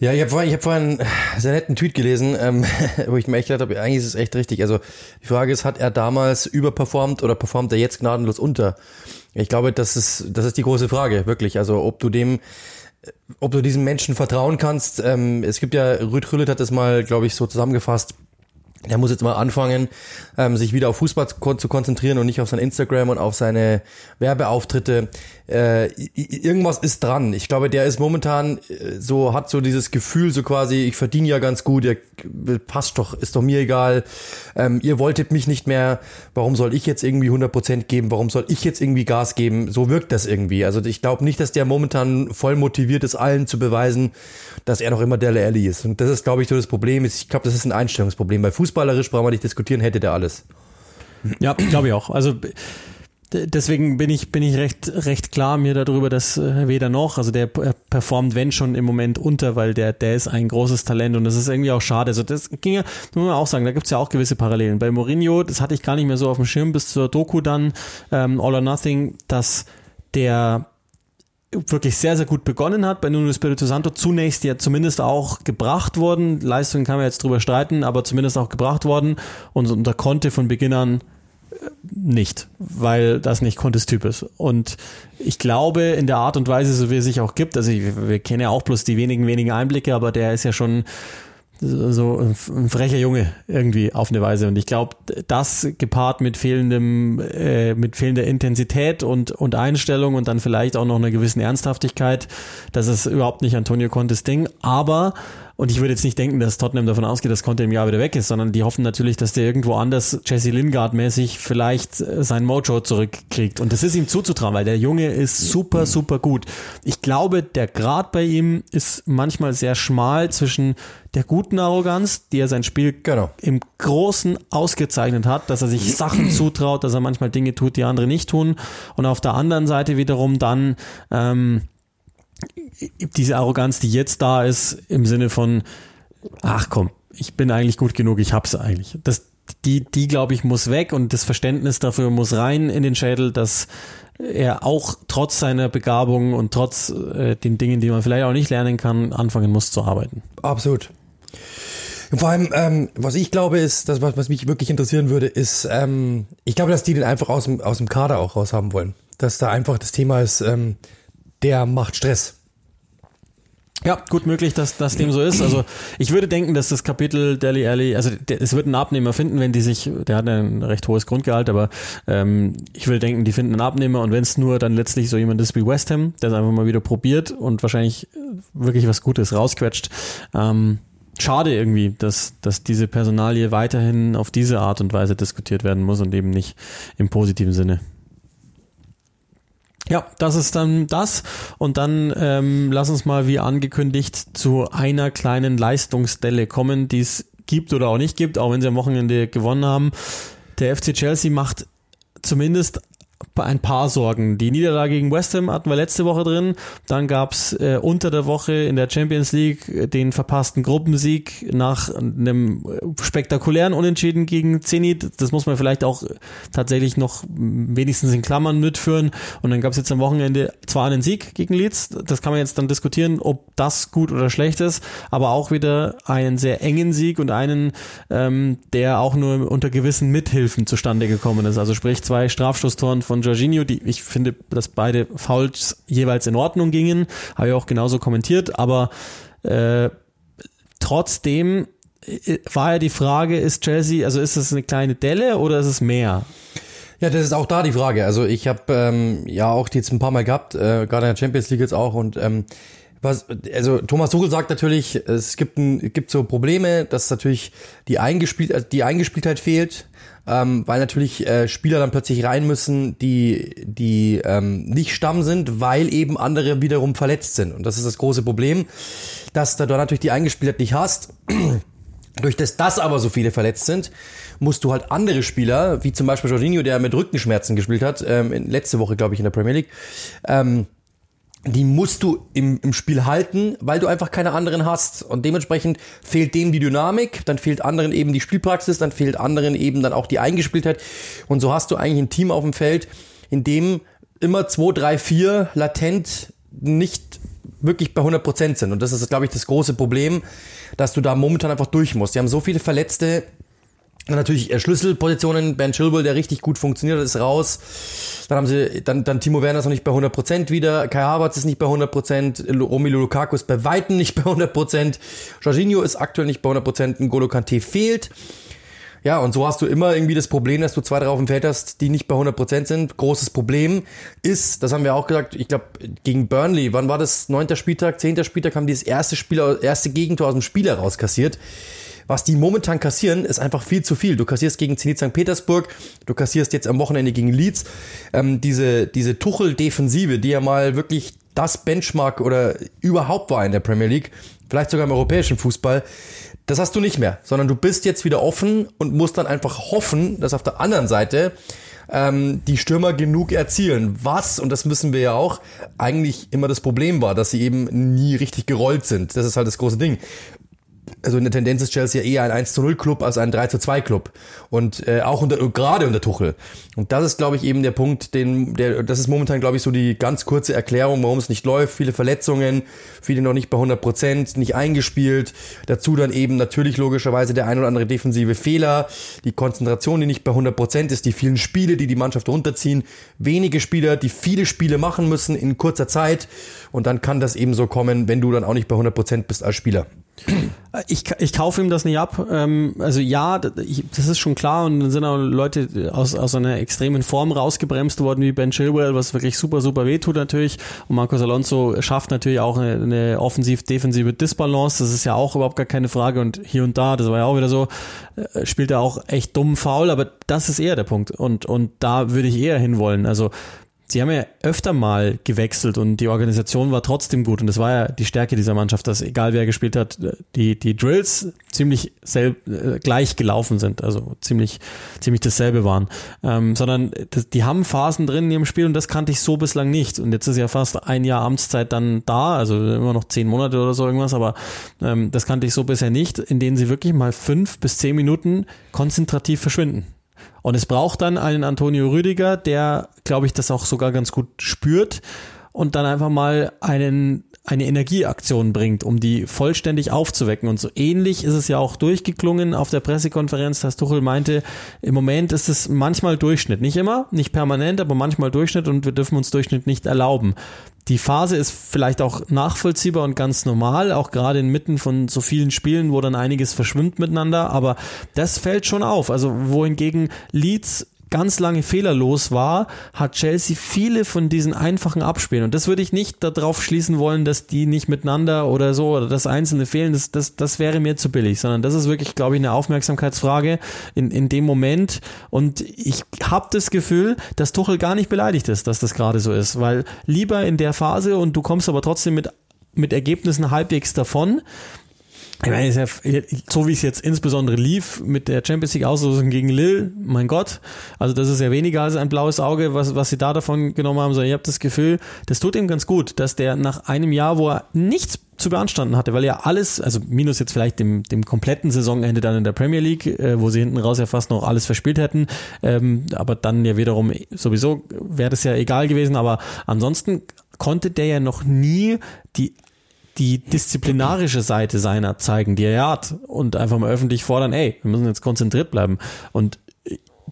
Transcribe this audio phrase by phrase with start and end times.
[0.00, 1.08] Ja, ich habe vorhin, ich hab vorhin einen
[1.40, 2.64] sehr netten Tweet gelesen, ähm,
[3.08, 4.62] wo ich mir echt gedacht habe, eigentlich ist es echt richtig.
[4.62, 4.78] Also
[5.22, 8.76] die Frage ist, hat er damals überperformt oder performt er jetzt gnadenlos unter?
[9.34, 11.58] Ich glaube, das ist, das ist die große Frage, wirklich.
[11.58, 12.38] Also ob du dem
[13.40, 15.00] ob du diesen Menschen vertrauen kannst.
[15.00, 18.14] Ähm, es gibt ja, Rüd Rüllet hat das mal, glaube ich, so zusammengefasst.
[18.88, 19.88] Der muss jetzt mal anfangen,
[20.36, 23.82] ähm, sich wieder auf Fußball zu konzentrieren und nicht auf sein Instagram und auf seine
[24.20, 25.08] Werbeauftritte
[25.48, 27.32] äh, irgendwas ist dran.
[27.32, 31.26] Ich glaube, der ist momentan äh, so, hat so dieses Gefühl, so quasi, ich verdiene
[31.26, 31.96] ja ganz gut, der
[32.66, 34.04] passt doch, ist doch mir egal.
[34.54, 36.00] Ähm, ihr wolltet mich nicht mehr,
[36.34, 39.72] warum soll ich jetzt irgendwie 100% geben, warum soll ich jetzt irgendwie Gas geben?
[39.72, 40.64] So wirkt das irgendwie.
[40.64, 44.12] Also ich glaube nicht, dass der momentan voll motiviert ist, allen zu beweisen,
[44.64, 45.84] dass er noch immer der Alli ist.
[45.84, 47.04] Und das ist, glaube ich, so das Problem.
[47.04, 48.42] Ich glaube, das ist ein Einstellungsproblem.
[48.42, 50.44] Bei Fußball fußballerisch brauchen wir nicht diskutieren, hätte der alles.
[51.40, 52.10] Ja, glaube ich auch.
[52.10, 52.34] Also
[53.30, 57.30] Deswegen bin ich, bin ich recht, recht klar mir darüber, dass äh, weder noch, also
[57.30, 61.24] der performt, wenn schon im Moment unter, weil der, der ist ein großes Talent und
[61.24, 62.08] das ist irgendwie auch schade.
[62.08, 64.78] Also das ging ja, muss man auch sagen, da gibt's ja auch gewisse Parallelen.
[64.78, 67.42] Bei Mourinho, das hatte ich gar nicht mehr so auf dem Schirm bis zur Doku
[67.42, 67.74] dann,
[68.12, 69.66] ähm, All or Nothing, dass
[70.14, 70.64] der
[71.50, 73.00] wirklich sehr, sehr gut begonnen hat.
[73.00, 76.40] Bei Nuno Espirito Santo zunächst ja zumindest auch gebracht worden.
[76.40, 79.16] Leistungen kann man jetzt drüber streiten, aber zumindest auch gebracht worden
[79.52, 81.00] und, da konnte von Beginn an
[81.82, 84.24] nicht, weil das nicht Contes Typ ist.
[84.36, 84.76] Und
[85.18, 87.82] ich glaube, in der Art und Weise, so wie es sich auch gibt, also ich,
[87.96, 90.84] wir kennen ja auch bloß die wenigen, wenigen Einblicke, aber der ist ja schon
[91.60, 94.48] so ein frecher Junge irgendwie auf eine Weise.
[94.48, 100.28] Und ich glaube, das gepaart mit fehlendem, äh, mit fehlender Intensität und, und Einstellung und
[100.28, 102.28] dann vielleicht auch noch einer gewissen Ernsthaftigkeit,
[102.72, 104.48] das ist überhaupt nicht Antonio Contes Ding.
[104.62, 105.14] Aber
[105.60, 107.98] und ich würde jetzt nicht denken, dass Tottenham davon ausgeht, dass Conte im Jahr wieder
[107.98, 112.22] weg ist, sondern die hoffen natürlich, dass der irgendwo anders Jesse Lingard mäßig vielleicht äh,
[112.22, 113.58] sein Mojo zurückkriegt.
[113.58, 116.46] Und das ist ihm zuzutrauen, weil der Junge ist super, super gut.
[116.84, 120.76] Ich glaube, der Grad bei ihm ist manchmal sehr schmal zwischen
[121.14, 123.30] der guten Arroganz, die er sein Spiel genau.
[123.42, 127.82] im Großen ausgezeichnet hat, dass er sich Sachen zutraut, dass er manchmal Dinge tut, die
[127.82, 128.54] andere nicht tun.
[128.94, 130.76] Und auf der anderen Seite wiederum dann
[131.10, 131.62] ähm,
[133.16, 135.62] diese Arroganz, die jetzt da ist, im Sinne von,
[136.42, 138.98] ach komm, ich bin eigentlich gut genug, ich hab's eigentlich.
[139.02, 139.26] Das,
[139.64, 143.32] die, die glaube ich, muss weg und das Verständnis dafür muss rein in den Schädel,
[143.32, 143.66] dass
[144.18, 148.50] er auch trotz seiner Begabung und trotz äh, den Dingen, die man vielleicht auch nicht
[148.50, 150.22] lernen kann, anfangen muss zu arbeiten.
[150.42, 150.90] Absolut.
[152.16, 155.68] Vor allem, ähm, was ich glaube, ist, das, was, was mich wirklich interessieren würde, ist,
[155.70, 158.72] ähm, ich glaube, dass die den einfach aus dem, aus dem Kader auch raus haben
[158.72, 158.94] wollen.
[159.18, 160.76] Dass da einfach das Thema ist, ähm,
[161.42, 162.38] der macht Stress.
[163.84, 165.40] Ja, gut möglich, dass das dem so ist.
[165.40, 165.64] Also
[165.98, 169.38] ich würde denken, dass das Kapitel Deli Alley, also der, es wird einen Abnehmer finden,
[169.38, 171.70] wenn die sich, der hat ein recht hohes Grundgehalt, aber
[172.08, 175.16] ähm, ich würde denken, die finden einen Abnehmer und wenn es nur dann letztlich so
[175.16, 178.08] jemand ist wie West Ham, der es einfach mal wieder probiert und wahrscheinlich
[178.52, 179.90] wirklich was Gutes rausquetscht.
[180.34, 180.78] Ähm,
[181.20, 186.00] schade irgendwie, dass, dass diese Personalie weiterhin auf diese Art und Weise diskutiert werden muss
[186.00, 186.56] und eben nicht
[186.96, 187.78] im positiven Sinne.
[189.88, 191.22] Ja, das ist dann das.
[191.58, 197.26] Und dann ähm, lass uns mal wie angekündigt zu einer kleinen Leistungsstelle kommen, die es
[197.46, 199.90] gibt oder auch nicht gibt, auch wenn sie am Wochenende gewonnen haben.
[200.58, 201.66] Der FC Chelsea macht
[202.22, 202.80] zumindest
[203.36, 204.38] ein paar Sorgen.
[204.38, 206.54] Die Niederlage gegen West Ham hatten wir letzte Woche drin.
[206.86, 212.64] Dann gab's äh, unter der Woche in der Champions League den verpassten Gruppensieg nach einem
[213.00, 215.20] spektakulären Unentschieden gegen Zenit.
[215.20, 216.02] Das muss man vielleicht auch
[216.52, 219.10] tatsächlich noch wenigstens in Klammern mitführen.
[219.42, 221.90] Und dann gab's jetzt am Wochenende zwar einen Sieg gegen Leeds.
[222.04, 224.82] Das kann man jetzt dann diskutieren, ob das gut oder schlecht ist.
[225.10, 227.72] Aber auch wieder einen sehr engen Sieg und einen,
[228.10, 231.58] ähm, der auch nur unter gewissen Mithilfen zustande gekommen ist.
[231.58, 236.70] Also sprich zwei Strafstoßtoren von Jorginho, die ich finde, dass beide Fouls jeweils in Ordnung
[236.70, 238.90] gingen, habe ich auch genauso kommentiert, aber
[239.42, 239.88] äh,
[240.78, 241.66] trotzdem
[242.06, 245.66] äh, war ja die Frage, ist Chelsea, also ist das eine kleine Delle oder ist
[245.66, 246.24] es mehr?
[247.00, 248.04] Ja, das ist auch da die Frage.
[248.04, 251.14] Also ich habe ähm, ja auch die jetzt ein paar Mal gehabt, äh, gerade in
[251.14, 252.44] der Champions League jetzt auch und ähm,
[253.00, 257.52] was, also Thomas Tuchel sagt natürlich, es gibt, ein, gibt so Probleme, dass natürlich
[257.86, 259.86] die, eingespielt, die Eingespieltheit fehlt
[260.28, 265.60] ähm, weil natürlich äh, Spieler dann plötzlich rein müssen, die, die ähm, nicht Stamm sind,
[265.60, 267.54] weil eben andere wiederum verletzt sind.
[267.54, 268.66] Und das ist das große Problem,
[269.32, 271.14] dass du da natürlich die Eingespieltheit nicht hast.
[272.20, 273.92] Durch das, dass aber so viele verletzt sind,
[274.40, 278.32] musst du halt andere Spieler, wie zum Beispiel Jorginho, der mit Rückenschmerzen gespielt hat, ähm,
[278.48, 279.68] letzte Woche, glaube ich, in der Premier League,
[280.26, 280.66] ähm,
[281.46, 285.02] die musst du im, im Spiel halten, weil du einfach keine anderen hast.
[285.02, 289.54] Und dementsprechend fehlt dem die Dynamik, dann fehlt anderen eben die Spielpraxis, dann fehlt anderen
[289.54, 290.80] eben dann auch die Eingespieltheit.
[291.28, 292.88] Und so hast du eigentlich ein Team auf dem Feld,
[293.30, 293.80] in dem
[294.20, 297.20] immer zwei, drei, vier latent nicht
[297.60, 298.72] wirklich bei 100 Prozent sind.
[298.72, 300.22] Und das ist, glaube ich, das große Problem,
[300.76, 302.14] dass du da momentan einfach durch musst.
[302.14, 303.24] Die haben so viele Verletzte,
[304.08, 307.60] dann natürlich äh, Schlüsselpositionen, Ben Chilwell, der richtig gut funktioniert, ist raus.
[308.28, 311.36] Dann haben sie, dann, dann Timo Werner ist noch nicht bei 100% wieder, Kai Havertz
[311.36, 314.98] ist nicht bei 100%, Romelu Lukaku ist bei Weitem nicht bei 100%,
[315.42, 318.10] Jorginho ist aktuell nicht bei 100%, N'Golo Kante fehlt.
[319.04, 321.28] Ja, und so hast du immer irgendwie das Problem, dass du zwei, drei auf dem
[321.28, 322.96] Feld hast, die nicht bei 100% sind.
[322.96, 323.84] Großes Problem
[324.22, 325.66] ist, das haben wir auch gesagt, ich glaube,
[326.02, 327.28] gegen Burnley, wann war das?
[327.28, 331.38] Neunter Spieltag, zehnter Spieltag, haben die das erste Spieler, erste Gegentor aus dem Spiel herauskassiert.
[332.08, 334.16] Was die momentan kassieren, ist einfach viel zu viel.
[334.16, 335.12] Du kassierst gegen Zenit St.
[335.12, 335.68] Petersburg,
[336.06, 337.66] du kassierst jetzt am Wochenende gegen Leeds.
[338.14, 343.60] Ähm, diese, diese Tuchel-Defensive, die ja mal wirklich das Benchmark oder überhaupt war in der
[343.60, 344.10] Premier League,
[344.48, 345.84] vielleicht sogar im europäischen Fußball,
[346.46, 349.70] Das hast du nicht mehr, sondern du bist jetzt wieder offen und musst dann einfach
[349.70, 351.32] hoffen, dass auf der anderen Seite
[351.90, 353.98] ähm, die Stürmer genug erzielen.
[354.02, 355.42] Was, und das müssen wir ja auch,
[355.76, 359.14] eigentlich immer das Problem war, dass sie eben nie richtig gerollt sind.
[359.14, 359.98] Das ist halt das große Ding
[361.02, 363.48] also in der Tendenz ist Chelsea eher ein 1 zu 0 Club als ein 3
[363.48, 364.12] zu 2 Club.
[364.50, 366.34] Und äh, auch unter, gerade unter Tuchel.
[366.76, 369.62] Und das ist, glaube ich, eben der Punkt, den, der, das ist momentan, glaube ich,
[369.62, 371.74] so die ganz kurze Erklärung, warum es nicht läuft.
[371.74, 372.62] Viele Verletzungen,
[373.02, 375.34] viele noch nicht bei 100 Prozent, nicht eingespielt.
[375.66, 378.88] Dazu dann eben natürlich logischerweise der ein oder andere defensive Fehler,
[379.24, 382.84] die Konzentration, die nicht bei 100 Prozent ist, die vielen Spiele, die die Mannschaft runterziehen,
[383.18, 386.28] wenige Spieler, die viele Spiele machen müssen in kurzer Zeit.
[386.72, 389.28] Und dann kann das eben so kommen, wenn du dann auch nicht bei 100 Prozent
[389.28, 389.86] bist als Spieler.
[390.86, 392.26] Ich, ich kaufe ihm das nicht ab.
[392.30, 393.56] Ähm, also ja, das
[394.06, 398.20] ist schon klar und dann sind auch Leute aus, aus einer extremen Form rausgebremst worden
[398.20, 400.58] wie Ben Chilwell, was wirklich super, super wehtut natürlich.
[400.88, 404.82] Und Marcos Alonso schafft natürlich auch eine, eine offensiv-defensive Disbalance.
[404.82, 406.20] Das ist ja auch überhaupt gar keine Frage.
[406.20, 407.68] Und hier und da, das war ja auch wieder so,
[408.16, 411.10] äh, spielt er auch echt dumm faul, aber das ist eher der Punkt.
[411.10, 413.06] Und, und da würde ich eher hinwollen.
[413.06, 413.30] Also
[413.90, 417.40] sie haben ja öfter mal gewechselt und die Organisation war trotzdem gut.
[417.40, 419.98] Und das war ja die Stärke dieser Mannschaft, dass egal wer gespielt hat,
[420.36, 424.60] die, die Drills ziemlich selb, äh, gleich gelaufen sind, also ziemlich,
[425.00, 425.88] ziemlich dasselbe waren,
[426.22, 429.38] ähm, sondern das, die haben Phasen drin in ihrem Spiel und das kannte ich so
[429.38, 429.98] bislang nicht.
[429.98, 433.58] Und jetzt ist ja fast ein Jahr Amtszeit dann da, also immer noch zehn Monate
[433.58, 434.34] oder so irgendwas, aber
[434.82, 437.96] ähm, das kannte ich so bisher nicht, in denen sie wirklich mal fünf bis zehn
[437.96, 439.86] Minuten konzentrativ verschwinden.
[440.48, 444.28] Und es braucht dann einen Antonio Rüdiger, der, glaube ich, das auch sogar ganz gut
[444.38, 445.02] spürt
[445.52, 450.48] und dann einfach mal einen eine Energieaktion bringt, um die vollständig aufzuwecken.
[450.48, 454.42] Und so ähnlich ist es ja auch durchgeklungen auf der Pressekonferenz, dass Tuchel meinte,
[454.82, 456.62] im Moment ist es manchmal Durchschnitt.
[456.62, 460.34] Nicht immer, nicht permanent, aber manchmal Durchschnitt und wir dürfen uns Durchschnitt nicht erlauben.
[460.88, 465.50] Die Phase ist vielleicht auch nachvollziehbar und ganz normal, auch gerade inmitten von so vielen
[465.50, 467.76] Spielen, wo dann einiges verschwimmt miteinander, aber
[468.14, 469.10] das fällt schon auf.
[469.10, 475.44] Also wohingegen Leeds ganz lange fehlerlos war, hat Chelsea viele von diesen einfachen Abspielen.
[475.44, 479.08] Und das würde ich nicht darauf schließen wollen, dass die nicht miteinander oder so oder
[479.08, 479.92] das Einzelne fehlen.
[479.92, 483.58] Das, das, das wäre mir zu billig, sondern das ist wirklich, glaube ich, eine Aufmerksamkeitsfrage
[483.94, 485.00] in, in dem Moment.
[485.30, 489.32] Und ich habe das Gefühl, dass Tuchel gar nicht beleidigt ist, dass das gerade so
[489.32, 492.28] ist, weil lieber in der Phase und du kommst aber trotzdem mit
[492.74, 494.40] mit Ergebnissen halbwegs davon,
[495.44, 495.86] ich meine, ja,
[496.50, 500.60] so wie es jetzt insbesondere lief mit der Champions League Auslosung gegen Lille, mein Gott,
[500.98, 504.00] also das ist ja weniger als ein blaues Auge, was, was sie da davon genommen
[504.00, 507.12] haben, sondern ich habe das Gefühl, das tut ihm ganz gut, dass der nach einem
[507.12, 511.04] Jahr, wo er nichts zu beanstanden hatte, weil ja alles, also minus jetzt vielleicht dem,
[511.04, 514.30] dem kompletten Saisonende dann in der Premier League, äh, wo sie hinten raus ja fast
[514.30, 515.28] noch alles verspielt hätten,
[515.62, 520.22] ähm, aber dann ja wiederum sowieso wäre das ja egal gewesen, aber ansonsten
[520.58, 521.98] konnte der ja noch nie
[522.36, 522.54] die
[523.18, 527.90] die disziplinarische Seite seiner zeigen, die er hat und einfach mal öffentlich fordern, ey, wir
[527.90, 528.98] müssen jetzt konzentriert bleiben.
[529.32, 529.58] Und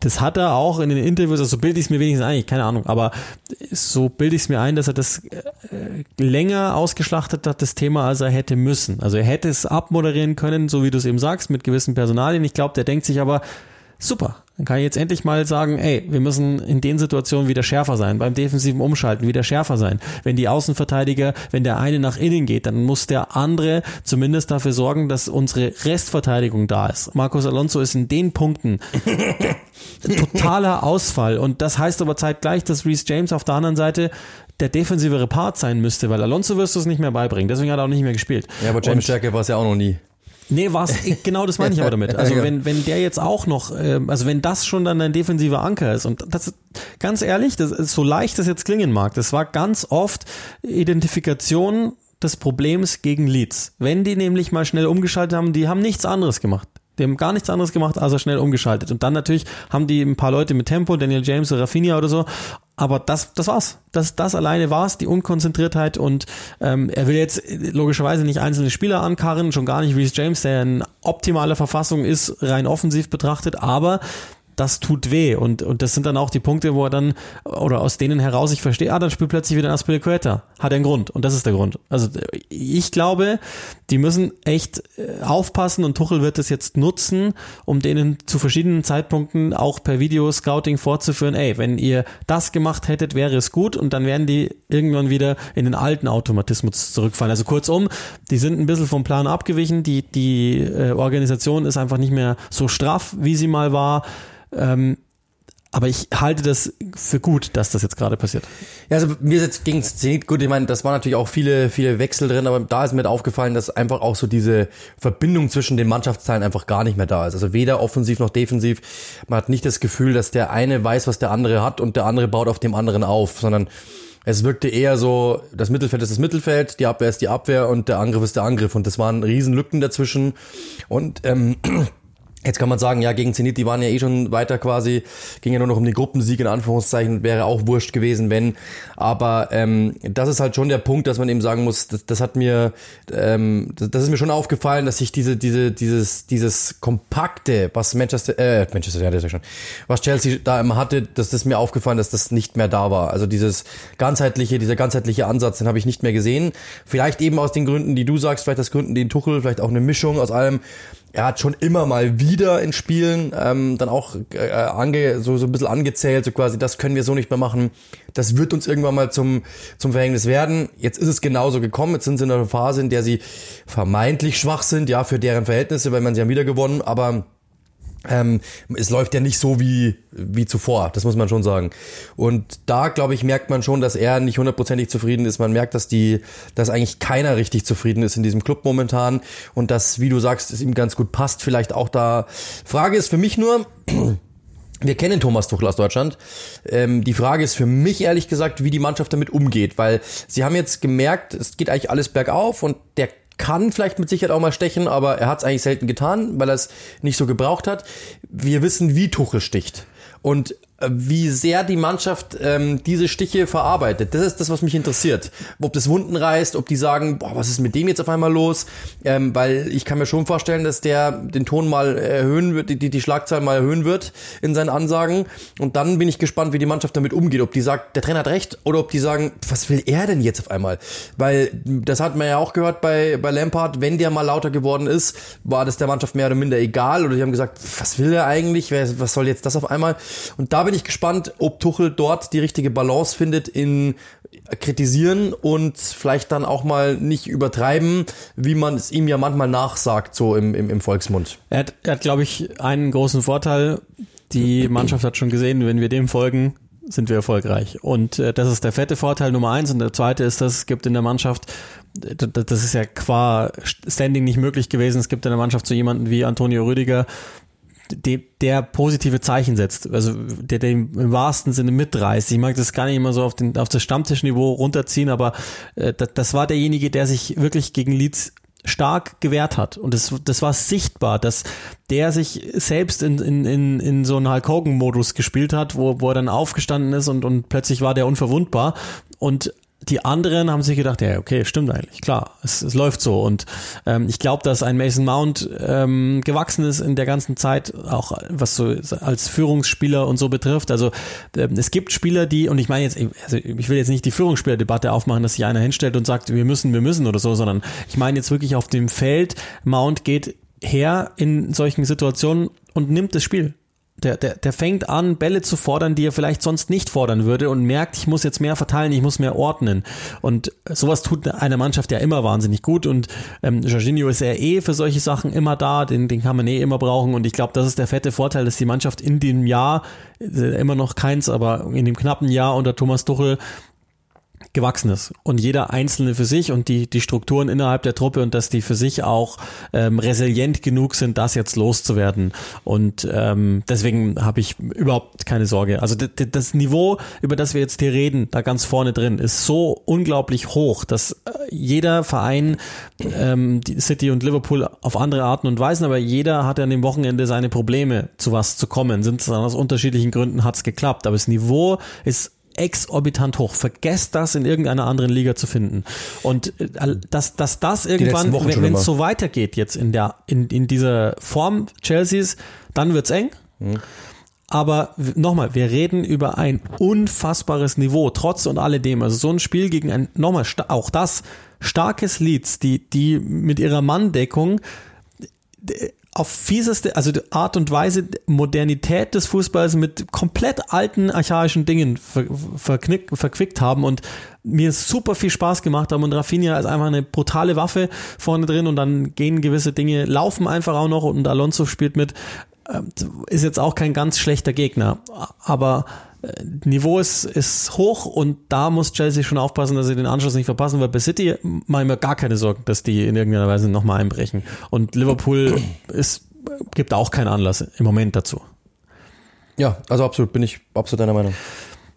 [0.00, 2.44] das hat er auch in den Interviews, also so bilde ich es mir wenigstens ein,
[2.44, 3.12] keine Ahnung, aber
[3.70, 8.06] so bilde ich es mir ein, dass er das äh, länger ausgeschlachtet hat, das Thema,
[8.06, 9.00] als er hätte müssen.
[9.00, 12.44] Also er hätte es abmoderieren können, so wie du es eben sagst, mit gewissen Personalien.
[12.44, 13.40] Ich glaube, der denkt sich aber,
[13.98, 17.62] super, dann kann ich jetzt endlich mal sagen, ey, wir müssen in den Situationen wieder
[17.62, 20.00] schärfer sein, beim defensiven Umschalten wieder schärfer sein.
[20.22, 24.72] Wenn die Außenverteidiger, wenn der eine nach innen geht, dann muss der andere zumindest dafür
[24.72, 27.14] sorgen, dass unsere Restverteidigung da ist.
[27.14, 28.80] Marcos Alonso ist in den Punkten
[30.02, 34.10] totaler Ausfall und das heißt aber zeitgleich, dass Reese James auf der anderen Seite
[34.60, 37.48] der defensivere Part sein müsste, weil Alonso wirst du es nicht mehr beibringen.
[37.48, 38.48] Deswegen hat er auch nicht mehr gespielt.
[38.64, 39.98] Ja, aber James Stärke war es ja auch noch nie.
[40.48, 42.14] Nee, war's, genau das meine ich aber damit.
[42.14, 45.62] Also wenn, wenn der jetzt auch noch, äh, also wenn das schon dann ein defensiver
[45.62, 46.56] Anker ist und das ist,
[46.98, 50.24] ganz ehrlich, das ist so leicht das jetzt klingen mag, das war ganz oft
[50.62, 51.92] Identifikation
[52.22, 53.74] des Problems gegen Leads.
[53.78, 56.68] Wenn die nämlich mal schnell umgeschaltet haben, die haben nichts anderes gemacht.
[56.98, 58.90] Die haben gar nichts anderes gemacht, als er schnell umgeschaltet.
[58.90, 62.24] Und dann natürlich haben die ein paar Leute mit Tempo, Daniel James, Rafinha oder so.
[62.76, 63.78] Aber das, das war's.
[63.92, 65.96] Das, das alleine war's, die Unkonzentriertheit.
[65.96, 66.26] Und
[66.60, 67.42] ähm, er will jetzt
[67.72, 72.36] logischerweise nicht einzelne Spieler ankarren, schon gar nicht Reese James, der in optimaler Verfassung ist,
[72.42, 73.62] rein offensiv betrachtet.
[73.62, 74.00] Aber
[74.56, 75.34] das tut weh.
[75.34, 78.52] Und, und das sind dann auch die Punkte, wo er dann, oder aus denen heraus
[78.52, 80.42] ich verstehe, ah, dann spielt plötzlich wieder ein Aspilicueta.
[80.58, 81.10] Hat einen Grund.
[81.10, 81.78] Und das ist der Grund.
[81.88, 82.08] Also
[82.48, 83.38] ich glaube,
[83.90, 87.34] die müssen echt äh, aufpassen und Tuchel wird es jetzt nutzen,
[87.64, 93.14] um denen zu verschiedenen Zeitpunkten auch per Video-Scouting vorzuführen, ey, wenn ihr das gemacht hättet,
[93.14, 97.30] wäre es gut und dann werden die irgendwann wieder in den alten Automatismus zurückfallen.
[97.30, 97.88] Also kurzum,
[98.30, 102.36] die sind ein bisschen vom Plan abgewichen, die, die äh, Organisation ist einfach nicht mehr
[102.50, 104.02] so straff, wie sie mal war.
[104.56, 104.98] Ähm,
[105.72, 108.44] aber ich halte das für gut, dass das jetzt gerade passiert.
[108.88, 111.98] Ja, also mir jetzt gegen Zenit gut, ich meine, das waren natürlich auch viele, viele
[111.98, 115.86] Wechsel drin, aber da ist mir aufgefallen, dass einfach auch so diese Verbindung zwischen den
[115.86, 117.34] Mannschaftsteilen einfach gar nicht mehr da ist.
[117.34, 118.80] Also weder offensiv noch defensiv.
[119.28, 122.06] Man hat nicht das Gefühl, dass der eine weiß, was der andere hat und der
[122.06, 123.68] andere baut auf dem anderen auf, sondern
[124.24, 127.88] es wirkte eher so, das Mittelfeld ist das Mittelfeld, die Abwehr ist die Abwehr und
[127.88, 128.74] der Angriff ist der Angriff.
[128.74, 130.34] Und das waren Riesenlücken dazwischen.
[130.88, 131.56] Und ähm,
[132.46, 135.02] Jetzt kann man sagen, ja, gegen Zenit, die waren ja eh schon weiter quasi,
[135.40, 138.56] ging ja nur noch um den Gruppensieg in Anführungszeichen, wäre auch wurscht gewesen, wenn.
[138.94, 142.20] Aber ähm, das ist halt schon der Punkt, dass man eben sagen muss, das, das
[142.20, 142.72] hat mir,
[143.12, 147.94] ähm, das, das ist mir schon aufgefallen, dass sich diese, diese, dieses, dieses kompakte, was
[147.94, 149.40] Manchester, äh, Manchester, ja, das ja schon,
[149.88, 153.10] was Chelsea da immer hatte, das ist mir aufgefallen, dass das nicht mehr da war.
[153.10, 153.64] Also dieses
[153.98, 156.52] ganzheitliche, dieser ganzheitliche Ansatz, den habe ich nicht mehr gesehen.
[156.84, 159.68] Vielleicht eben aus den Gründen, die du sagst, vielleicht aus Gründen, den Tuchel, vielleicht auch
[159.68, 160.60] eine Mischung aus allem
[161.16, 165.46] er hat schon immer mal wieder in Spielen ähm, dann auch äh, ange, so, so
[165.46, 167.70] ein bisschen angezählt, so quasi, das können wir so nicht mehr machen.
[168.12, 169.42] Das wird uns irgendwann mal zum,
[169.78, 170.68] zum Verhängnis werden.
[170.76, 171.94] Jetzt ist es genauso gekommen.
[171.94, 173.20] Jetzt sind sie in einer Phase, in der sie
[173.66, 177.24] vermeintlich schwach sind, ja, für deren Verhältnisse, weil man sie haben wieder gewonnen, aber
[178.08, 178.40] ähm,
[178.74, 181.70] es läuft ja nicht so wie, wie zuvor, das muss man schon sagen.
[182.16, 185.38] Und da, glaube ich, merkt man schon, dass er nicht hundertprozentig zufrieden ist.
[185.38, 186.20] Man merkt, dass die,
[186.54, 189.20] dass eigentlich keiner richtig zufrieden ist in diesem Club momentan
[189.54, 191.42] und dass, wie du sagst, es ihm ganz gut passt.
[191.42, 192.26] Vielleicht auch da.
[192.64, 193.66] Frage ist für mich nur,
[194.80, 196.18] wir kennen Thomas Tuchel aus Deutschland.
[196.68, 200.44] Ähm, die Frage ist für mich ehrlich gesagt, wie die Mannschaft damit umgeht, weil sie
[200.44, 204.40] haben jetzt gemerkt, es geht eigentlich alles bergauf und der kann vielleicht mit Sicherheit auch
[204.40, 206.68] mal stechen, aber er hat es eigentlich selten getan, weil er es
[207.02, 207.84] nicht so gebraucht hat.
[208.28, 209.86] Wir wissen, wie Tuchel sticht.
[210.22, 214.14] Und wie sehr die Mannschaft ähm, diese Stiche verarbeitet.
[214.14, 215.30] Das ist das, was mich interessiert.
[215.60, 218.30] Ob das Wunden reißt, ob die sagen, boah, was ist mit dem jetzt auf einmal
[218.30, 218.66] los?
[219.04, 222.90] Ähm, weil ich kann mir schon vorstellen, dass der den Ton mal erhöhen wird, die,
[222.90, 224.12] die Schlagzahl mal erhöhen wird
[224.42, 225.24] in seinen Ansagen.
[225.58, 227.40] Und dann bin ich gespannt, wie die Mannschaft damit umgeht.
[227.40, 230.20] Ob die sagt, der Trainer hat recht, oder ob die sagen, was will er denn
[230.20, 230.78] jetzt auf einmal?
[231.16, 234.86] Weil das hat man ja auch gehört bei, bei Lampard, wenn der mal lauter geworden
[234.86, 237.06] ist, war das der Mannschaft mehr oder minder egal.
[237.06, 238.72] Oder die haben gesagt, was will er eigentlich?
[238.72, 239.96] Was soll jetzt das auf einmal?
[240.36, 243.94] Und da bin ich gespannt, ob Tuchel dort die richtige Balance findet in
[244.60, 248.06] kritisieren und vielleicht dann auch mal nicht übertreiben,
[248.36, 251.38] wie man es ihm ja manchmal nachsagt, so im, im, im Volksmund.
[251.50, 253.80] Er hat, er hat glaube ich, einen großen Vorteil.
[254.32, 256.54] Die Mannschaft hat schon gesehen, wenn wir dem folgen,
[256.88, 257.82] sind wir erfolgreich.
[257.82, 259.70] Und äh, das ist der fette Vorteil Nummer eins.
[259.70, 261.52] Und der zweite ist, dass es gibt in der Mannschaft,
[261.94, 263.50] das ist ja qua
[263.88, 267.06] Standing nicht möglich gewesen, es gibt in der Mannschaft so jemanden wie Antonio Rüdiger,
[267.90, 272.30] der, der positive Zeichen setzt, also der, der im wahrsten Sinne mitreißt.
[272.32, 275.32] Ich mag das gar nicht immer so auf, den, auf das Stammtischniveau runterziehen, aber
[275.74, 278.32] äh, das, das war derjenige, der sich wirklich gegen Leeds
[278.64, 279.78] stark gewehrt hat.
[279.78, 281.44] Und das, das war sichtbar, dass
[281.90, 286.10] der sich selbst in, in, in, in so einen Hulk Hogan-Modus gespielt hat, wo, wo
[286.10, 288.74] er dann aufgestanden ist und, und plötzlich war der unverwundbar.
[289.18, 289.52] Und
[289.82, 293.22] die anderen haben sich gedacht, ja, okay, stimmt eigentlich, klar, es, es läuft so.
[293.22, 293.46] Und
[293.84, 298.12] ähm, ich glaube, dass ein Mason Mount ähm, gewachsen ist in der ganzen Zeit, auch
[298.28, 300.70] was so als Führungsspieler und so betrifft.
[300.70, 300.90] Also
[301.36, 304.10] ähm, es gibt Spieler, die, und ich meine jetzt, also ich will jetzt nicht die
[304.10, 307.62] Führungsspielerdebatte aufmachen, dass sich einer hinstellt und sagt, wir müssen, wir müssen oder so, sondern
[307.88, 313.14] ich meine jetzt wirklich auf dem Feld, Mount geht her in solchen Situationen und nimmt
[313.14, 313.54] das Spiel.
[314.02, 317.48] Der, der, der fängt an, Bälle zu fordern, die er vielleicht sonst nicht fordern würde
[317.48, 319.84] und merkt, ich muss jetzt mehr verteilen, ich muss mehr ordnen.
[320.20, 322.86] Und sowas tut einer Mannschaft ja immer wahnsinnig gut.
[322.86, 323.08] Und
[323.42, 326.60] ähm, Jorginho ist ja eh für solche Sachen immer da, den, den kann man eh
[326.60, 327.14] immer brauchen.
[327.14, 329.82] Und ich glaube, das ist der fette Vorteil, dass die Mannschaft in dem Jahr,
[330.20, 333.38] äh, immer noch keins, aber in dem knappen Jahr unter Thomas Tuchel
[334.56, 338.34] gewachsen ist und jeder Einzelne für sich und die, die Strukturen innerhalb der Truppe und
[338.34, 339.36] dass die für sich auch
[339.72, 342.32] ähm, resilient genug sind, das jetzt loszuwerden.
[342.64, 345.82] Und ähm, deswegen habe ich überhaupt keine Sorge.
[345.82, 349.82] Also das Niveau, über das wir jetzt hier reden, da ganz vorne drin, ist so
[349.84, 351.16] unglaublich hoch, dass äh,
[351.50, 352.56] jeder Verein,
[353.14, 357.26] ähm, City und Liverpool auf andere Arten und Weisen, aber jeder hat an dem Wochenende
[357.26, 359.02] seine Probleme, zu was zu kommen.
[359.02, 361.06] Sind es aus unterschiedlichen Gründen hat es geklappt.
[361.06, 363.54] Aber das Niveau ist exorbitant hoch.
[363.54, 365.84] Vergesst das in irgendeiner anderen Liga zu finden.
[366.22, 370.66] Und äh, dass, dass das irgendwann, wenn es so weitergeht jetzt in der, in, in
[370.66, 372.36] dieser Form Chelseas,
[372.74, 373.30] dann wird's eng.
[373.58, 373.78] Mhm.
[374.48, 379.02] Aber nochmal, wir reden über ein unfassbares Niveau, trotz und alledem.
[379.02, 381.24] Also so ein Spiel gegen ein, nochmal, auch das,
[381.60, 384.60] starkes Leads, die, die mit ihrer Manndeckung
[386.16, 391.98] auf fieseste, also die Art und Weise Modernität des Fußballs mit komplett alten archaischen Dingen
[391.98, 392.24] ver,
[392.56, 394.00] verknick, verquickt haben und
[394.42, 398.66] mir super viel Spaß gemacht haben und Rafinha ist einfach eine brutale Waffe vorne drin
[398.66, 402.14] und dann gehen gewisse Dinge, laufen einfach auch noch und Alonso spielt mit.
[402.72, 402.88] ähm,
[403.28, 404.98] ist jetzt auch kein ganz schlechter Gegner,
[405.40, 405.84] aber
[406.64, 410.46] Niveau ist, ist hoch und da muss Chelsea schon aufpassen, dass sie den Anschluss nicht
[410.46, 413.68] verpassen, weil bei City mache ich mir gar keine Sorgen, dass die in irgendeiner Weise
[413.68, 414.42] nochmal einbrechen.
[414.70, 416.28] Und Liverpool ist,
[416.74, 418.40] gibt auch keinen Anlass im Moment dazu.
[419.56, 421.34] Ja, also absolut, bin ich absolut deiner Meinung.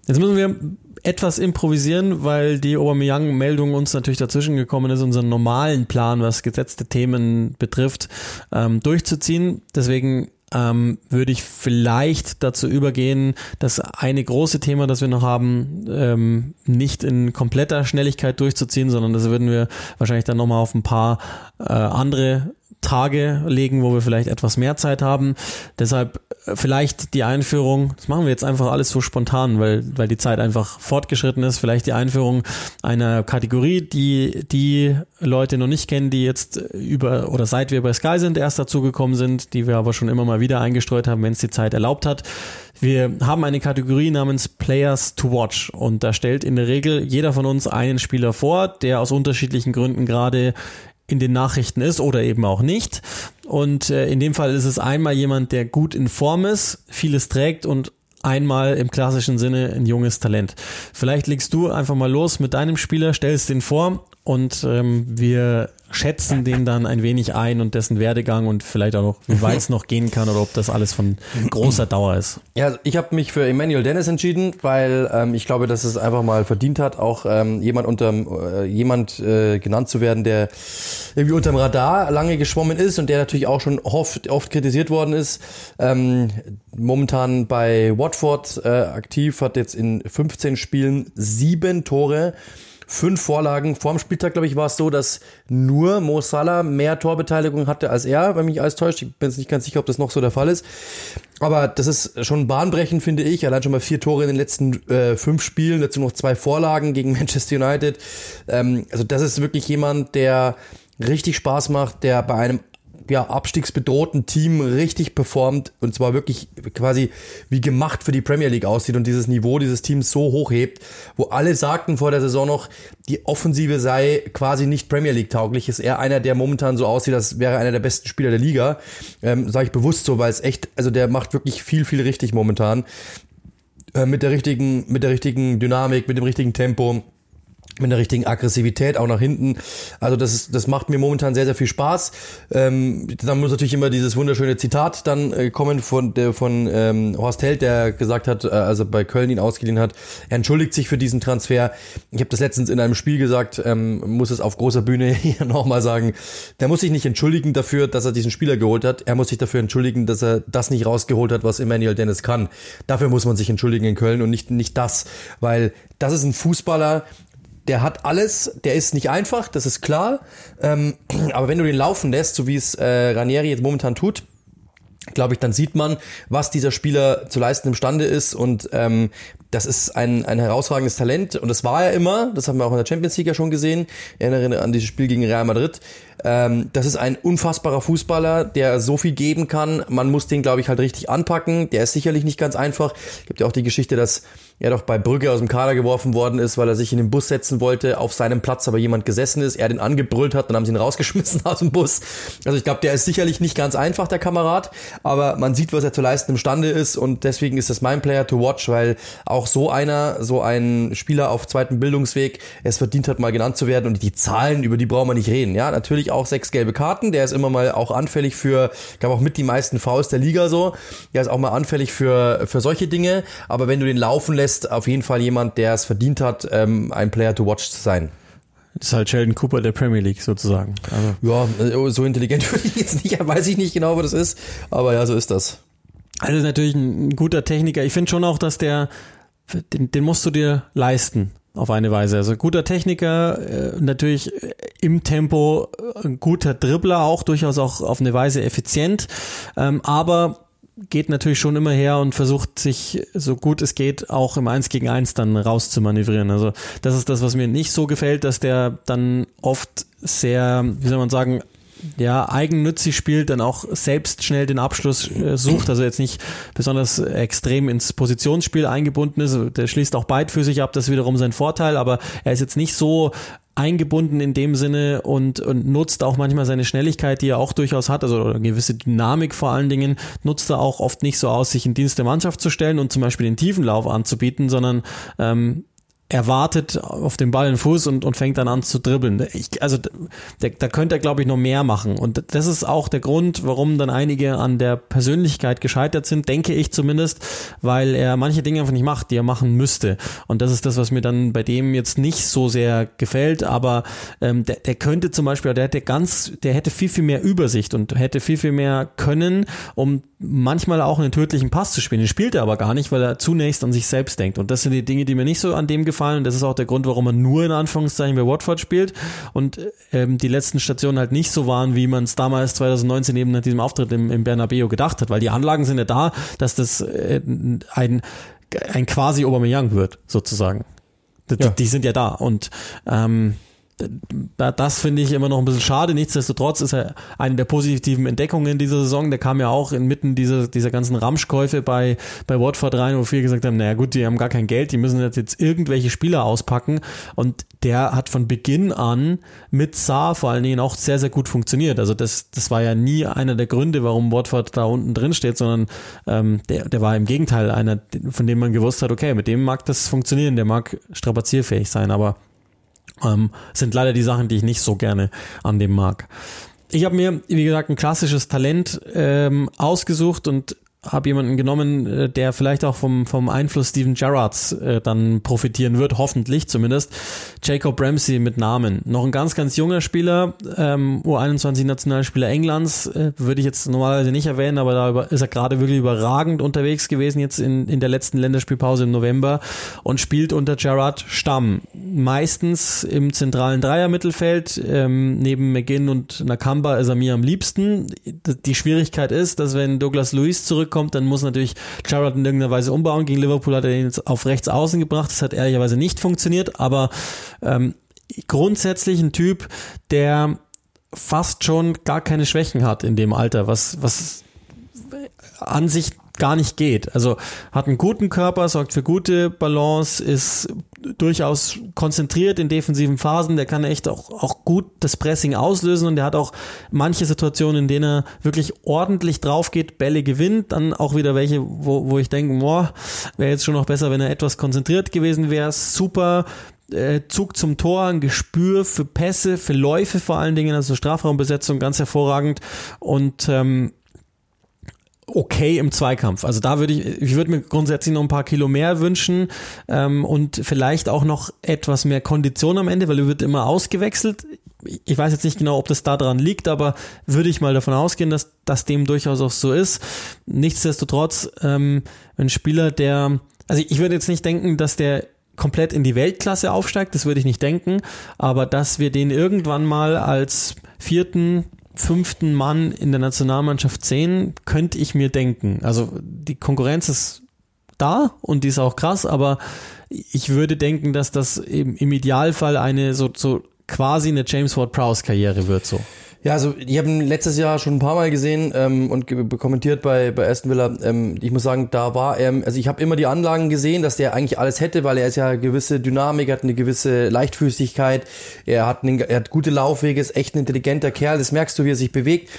[0.07, 0.55] Jetzt müssen wir
[1.03, 6.86] etwas improvisieren, weil die Aubameyang-Meldung uns natürlich dazwischen gekommen ist, unseren normalen Plan, was gesetzte
[6.86, 8.09] Themen betrifft,
[8.51, 9.61] ähm, durchzuziehen.
[9.75, 15.86] Deswegen ähm, würde ich vielleicht dazu übergehen, das eine große Thema, das wir noch haben,
[15.89, 20.84] ähm, nicht in kompletter Schnelligkeit durchzuziehen, sondern das würden wir wahrscheinlich dann nochmal auf ein
[20.84, 21.20] paar
[21.60, 25.36] äh, andere Tage legen, wo wir vielleicht etwas mehr Zeit haben.
[25.77, 30.07] Deshalb äh, vielleicht die Einführung, das machen wir jetzt einfach alles so spontan, weil, weil
[30.07, 32.43] die Zeit einfach fortgeschritten ist, vielleicht die Einführung
[32.82, 37.93] einer Kategorie, die die Leute noch nicht kennen, die jetzt über oder seit wir bei
[37.93, 41.34] Sky sind, erst dazugekommen sind, die wir aber schon immer mal wieder eingestreut haben, wenn
[41.34, 42.23] es die Zeit erlaubt hat.
[42.82, 47.34] Wir haben eine Kategorie namens Players to Watch und da stellt in der Regel jeder
[47.34, 50.53] von uns einen Spieler vor, der aus unterschiedlichen Gründen gerade
[51.12, 53.01] in den Nachrichten ist oder eben auch nicht.
[53.45, 57.30] Und äh, in dem Fall ist es einmal jemand, der gut in Form ist, vieles
[57.30, 57.91] trägt und
[58.22, 60.55] einmal im klassischen Sinne ein junges Talent.
[60.93, 65.71] Vielleicht legst du einfach mal los mit deinem Spieler, stellst den vor und ähm, wir
[65.89, 69.57] schätzen den dann ein wenig ein und dessen Werdegang und vielleicht auch noch, wie weit
[69.57, 71.17] es noch gehen kann oder ob das alles von
[71.49, 72.39] großer Dauer ist.
[72.55, 76.21] Ja, ich habe mich für Emmanuel Dennis entschieden, weil ähm, ich glaube, dass es einfach
[76.21, 80.49] mal verdient hat, auch ähm, jemand unter äh, jemand äh, genannt zu werden, der
[81.15, 85.15] irgendwie unterm Radar lange geschwommen ist und der natürlich auch schon oft, oft kritisiert worden
[85.15, 85.41] ist.
[85.80, 86.27] Ähm,
[86.77, 92.36] momentan bei Watford äh, aktiv, hat jetzt in 15 Spielen sieben Tore
[92.89, 93.75] fünf Vorlagen.
[93.75, 98.03] Vorm Spieltag, glaube ich, war es so, dass nur Mo Salah mehr Torbeteiligung hatte als
[98.03, 99.03] er, wenn mich alles täuscht.
[99.03, 100.65] Ich bin jetzt nicht ganz sicher, ob das noch so der Fall ist.
[101.39, 103.45] Aber das ist schon bahnbrechend, finde ich.
[103.45, 106.93] Allein schon mal vier Tore in den letzten äh, fünf Spielen, dazu noch zwei Vorlagen
[106.93, 107.99] gegen Manchester United.
[108.47, 110.55] Ähm, also das ist wirklich jemand, der
[110.99, 112.59] richtig Spaß macht, der bei einem
[113.10, 117.10] ja, abstiegsbedrohten Team richtig performt und zwar wirklich quasi
[117.50, 120.84] wie gemacht für die Premier League aussieht und dieses Niveau dieses Teams so hoch hebt,
[121.16, 122.70] wo alle sagten vor der Saison noch,
[123.08, 127.14] die Offensive sei quasi nicht Premier League tauglich, ist er einer, der momentan so aussieht,
[127.14, 128.80] als wäre einer der besten Spieler der Liga.
[129.22, 132.34] Ähm, Sage ich bewusst so, weil es echt, also der macht wirklich viel, viel richtig
[132.34, 132.86] momentan.
[133.93, 137.04] Äh, mit der richtigen, mit der richtigen Dynamik, mit dem richtigen Tempo
[137.82, 139.57] mit der richtigen Aggressivität auch nach hinten.
[139.99, 142.11] Also das ist, das macht mir momentan sehr sehr viel Spaß.
[142.51, 147.15] Ähm, dann muss natürlich immer dieses wunderschöne Zitat dann äh, kommen von der von ähm,
[147.17, 149.93] Horst Held, der gesagt hat, äh, also bei Köln ihn ausgeliehen hat,
[150.30, 151.71] er entschuldigt sich für diesen Transfer.
[152.11, 155.45] Ich habe das letztens in einem Spiel gesagt, ähm, muss es auf großer Bühne hier
[155.45, 156.13] nochmal sagen.
[156.59, 159.03] Der muss sich nicht entschuldigen dafür, dass er diesen Spieler geholt hat.
[159.05, 162.49] Er muss sich dafür entschuldigen, dass er das nicht rausgeholt hat, was Emmanuel Dennis kann.
[162.88, 165.05] Dafür muss man sich entschuldigen in Köln und nicht nicht das,
[165.39, 167.03] weil das ist ein Fußballer,
[167.70, 170.22] der hat alles, der ist nicht einfach, das ist klar.
[170.61, 170.95] Ähm,
[171.34, 174.24] aber wenn du den laufen lässt, so wie es äh, Ranieri jetzt momentan tut,
[175.13, 175.97] glaube ich, dann sieht man,
[176.30, 179.11] was dieser Spieler zu leisten imstande ist und ähm,
[179.51, 182.72] das ist ein, ein herausragendes Talent und das war er immer, das haben wir auch
[182.72, 185.80] in der Champions League ja schon gesehen, ich erinnere an dieses Spiel gegen Real Madrid.
[186.24, 190.61] Ähm, das ist ein unfassbarer Fußballer, der so viel geben kann, man muss den, glaube
[190.61, 192.93] ich, halt richtig anpacken, der ist sicherlich nicht ganz einfach.
[193.22, 194.24] Es gibt ja auch die Geschichte, dass
[194.60, 197.10] er doch bei Brügge aus dem Kader geworfen worden ist, weil er sich in den
[197.10, 200.57] Bus setzen wollte, auf seinem Platz aber jemand gesessen ist, er den angebrüllt hat, dann
[200.57, 202.01] haben sie ihn rausgeschmissen aus dem Bus.
[202.45, 205.84] Also ich glaube, der ist sicherlich nicht ganz einfach, der Kamerad, aber man sieht, was
[205.84, 209.47] er zu leisten imstande ist und deswegen ist das mein Player to watch, weil auch
[209.47, 213.86] so einer, so ein Spieler auf zweiten Bildungsweg, es verdient hat, mal genannt zu werden
[213.86, 215.55] und die Zahlen, über die brauchen wir nicht reden.
[215.55, 219.22] Ja, natürlich auch sechs gelbe Karten, der ist immer mal auch anfällig für, gab auch
[219.22, 220.76] mit die meisten Fouls der Liga so,
[221.14, 224.49] der ist auch mal anfällig für, für solche Dinge, aber wenn du den laufen lässt,
[224.50, 227.80] ist auf jeden Fall jemand, der es verdient hat, ähm, ein Player to watch zu
[227.80, 228.10] sein.
[228.76, 230.76] Das ist halt Sheldon Cooper der Premier League sozusagen.
[230.91, 231.78] Also.
[231.78, 234.39] Ja, so intelligent würde ich jetzt nicht, weiß ich nicht genau, was das ist,
[234.72, 235.60] aber ja, so ist das.
[236.20, 237.84] Also ist natürlich ein guter Techniker.
[237.84, 238.89] Ich finde schon auch, dass der,
[239.74, 242.18] den, den musst du dir leisten auf eine Weise.
[242.18, 244.32] Also guter Techniker, äh, natürlich
[244.82, 245.70] im Tempo,
[246.04, 249.08] ein guter Dribbler, auch durchaus auch auf eine Weise effizient,
[249.58, 250.49] ähm, aber
[250.89, 254.69] geht natürlich schon immer her und versucht sich so gut es geht auch im Eins
[254.69, 256.32] gegen Eins dann rauszumanövrieren.
[256.32, 260.88] Also das ist das, was mir nicht so gefällt, dass der dann oft sehr, wie
[260.88, 261.41] soll man sagen,
[261.97, 266.21] ja, eigennützig spielt, dann auch selbst schnell den Abschluss äh, sucht, also jetzt nicht
[266.53, 269.38] besonders extrem ins Positionsspiel eingebunden ist.
[269.55, 272.75] Der schließt auch beidfüßig ab, das ist wiederum sein Vorteil, aber er ist jetzt nicht
[272.75, 273.11] so
[273.60, 277.89] eingebunden in dem Sinne und, und nutzt auch manchmal seine Schnelligkeit, die er auch durchaus
[277.89, 281.51] hat, also eine gewisse Dynamik vor allen Dingen, nutzt er auch oft nicht so aus,
[281.51, 284.84] sich in Dienst der Mannschaft zu stellen und zum Beispiel den Tiefenlauf anzubieten, sondern
[285.20, 285.66] ähm,
[286.12, 289.28] er wartet auf den Ball in Fuß und, und fängt dann an zu dribbeln.
[289.32, 291.99] Ich, also da, da könnte er, glaube ich, noch mehr machen.
[291.99, 296.53] Und das ist auch der Grund, warum dann einige an der Persönlichkeit gescheitert sind, denke
[296.53, 297.20] ich zumindest,
[297.62, 299.97] weil er manche Dinge einfach nicht macht, die er machen müsste.
[300.26, 303.43] Und das ist das, was mir dann bei dem jetzt nicht so sehr gefällt.
[303.43, 303.84] Aber
[304.20, 307.76] ähm, der, der könnte zum Beispiel, der hätte ganz, der hätte viel, viel mehr Übersicht
[307.76, 309.45] und hätte viel, viel mehr können,
[309.76, 312.01] um manchmal auch einen tödlichen Pass zu spielen.
[312.01, 314.39] Den spielt er aber gar nicht, weil er zunächst an sich selbst denkt.
[314.39, 316.24] Und das sind die Dinge, die mir nicht so an dem gefallen gefallen.
[316.24, 318.93] Das ist auch der Grund, warum man nur in Anführungszeichen bei Watford spielt
[319.34, 319.60] und
[319.91, 323.41] ähm, die letzten Stationen halt nicht so waren, wie man es damals 2019 eben nach
[323.41, 326.82] diesem Auftritt im, im Bernabeu gedacht hat, weil die Anlagen sind ja da, dass das
[326.82, 327.22] äh,
[327.74, 328.02] ein
[328.74, 330.66] ein quasi Aubameyang wird, sozusagen.
[331.30, 331.50] Die, ja.
[331.50, 332.50] die sind ja da und
[332.88, 333.36] ähm,
[334.38, 335.93] das finde ich immer noch ein bisschen schade.
[335.93, 339.09] Nichtsdestotrotz ist er eine der positiven Entdeckungen dieser Saison.
[339.09, 343.21] Der kam ja auch inmitten dieser, dieser ganzen Ramschkäufe bei, bei Watford rein, wo viele
[343.21, 346.82] gesagt haben, naja gut, die haben gar kein Geld, die müssen jetzt, irgendwelche Spieler auspacken.
[347.15, 349.19] Und der hat von Beginn an
[349.51, 351.80] mit Saar vor allen Dingen auch sehr, sehr gut funktioniert.
[351.80, 355.38] Also das, das war ja nie einer der Gründe, warum Watford da unten drin steht,
[355.38, 355.67] sondern
[356.07, 359.43] ähm, der, der war im Gegenteil einer, von dem man gewusst hat, okay, mit dem
[359.43, 362.15] mag das funktionieren, der mag strapazierfähig sein, aber
[363.04, 365.10] ähm, sind leider die Sachen, die ich nicht so gerne
[365.43, 366.08] an dem mag.
[366.72, 372.09] Ich habe mir, wie gesagt, ein klassisches Talent ähm, ausgesucht und habe jemanden genommen, äh,
[372.09, 376.93] der vielleicht auch vom, vom Einfluss Steven Gerrards äh, dann profitieren wird, hoffentlich zumindest.
[377.43, 378.82] Jacob Ramsey mit Namen.
[378.86, 384.27] Noch ein ganz, ganz junger Spieler, ähm, U21-Nationalspieler Englands, äh, würde ich jetzt normalerweise nicht
[384.27, 388.17] erwähnen, aber da ist er gerade wirklich überragend unterwegs gewesen jetzt in, in der letzten
[388.17, 389.41] Länderspielpause im November
[389.84, 391.61] und spielt unter Gerrard Stamm.
[391.73, 397.88] Meistens im zentralen Dreiermittelfeld, ähm, neben McGinn und Nakamba ist er mir am liebsten.
[398.05, 401.55] Die Schwierigkeit ist, dass wenn Douglas Lewis zurück zurückkommt, dann muss natürlich
[401.88, 403.05] Jarrod in irgendeiner Weise umbauen.
[403.05, 405.11] Gegen Liverpool hat er ihn jetzt auf rechts außen gebracht.
[405.11, 406.89] Das hat ehrlicherweise nicht funktioniert, aber
[407.41, 407.76] ähm,
[408.28, 409.47] grundsätzlich ein Typ,
[409.91, 410.38] der
[410.93, 414.24] fast schon gar keine Schwächen hat in dem Alter, was, was
[415.39, 416.93] an sich gar nicht geht.
[416.93, 417.17] Also
[417.51, 420.47] hat einen guten Körper, sorgt für gute Balance, ist
[420.97, 425.95] durchaus konzentriert in defensiven Phasen, der kann echt auch, auch gut das Pressing auslösen und
[425.95, 426.32] der hat auch
[426.72, 431.41] manche Situationen, in denen er wirklich ordentlich drauf geht, Bälle gewinnt, dann auch wieder welche,
[431.41, 432.74] wo, wo ich denke, boah,
[433.17, 435.51] wäre jetzt schon noch besser, wenn er etwas konzentriert gewesen wäre.
[435.51, 436.26] Super
[436.72, 441.59] äh, Zug zum Tor, ein Gespür für Pässe, für Läufe vor allen Dingen, also Strafraumbesetzung
[441.59, 442.39] ganz hervorragend
[442.80, 443.74] und ähm,
[445.16, 446.24] okay im Zweikampf.
[446.24, 449.28] Also da würde ich, ich würde mir grundsätzlich noch ein paar Kilo mehr wünschen
[449.68, 454.26] ähm, und vielleicht auch noch etwas mehr Kondition am Ende, weil er wird immer ausgewechselt.
[454.86, 458.10] Ich weiß jetzt nicht genau, ob das daran liegt, aber würde ich mal davon ausgehen,
[458.10, 459.82] dass das dem durchaus auch so ist.
[460.26, 461.84] Nichtsdestotrotz, ähm,
[462.18, 465.05] ein Spieler, der, also ich würde jetzt nicht denken, dass der
[465.38, 467.82] komplett in die Weltklasse aufsteigt, das würde ich nicht denken,
[468.18, 471.45] aber dass wir den irgendwann mal als vierten,
[471.80, 475.59] fünften Mann in der Nationalmannschaft sehen, könnte ich mir denken.
[475.63, 477.23] Also die Konkurrenz ist
[477.77, 479.38] da und die ist auch krass, aber
[479.89, 485.03] ich würde denken, dass das im, Idealfall eine so, so quasi eine James Ward Prowse
[485.03, 485.80] Karriere wird so.
[486.22, 489.07] Ja, also ich habe ihn letztes Jahr schon ein paar Mal gesehen ähm, und
[489.39, 490.76] kommentiert bei, bei Aston Villa.
[490.84, 493.95] Ähm, ich muss sagen, da war er, also ich habe immer die Anlagen gesehen, dass
[493.95, 498.05] der eigentlich alles hätte, weil er ist ja gewisse Dynamik, hat eine gewisse Leichtfüßigkeit,
[498.45, 501.63] er hat, einen, er hat gute Laufwege, ist echt ein intelligenter Kerl, das merkst du,
[501.63, 502.30] wie er sich bewegt.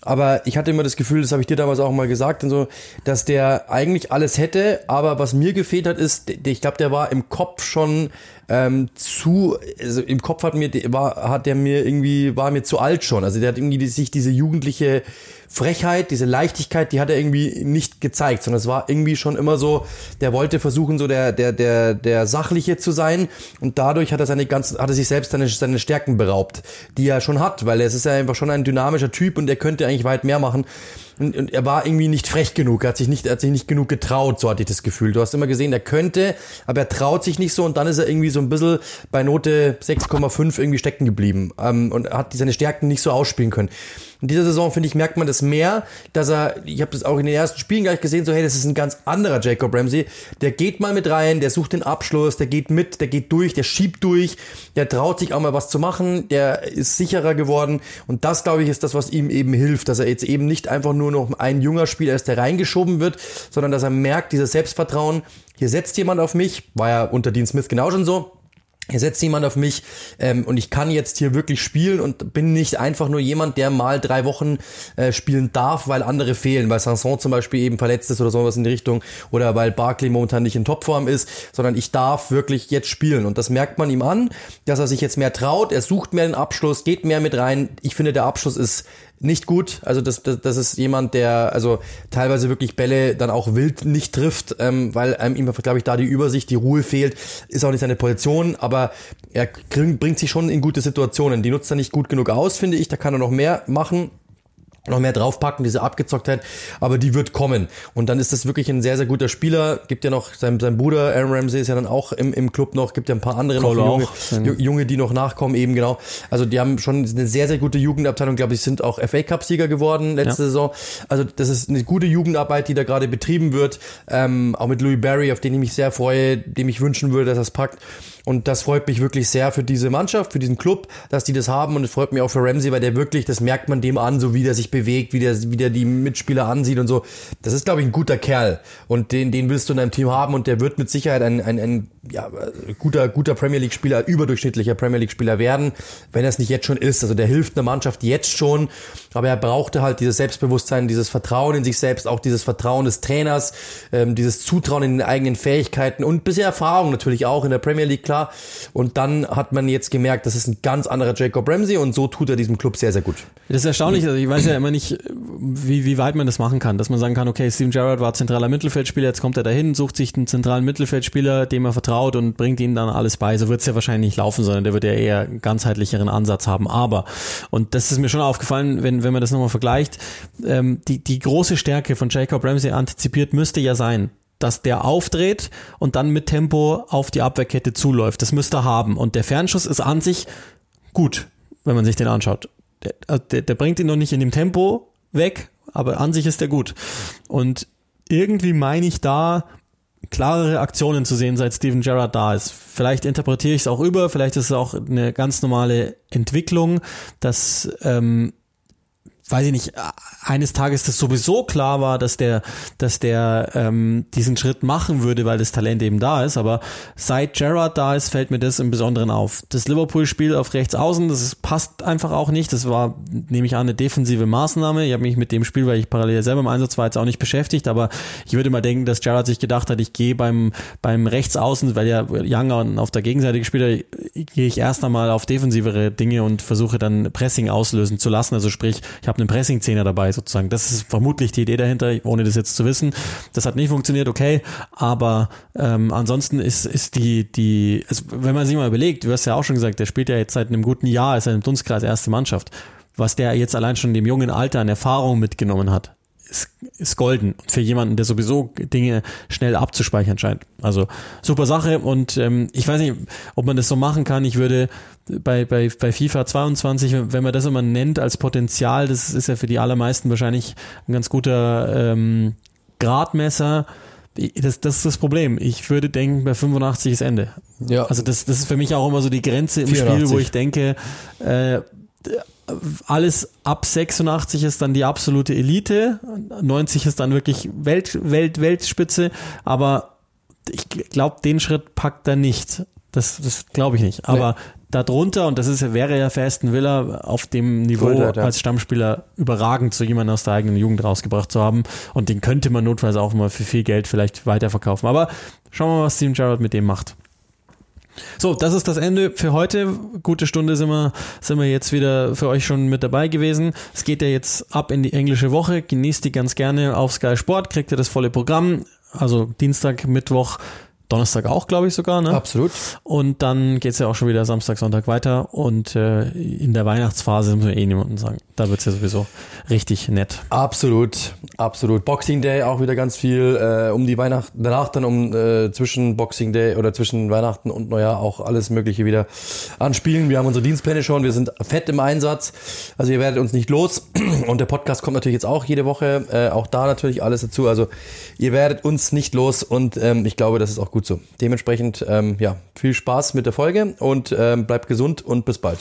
[0.00, 2.50] Aber ich hatte immer das Gefühl, das habe ich dir damals auch mal gesagt und
[2.50, 2.68] so,
[3.04, 7.10] dass der eigentlich alles hätte, aber was mir gefehlt hat, ist, ich glaube, der war
[7.12, 8.10] im Kopf schon
[8.48, 12.78] ähm, zu, also im Kopf hat mir, war, hat der mir irgendwie, war mir zu
[12.78, 13.24] alt schon.
[13.24, 15.02] Also der hat irgendwie sich diese jugendliche
[15.48, 19.56] Frechheit, diese Leichtigkeit, die hat er irgendwie nicht gezeigt, sondern es war irgendwie schon immer
[19.56, 19.86] so,
[20.20, 23.28] der wollte versuchen, so der, der, der, der Sachliche zu sein
[23.60, 26.62] und dadurch hat er seine ganzen, hat er sich selbst seine, seine Stärken beraubt,
[26.96, 29.56] die er schon hat, weil er ist ja einfach schon ein dynamischer Typ und er
[29.56, 30.64] könnte eigentlich weit mehr machen
[31.18, 33.50] und, und er war irgendwie nicht frech genug, er hat sich nicht, er hat sich
[33.50, 35.12] nicht genug getraut, so hatte ich das Gefühl.
[35.12, 36.34] Du hast immer gesehen, er könnte,
[36.66, 38.78] aber er traut sich nicht so und dann ist er irgendwie so ein bisschen
[39.10, 43.70] bei Note 6,5 irgendwie stecken geblieben ähm, und hat seine Stärken nicht so ausspielen können.
[44.20, 47.18] In dieser Saison, finde ich, merkt man das mehr, dass er, ich habe das auch
[47.18, 50.06] in den ersten Spielen gleich gesehen, so hey, das ist ein ganz anderer Jacob Ramsey.
[50.40, 53.54] Der geht mal mit rein, der sucht den Abschluss, der geht mit, der geht durch,
[53.54, 54.36] der schiebt durch,
[54.76, 58.62] der traut sich auch mal was zu machen, der ist sicherer geworden und das, glaube
[58.62, 61.38] ich, ist das, was ihm eben hilft, dass er jetzt eben nicht einfach nur noch
[61.38, 63.18] ein junger Spieler ist, der reingeschoben wird,
[63.50, 65.22] sondern dass er merkt, dieses Selbstvertrauen,
[65.58, 68.32] hier setzt jemand auf mich, war ja unter Dean Smith genau schon so,
[68.88, 69.82] Hier setzt jemand auf mich
[70.20, 73.70] ähm, und ich kann jetzt hier wirklich spielen und bin nicht einfach nur jemand, der
[73.70, 74.58] mal drei Wochen
[74.94, 78.56] äh, spielen darf, weil andere fehlen, weil Sanson zum Beispiel eben verletzt ist oder sowas
[78.56, 82.70] in die Richtung oder weil Barkley momentan nicht in Topform ist, sondern ich darf wirklich
[82.70, 84.30] jetzt spielen und das merkt man ihm an,
[84.66, 87.70] dass er sich jetzt mehr traut, er sucht mehr den Abschluss, geht mehr mit rein.
[87.82, 88.84] Ich finde, der Abschluss ist
[89.18, 89.80] nicht gut.
[89.84, 91.78] Also das, das, das ist jemand, der also
[92.10, 95.96] teilweise wirklich Bälle dann auch wild nicht trifft, ähm, weil einem ihm, glaube ich, da
[95.96, 97.16] die Übersicht, die Ruhe fehlt.
[97.48, 98.92] Ist auch nicht seine Position, aber
[99.32, 101.42] er bringt sich schon in gute Situationen.
[101.42, 102.88] Die nutzt er nicht gut genug aus, finde ich.
[102.88, 104.10] Da kann er noch mehr machen
[104.88, 106.42] noch mehr draufpacken, diese Abgezocktheit,
[106.80, 107.68] aber die wird kommen.
[107.94, 109.80] Und dann ist das wirklich ein sehr, sehr guter Spieler.
[109.88, 112.74] Gibt ja noch, sein, sein Bruder Aaron Ramsey ist ja dann auch im, im Club
[112.74, 115.98] noch, gibt ja ein paar andere noch, junge, junge, die noch nachkommen eben, genau.
[116.30, 119.68] Also die haben schon eine sehr, sehr gute Jugendabteilung, glaube ich, sind auch FA Cup-Sieger
[119.68, 120.48] geworden letzte ja.
[120.48, 120.70] Saison.
[121.08, 123.78] Also das ist eine gute Jugendarbeit, die da gerade betrieben wird.
[124.08, 127.26] Ähm, auch mit Louis Barry, auf den ich mich sehr freue, dem ich wünschen würde,
[127.26, 127.78] dass er es packt.
[128.26, 131.46] Und das freut mich wirklich sehr für diese Mannschaft, für diesen Club, dass die das
[131.46, 131.76] haben.
[131.76, 134.18] Und es freut mich auch für Ramsey, weil der wirklich, das merkt man dem an,
[134.18, 137.04] so wie der sich bewegt, wie der, wie der die Mitspieler ansieht und so.
[137.42, 138.58] Das ist, glaube ich, ein guter Kerl.
[138.88, 140.34] Und den, den willst du in deinem Team haben.
[140.34, 142.28] Und der wird mit Sicherheit ein, ein, ein ja,
[142.80, 145.70] guter, guter Premier League-Spieler, überdurchschnittlicher Premier League-Spieler werden,
[146.10, 147.04] wenn er es nicht jetzt schon ist.
[147.04, 148.70] Also der hilft einer Mannschaft jetzt schon.
[149.14, 153.00] Aber er brauchte halt dieses Selbstbewusstsein, dieses Vertrauen in sich selbst, auch dieses Vertrauen des
[153.00, 153.52] Trainers,
[153.92, 157.84] ähm, dieses Zutrauen in den eigenen Fähigkeiten und bisher Erfahrung natürlich auch in der Premier
[157.84, 158.30] League, klar klar.
[158.72, 162.08] Und dann hat man jetzt gemerkt, das ist ein ganz anderer Jacob Ramsey und so
[162.08, 163.16] tut er diesem Club sehr, sehr gut.
[163.48, 164.04] Das ist erstaunlich.
[164.04, 164.98] Also ich weiß ja immer nicht,
[165.38, 168.14] wie, wie weit man das machen kann, dass man sagen kann, okay, Steven Gerrard war
[168.14, 172.36] zentraler Mittelfeldspieler, jetzt kommt er dahin, sucht sich einen zentralen Mittelfeldspieler, dem er vertraut und
[172.36, 173.36] bringt ihm dann alles bei.
[173.38, 176.46] So wird es ja wahrscheinlich nicht laufen, sondern der wird ja eher einen ganzheitlicheren Ansatz
[176.46, 176.68] haben.
[176.68, 177.04] Aber,
[177.50, 179.98] und das ist mir schon aufgefallen, wenn, wenn man das nochmal vergleicht,
[180.44, 185.50] ähm, die, die große Stärke von Jacob Ramsey antizipiert müsste ja sein, dass der aufdreht
[185.78, 188.22] und dann mit Tempo auf die Abwehrkette zuläuft.
[188.22, 188.96] Das müsste er haben.
[188.96, 190.26] Und der Fernschuss ist an sich
[190.92, 191.28] gut,
[191.64, 192.48] wenn man sich den anschaut.
[192.82, 196.26] Der, also der, der bringt ihn noch nicht in dem Tempo weg, aber an sich
[196.26, 196.74] ist der gut.
[197.28, 197.66] Und
[198.08, 199.44] irgendwie meine ich da
[200.10, 202.52] klarere Aktionen zu sehen, seit Steven Gerrard da ist.
[202.52, 206.80] Vielleicht interpretiere ich es auch über, vielleicht ist es auch eine ganz normale Entwicklung,
[207.20, 208.32] dass ähm,
[209.28, 209.72] weiß ich nicht,
[210.22, 212.42] eines Tages das sowieso klar war, dass der,
[212.78, 216.36] dass der ähm, diesen Schritt machen würde, weil das Talent eben da ist.
[216.36, 216.60] Aber
[216.94, 219.42] seit Gerrard da ist, fällt mir das im Besonderen auf.
[219.48, 222.52] Das Liverpool-Spiel auf rechts außen, das passt einfach auch nicht.
[222.52, 224.84] Das war, nehme ich an, eine defensive Maßnahme.
[224.84, 227.04] Ich habe mich mit dem Spiel, weil ich parallel selber im Einsatz war, jetzt auch
[227.04, 227.66] nicht beschäftigt.
[227.66, 227.88] Aber
[228.26, 230.52] ich würde mal denken, dass Gerrard sich gedacht hat, ich gehe beim
[230.82, 235.26] beim Rechtsaußen, weil ja Younger auf der Gegenseite gespielt hat, gehe ich erst einmal auf
[235.26, 238.34] defensivere Dinge und versuche dann Pressing auslösen zu lassen.
[238.34, 240.48] Also sprich, ich habe habe einen Pressing-Zehner dabei sozusagen.
[240.48, 242.94] Das ist vermutlich die Idee dahinter, ohne das jetzt zu wissen.
[243.32, 244.42] Das hat nicht funktioniert, okay,
[244.72, 249.24] aber ähm, ansonsten ist, ist die, die, also wenn man sich mal überlegt, du hast
[249.24, 251.40] ja auch schon gesagt, der spielt ja jetzt seit einem guten Jahr, ist er im
[251.40, 252.50] Dunstkreis erste Mannschaft.
[252.96, 255.95] Was der jetzt allein schon in dem jungen Alter an Erfahrung mitgenommen hat,
[256.28, 257.34] ist, ist golden.
[257.48, 260.42] Für jemanden, der sowieso Dinge schnell abzuspeichern scheint.
[260.60, 260.88] Also
[261.22, 262.94] super Sache und ähm, ich weiß nicht,
[263.34, 264.24] ob man das so machen kann.
[264.24, 264.68] Ich würde
[265.08, 269.36] bei, bei, bei FIFA 22, wenn man das immer nennt als Potenzial, das ist ja
[269.36, 270.54] für die allermeisten wahrscheinlich
[270.88, 272.34] ein ganz guter ähm,
[272.78, 273.66] Gradmesser.
[274.34, 275.38] Das, das ist das Problem.
[275.40, 277.34] Ich würde denken, bei 85 ist Ende.
[277.60, 277.84] Ja.
[277.84, 279.94] Also das, das ist für mich auch immer so die Grenze im 84.
[279.94, 280.74] Spiel, wo ich denke,
[281.18, 281.60] äh,
[282.86, 286.00] alles ab 86 ist dann die absolute Elite,
[286.40, 289.10] 90 ist dann wirklich Welt, Welt, Weltspitze,
[289.44, 289.96] aber
[290.50, 292.62] ich glaube, den Schritt packt er nicht.
[292.92, 294.08] Das, das glaube ich nicht.
[294.08, 294.62] Aber nee.
[294.70, 298.22] darunter, und das ist, wäre ja für Aston Villa auf dem Niveau Wohltat, ja.
[298.22, 301.64] als Stammspieler überragend, so jemanden aus der eigenen Jugend rausgebracht zu haben.
[301.94, 304.88] Und den könnte man notfalls auch mal für viel Geld vielleicht weiterverkaufen.
[304.88, 305.08] Aber
[305.50, 306.96] schauen wir mal, was Steven Gerrard mit dem macht.
[308.18, 309.78] So, das ist das Ende für heute.
[310.02, 313.52] Gute Stunde sind wir, sind wir jetzt wieder für euch schon mit dabei gewesen.
[313.74, 315.62] Es geht ja jetzt ab in die englische Woche.
[315.62, 318.64] Genießt die ganz gerne auf Sky Sport, kriegt ihr das volle Programm.
[318.92, 320.38] Also Dienstag, Mittwoch,
[320.88, 322.00] Donnerstag auch, glaube ich sogar.
[322.00, 322.10] Ne?
[322.10, 322.52] Absolut.
[322.84, 325.34] Und dann geht's ja auch schon wieder Samstag, Sonntag weiter.
[325.34, 328.18] Und äh, in der Weihnachtsphase müssen wir eh niemanden sagen.
[328.36, 329.06] Da wird's ja sowieso
[329.50, 330.20] richtig nett.
[330.30, 331.84] Absolut, absolut.
[331.84, 333.36] Boxing Day auch wieder ganz viel.
[333.36, 337.68] Äh, um die Weihnachten, danach dann um äh, zwischen Boxing Day oder zwischen Weihnachten und
[337.68, 339.06] Neujahr auch alles Mögliche wieder
[339.58, 340.08] anspielen.
[340.08, 341.02] Wir haben unsere Dienstpläne schon.
[341.02, 342.32] Wir sind fett im Einsatz.
[342.78, 343.88] Also ihr werdet uns nicht los.
[344.28, 346.04] Und der Podcast kommt natürlich jetzt auch jede Woche.
[346.12, 347.48] Äh, auch da natürlich alles dazu.
[347.48, 347.66] Also
[348.18, 349.42] ihr werdet uns nicht los.
[349.42, 351.00] Und ähm, ich glaube, das ist auch gut gut so.
[351.22, 355.58] Dementsprechend, ähm, ja, viel Spaß mit der Folge und ähm, bleibt gesund und bis bald.